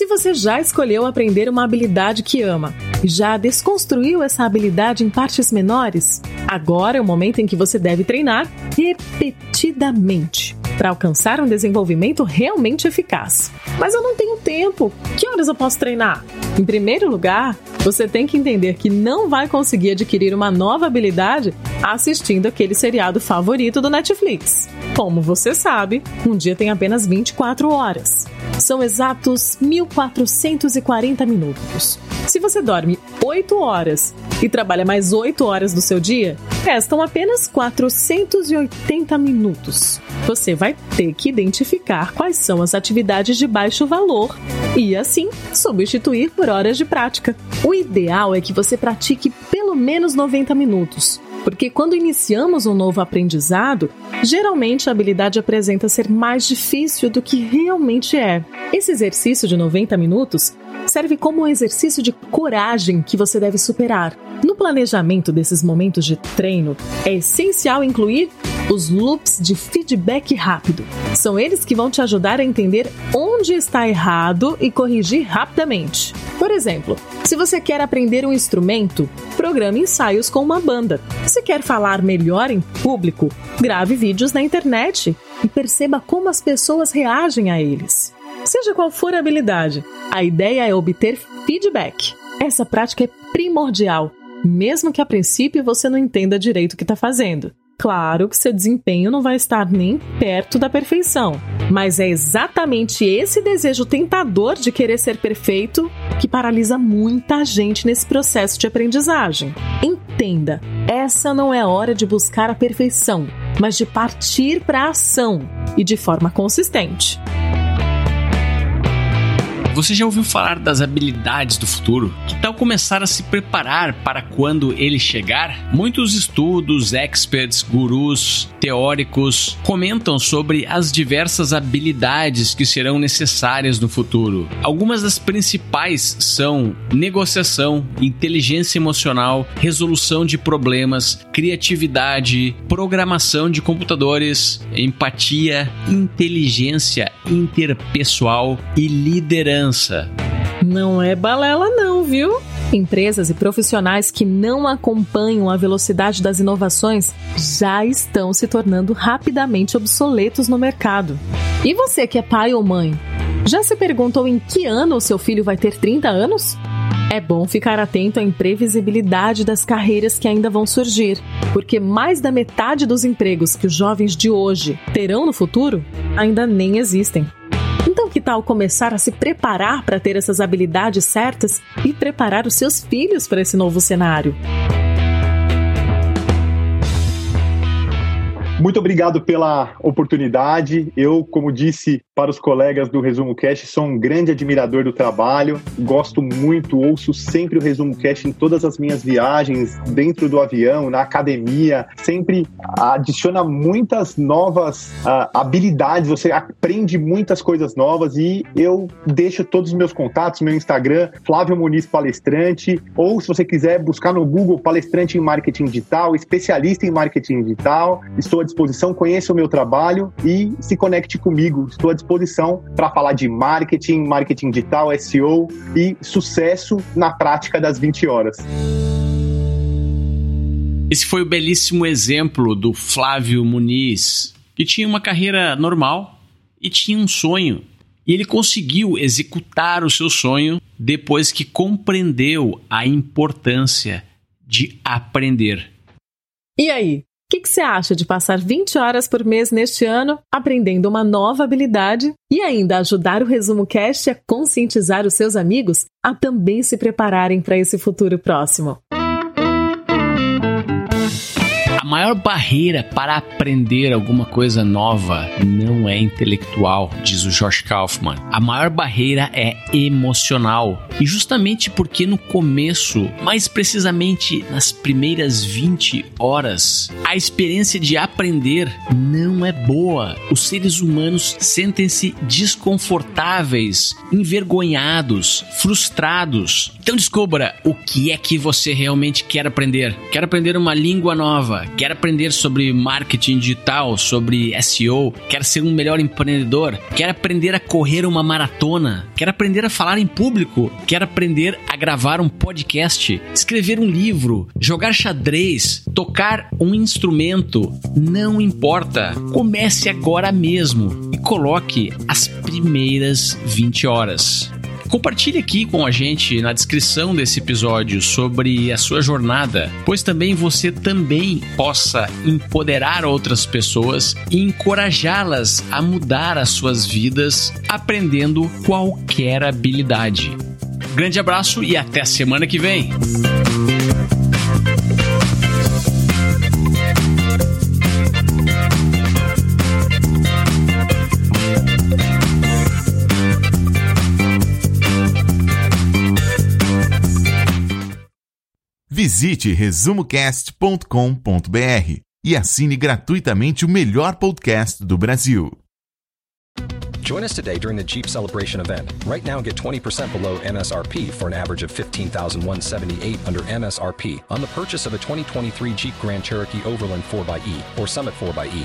Se 0.00 0.06
você 0.06 0.32
já 0.32 0.58
escolheu 0.58 1.04
aprender 1.04 1.46
uma 1.46 1.62
habilidade 1.62 2.22
que 2.22 2.40
ama. 2.40 2.72
E 3.04 3.06
já 3.06 3.36
desconstruiu 3.36 4.22
essa 4.22 4.44
habilidade 4.44 5.04
em 5.04 5.10
partes 5.10 5.52
menores, 5.52 6.22
agora 6.48 6.96
é 6.96 7.00
o 7.02 7.04
momento 7.04 7.38
em 7.38 7.46
que 7.46 7.54
você 7.54 7.78
deve 7.78 8.02
treinar 8.02 8.50
repetidamente 8.74 10.56
para 10.80 10.88
alcançar 10.88 11.42
um 11.42 11.46
desenvolvimento 11.46 12.24
realmente 12.24 12.88
eficaz. 12.88 13.52
Mas 13.78 13.92
eu 13.92 14.02
não 14.02 14.16
tenho 14.16 14.38
tempo. 14.38 14.90
Que 15.14 15.28
horas 15.28 15.46
eu 15.46 15.54
posso 15.54 15.78
treinar? 15.78 16.24
Em 16.58 16.64
primeiro 16.64 17.10
lugar, 17.10 17.54
você 17.80 18.08
tem 18.08 18.26
que 18.26 18.38
entender 18.38 18.72
que 18.72 18.88
não 18.88 19.28
vai 19.28 19.46
conseguir 19.46 19.90
adquirir 19.90 20.34
uma 20.34 20.50
nova 20.50 20.86
habilidade 20.86 21.52
assistindo 21.82 22.46
aquele 22.46 22.74
seriado 22.74 23.20
favorito 23.20 23.82
do 23.82 23.90
Netflix. 23.90 24.70
Como 24.96 25.20
você 25.20 25.54
sabe, 25.54 26.02
um 26.26 26.34
dia 26.34 26.56
tem 26.56 26.70
apenas 26.70 27.06
24 27.06 27.70
horas. 27.70 28.26
São 28.58 28.82
exatos 28.82 29.58
1440 29.60 31.26
minutos. 31.26 31.98
Se 32.26 32.38
você 32.38 32.62
dorme 32.62 32.98
8 33.24 33.58
horas 33.58 34.14
e 34.42 34.48
trabalha 34.48 34.84
mais 34.84 35.12
8 35.12 35.44
horas 35.44 35.74
do 35.74 35.80
seu 35.80 35.98
dia, 35.98 36.36
restam 36.62 37.02
apenas 37.02 37.48
480 37.48 39.18
minutos. 39.18 40.00
Você 40.26 40.54
vai 40.54 40.69
ter 40.96 41.12
que 41.14 41.28
identificar 41.28 42.12
quais 42.12 42.36
são 42.36 42.62
as 42.62 42.74
atividades 42.74 43.36
de 43.36 43.46
baixo 43.46 43.86
valor 43.86 44.38
e, 44.76 44.96
assim, 44.96 45.28
substituir 45.52 46.30
por 46.30 46.48
horas 46.48 46.76
de 46.76 46.84
prática. 46.84 47.36
O 47.64 47.74
ideal 47.74 48.34
é 48.34 48.40
que 48.40 48.52
você 48.52 48.76
pratique 48.76 49.30
pelo 49.50 49.74
menos 49.74 50.14
90 50.14 50.54
minutos 50.54 51.20
porque 51.42 51.70
quando 51.70 51.96
iniciamos 51.96 52.66
um 52.66 52.74
novo 52.74 53.00
aprendizado, 53.00 53.90
geralmente 54.22 54.88
a 54.88 54.92
habilidade 54.92 55.38
apresenta 55.38 55.88
ser 55.88 56.08
mais 56.08 56.46
difícil 56.46 57.08
do 57.08 57.22
que 57.22 57.40
realmente 57.40 58.16
é. 58.16 58.44
Esse 58.72 58.92
exercício 58.92 59.48
de 59.48 59.56
90 59.56 59.96
minutos 59.96 60.54
serve 60.86 61.16
como 61.16 61.42
um 61.42 61.46
exercício 61.46 62.02
de 62.02 62.12
coragem 62.12 63.02
que 63.02 63.16
você 63.16 63.40
deve 63.40 63.58
superar. 63.58 64.16
No 64.44 64.54
planejamento 64.54 65.32
desses 65.32 65.62
momentos 65.62 66.04
de 66.04 66.16
treino, 66.16 66.76
é 67.04 67.14
essencial 67.14 67.84
incluir 67.84 68.30
os 68.70 68.88
loops 68.88 69.38
de 69.40 69.54
feedback 69.56 70.34
rápido. 70.34 70.84
São 71.14 71.38
eles 71.38 71.64
que 71.64 71.74
vão 71.74 71.90
te 71.90 72.00
ajudar 72.00 72.38
a 72.38 72.44
entender 72.44 72.90
onde 73.12 73.52
está 73.52 73.88
errado 73.88 74.56
e 74.60 74.70
corrigir 74.70 75.26
rapidamente. 75.26 76.14
Por 76.38 76.52
exemplo, 76.52 76.96
se 77.24 77.34
você 77.34 77.60
quer 77.60 77.80
aprender 77.80 78.24
um 78.24 78.32
instrumento, 78.32 79.10
programe 79.36 79.80
ensaios 79.80 80.30
com 80.30 80.40
uma 80.40 80.60
banda. 80.60 81.00
Se 81.26 81.42
quer 81.42 81.62
falar 81.62 82.00
melhor 82.00 82.50
em 82.50 82.60
público, 82.60 83.28
grave 83.60 83.96
vídeos 83.96 84.32
na 84.32 84.40
internet 84.40 85.16
e 85.42 85.48
perceba 85.48 86.00
como 86.00 86.28
as 86.28 86.40
pessoas 86.40 86.92
reagem 86.92 87.50
a 87.50 87.60
eles. 87.60 88.14
Seja 88.44 88.72
qual 88.72 88.90
for 88.90 89.14
a 89.14 89.18
habilidade, 89.18 89.84
a 90.10 90.22
ideia 90.22 90.66
é 90.66 90.74
obter 90.74 91.18
feedback. 91.44 92.14
Essa 92.40 92.64
prática 92.64 93.04
é 93.04 93.10
primordial, 93.32 94.12
mesmo 94.44 94.92
que 94.92 95.00
a 95.00 95.06
princípio 95.06 95.62
você 95.62 95.88
não 95.88 95.98
entenda 95.98 96.38
direito 96.38 96.72
o 96.72 96.76
que 96.76 96.84
está 96.84 96.96
fazendo. 96.96 97.52
Claro 97.80 98.28
que 98.28 98.36
seu 98.36 98.52
desempenho 98.52 99.10
não 99.10 99.22
vai 99.22 99.36
estar 99.36 99.70
nem 99.72 99.98
perto 100.18 100.58
da 100.58 100.68
perfeição, 100.68 101.40
mas 101.70 101.98
é 101.98 102.06
exatamente 102.06 103.06
esse 103.06 103.40
desejo 103.40 103.86
tentador 103.86 104.54
de 104.54 104.70
querer 104.70 104.98
ser 104.98 105.16
perfeito 105.16 105.90
que 106.20 106.28
paralisa 106.28 106.76
muita 106.76 107.42
gente 107.42 107.86
nesse 107.86 108.04
processo 108.04 108.58
de 108.58 108.66
aprendizagem. 108.66 109.54
Entenda, 109.82 110.60
essa 110.86 111.32
não 111.32 111.54
é 111.54 111.64
hora 111.64 111.94
de 111.94 112.04
buscar 112.04 112.50
a 112.50 112.54
perfeição, 112.54 113.26
mas 113.58 113.78
de 113.78 113.86
partir 113.86 114.60
para 114.60 114.82
a 114.82 114.90
ação 114.90 115.40
e 115.74 115.82
de 115.82 115.96
forma 115.96 116.30
consistente. 116.30 117.18
Você 119.72 119.94
já 119.94 120.04
ouviu 120.04 120.24
falar 120.24 120.58
das 120.58 120.80
habilidades 120.80 121.56
do 121.56 121.66
futuro? 121.66 122.12
Que 122.26 122.34
tal 122.40 122.52
começar 122.52 123.04
a 123.04 123.06
se 123.06 123.22
preparar 123.22 123.94
para 124.02 124.20
quando 124.20 124.72
ele 124.72 124.98
chegar? 124.98 125.72
Muitos 125.72 126.14
estudos, 126.14 126.92
experts, 126.92 127.62
gurus, 127.62 128.48
teóricos 128.58 129.56
comentam 129.62 130.18
sobre 130.18 130.66
as 130.66 130.90
diversas 130.90 131.52
habilidades 131.52 132.52
que 132.52 132.66
serão 132.66 132.98
necessárias 132.98 133.78
no 133.78 133.88
futuro. 133.88 134.48
Algumas 134.60 135.02
das 135.02 135.20
principais 135.20 136.16
são 136.18 136.74
negociação, 136.92 137.86
inteligência 138.00 138.76
emocional, 138.76 139.46
resolução 139.60 140.26
de 140.26 140.36
problemas, 140.36 141.24
criatividade, 141.32 142.56
programação 142.68 143.48
de 143.48 143.62
computadores, 143.62 144.60
empatia, 144.74 145.70
inteligência 145.88 147.10
interpessoal 147.24 148.58
e 148.76 148.88
liderança 148.88 149.59
não 150.64 151.02
é 151.02 151.14
balela, 151.14 151.68
não, 151.70 152.04
viu? 152.04 152.38
Empresas 152.72 153.30
e 153.30 153.34
profissionais 153.34 154.10
que 154.10 154.24
não 154.24 154.66
acompanham 154.66 155.50
a 155.50 155.56
velocidade 155.56 156.22
das 156.22 156.38
inovações 156.38 157.12
já 157.36 157.84
estão 157.84 158.32
se 158.32 158.46
tornando 158.46 158.92
rapidamente 158.92 159.76
obsoletos 159.76 160.48
no 160.48 160.58
mercado. 160.58 161.18
E 161.64 161.74
você 161.74 162.06
que 162.06 162.18
é 162.18 162.22
pai 162.22 162.54
ou 162.54 162.62
mãe, 162.62 162.98
já 163.46 163.62
se 163.62 163.74
perguntou 163.74 164.28
em 164.28 164.38
que 164.38 164.66
ano 164.66 164.96
o 164.96 165.00
seu 165.00 165.18
filho 165.18 165.42
vai 165.42 165.56
ter 165.56 165.76
30 165.76 166.08
anos? 166.08 166.56
É 167.10 167.20
bom 167.20 167.44
ficar 167.46 167.78
atento 167.80 168.20
à 168.20 168.22
imprevisibilidade 168.22 169.44
das 169.44 169.64
carreiras 169.64 170.16
que 170.16 170.28
ainda 170.28 170.48
vão 170.48 170.64
surgir, 170.64 171.18
porque 171.52 171.80
mais 171.80 172.20
da 172.20 172.30
metade 172.30 172.86
dos 172.86 173.04
empregos 173.04 173.56
que 173.56 173.66
os 173.66 173.74
jovens 173.74 174.14
de 174.14 174.30
hoje 174.30 174.78
terão 174.92 175.26
no 175.26 175.32
futuro 175.32 175.84
ainda 176.16 176.46
nem 176.46 176.78
existem. 176.78 177.26
Então, 177.88 178.08
que 178.08 178.20
tal 178.20 178.42
começar 178.42 178.92
a 178.92 178.98
se 178.98 179.10
preparar 179.10 179.84
para 179.84 179.98
ter 179.98 180.16
essas 180.16 180.40
habilidades 180.40 181.04
certas 181.04 181.60
e 181.84 181.92
preparar 181.92 182.46
os 182.46 182.54
seus 182.54 182.84
filhos 182.84 183.26
para 183.26 183.40
esse 183.40 183.56
novo 183.56 183.80
cenário? 183.80 184.34
Muito 188.60 188.78
obrigado 188.78 189.22
pela 189.22 189.74
oportunidade. 189.82 190.92
Eu, 190.94 191.24
como 191.24 191.50
disse 191.50 192.02
para 192.20 192.30
os 192.30 192.38
colegas 192.38 192.90
do 192.90 193.00
Resumo 193.00 193.34
Cast, 193.34 193.66
sou 193.66 193.84
um 193.84 193.98
grande 193.98 194.32
admirador 194.32 194.84
do 194.84 194.92
trabalho. 194.92 195.58
Gosto 195.78 196.20
muito, 196.20 196.78
ouço 196.78 197.14
sempre 197.14 197.56
o 197.56 197.62
Resumo 197.62 197.96
Cast 197.96 198.28
em 198.28 198.32
todas 198.32 198.62
as 198.62 198.76
minhas 198.76 199.02
viagens, 199.02 199.78
dentro 199.88 200.28
do 200.28 200.38
avião, 200.38 200.90
na 200.90 201.00
academia. 201.00 201.86
Sempre 201.96 202.46
adiciona 202.78 203.42
muitas 203.42 204.18
novas 204.18 204.92
uh, 205.00 205.30
habilidades, 205.32 206.10
você 206.10 206.30
aprende 206.30 206.98
muitas 206.98 207.40
coisas 207.40 207.74
novas 207.74 208.18
e 208.18 208.44
eu 208.54 208.86
deixo 209.06 209.42
todos 209.42 209.70
os 209.70 209.74
meus 209.74 209.94
contatos, 209.94 210.42
meu 210.42 210.54
Instagram, 210.54 211.08
Flávio 211.24 211.56
Muniz 211.56 211.86
Palestrante, 211.86 212.78
ou 212.94 213.18
se 213.18 213.28
você 213.28 213.46
quiser 213.46 213.82
buscar 213.82 214.12
no 214.12 214.26
Google 214.26 214.58
Palestrante 214.58 215.16
em 215.16 215.22
Marketing 215.22 215.64
Digital, 215.64 216.14
especialista 216.14 216.84
em 216.84 216.90
Marketing 216.90 217.44
Digital. 217.44 218.02
Estou 218.18 218.42
à 218.42 218.44
disposição, 218.44 218.92
conheça 218.92 219.32
o 219.32 219.34
meu 219.34 219.48
trabalho 219.48 220.12
e 220.22 220.52
se 220.60 220.76
conecte 220.76 221.16
comigo. 221.16 221.66
Estou 221.70 221.88
à 221.88 221.94
disposição 221.94 222.09
para 222.74 222.90
falar 222.90 223.12
de 223.12 223.28
marketing, 223.28 224.06
marketing 224.06 224.50
digital, 224.50 224.90
SEO 224.98 225.46
e 225.76 225.96
sucesso 226.00 226.78
na 226.96 227.12
prática 227.12 227.60
das 227.60 227.78
20 227.78 228.06
horas. 228.08 228.36
Esse 230.90 231.06
foi 231.06 231.22
o 231.22 231.26
belíssimo 231.26 231.86
exemplo 231.86 232.54
do 232.56 232.74
Flávio 232.74 233.44
Muniz, 233.44 234.34
que 234.56 234.64
tinha 234.64 234.88
uma 234.88 235.00
carreira 235.00 235.54
normal 235.54 236.20
e 236.60 236.68
tinha 236.68 236.98
um 236.98 237.06
sonho. 237.06 237.64
E 238.04 238.12
ele 238.12 238.24
conseguiu 238.24 238.98
executar 238.98 239.84
o 239.84 239.90
seu 239.90 240.10
sonho 240.10 240.60
depois 240.76 241.30
que 241.30 241.44
compreendeu 241.44 242.60
a 242.68 242.84
importância 242.84 244.02
de 244.44 244.80
aprender. 244.84 245.70
E 246.58 246.70
aí, 246.70 247.04
o 247.30 247.40
que, 247.40 247.48
você 247.48 247.60
acha 247.60 247.94
de 247.94 248.04
passar 248.04 248.38
20 248.38 248.76
horas 248.76 249.06
por 249.06 249.24
mês 249.24 249.52
neste 249.52 249.84
ano 249.84 250.18
aprendendo 250.32 250.86
uma 250.86 251.04
nova 251.04 251.44
habilidade 251.44 252.12
e 252.28 252.40
ainda 252.40 252.78
ajudar 252.78 253.22
o 253.22 253.26
Resumo 253.26 253.64
Cast 253.64 254.10
a 254.10 254.16
conscientizar 254.26 255.06
os 255.06 255.14
seus 255.14 255.36
amigos 255.36 255.84
a 256.04 256.12
também 256.12 256.60
se 256.64 256.76
prepararem 256.76 257.40
para 257.40 257.56
esse 257.56 257.78
futuro 257.78 258.18
próximo? 258.18 258.78
Maior 261.90 262.14
barreira 262.14 262.84
para 262.84 263.16
aprender 263.16 263.92
alguma 263.92 264.24
coisa 264.24 264.62
nova 264.62 265.28
não 265.44 265.88
é 265.88 265.98
intelectual, 265.98 266.88
diz 267.02 267.24
o 267.24 267.30
Josh 267.30 267.62
Kaufman. 267.62 268.14
A 268.30 268.38
maior 268.38 268.70
barreira 268.70 269.28
é 269.32 269.56
emocional. 269.72 270.88
E 271.00 271.04
justamente 271.04 271.68
porque 271.68 272.06
no 272.06 272.16
começo, 272.16 273.10
mais 273.24 273.48
precisamente 273.48 274.44
nas 274.52 274.70
primeiras 274.70 275.42
20 275.42 276.04
horas, 276.16 276.88
a 277.04 277.16
experiência 277.16 277.80
de 277.80 277.96
aprender 277.96 278.72
não 278.94 279.44
é 279.44 279.50
boa. 279.50 280.14
Os 280.30 280.46
seres 280.46 280.80
humanos 280.80 281.34
sentem-se 281.40 282.14
desconfortáveis, 282.22 283.96
envergonhados, 284.12 285.44
frustrados. 285.60 286.70
Então 286.78 286.94
descubra 286.94 287.56
o 287.64 287.74
que 287.74 288.12
é 288.12 288.16
que 288.16 288.38
você 288.38 288.72
realmente 288.72 289.24
quer 289.24 289.44
aprender. 289.44 289.92
Quer 290.12 290.22
aprender 290.22 290.56
uma 290.56 290.72
língua 290.72 291.16
nova? 291.16 291.66
Quer 291.80 291.92
aprender 291.92 292.30
sobre 292.30 292.70
marketing 292.74 293.38
digital, 293.38 293.96
sobre 293.96 294.52
SEO, 294.62 295.14
quer 295.30 295.42
ser 295.42 295.62
um 295.62 295.72
melhor 295.72 295.98
empreendedor, 295.98 296.76
quer 296.94 297.08
aprender 297.08 297.54
a 297.54 297.58
correr 297.58 298.04
uma 298.04 298.22
maratona, 298.22 299.06
quer 299.16 299.30
aprender 299.30 299.64
a 299.64 299.70
falar 299.70 299.96
em 299.96 300.06
público, 300.06 300.70
quer 300.86 301.02
aprender 301.02 301.58
a 301.66 301.74
gravar 301.76 302.20
um 302.20 302.28
podcast, 302.28 303.18
escrever 303.32 303.80
um 303.80 303.86
livro, 303.86 304.46
jogar 304.60 304.92
xadrez, 304.92 305.82
tocar 305.94 306.50
um 306.60 306.74
instrumento, 306.74 307.72
não 307.96 308.42
importa. 308.42 309.14
Comece 309.32 309.88
agora 309.88 310.30
mesmo 310.30 311.10
e 311.14 311.16
coloque 311.16 311.94
as 312.06 312.28
primeiras 312.28 313.38
20 313.46 313.86
horas. 313.86 314.59
Compartilhe 314.90 315.38
aqui 315.38 315.64
com 315.64 315.86
a 315.86 315.90
gente 315.92 316.42
na 316.42 316.52
descrição 316.52 317.14
desse 317.14 317.38
episódio 317.38 318.02
sobre 318.02 318.72
a 318.72 318.76
sua 318.76 319.00
jornada, 319.00 319.70
pois 319.86 320.02
também 320.02 320.34
você 320.34 320.72
também 320.72 321.40
possa 321.56 322.10
empoderar 322.24 323.04
outras 323.04 323.46
pessoas 323.46 324.16
e 324.30 324.40
encorajá-las 324.40 325.62
a 325.70 325.80
mudar 325.80 326.36
as 326.36 326.50
suas 326.50 326.84
vidas 326.84 327.52
aprendendo 327.68 328.50
qualquer 328.66 329.44
habilidade. 329.44 330.36
Grande 330.94 331.20
abraço 331.20 331.62
e 331.62 331.76
até 331.76 332.00
a 332.00 332.04
semana 332.04 332.46
que 332.46 332.58
vem. 332.58 332.90
Visite 349.10 349.56
resumocast.com.br 349.56 352.00
e 352.24 352.36
assine 352.36 352.76
gratuitamente 352.76 353.64
o 353.64 353.68
melhor 353.68 354.14
podcast 354.14 354.84
do 354.84 354.96
Brasil. 354.96 355.50
Join 357.02 357.24
us 357.24 357.34
today 357.34 357.58
during 357.58 357.76
the 357.76 357.82
Jeep 357.82 358.08
Celebration 358.08 358.60
event. 358.60 358.92
Right 359.04 359.24
now, 359.24 359.40
get 359.40 359.56
20% 359.56 360.12
below 360.12 360.38
MSRP 360.38 361.10
for 361.10 361.26
an 361.26 361.32
average 361.32 361.64
of 361.64 361.72
15178 361.72 363.18
under 363.26 363.40
MSRP 363.40 364.22
on 364.30 364.40
the 364.40 364.46
purchase 364.54 364.86
of 364.86 364.94
a 364.94 364.98
2023 364.98 365.74
Jeep 365.74 365.94
Grand 366.00 366.22
Cherokee 366.22 366.62
Overland 366.64 367.02
4xE 367.02 367.78
or 367.80 367.88
Summit 367.88 368.14
4xE. 368.14 368.64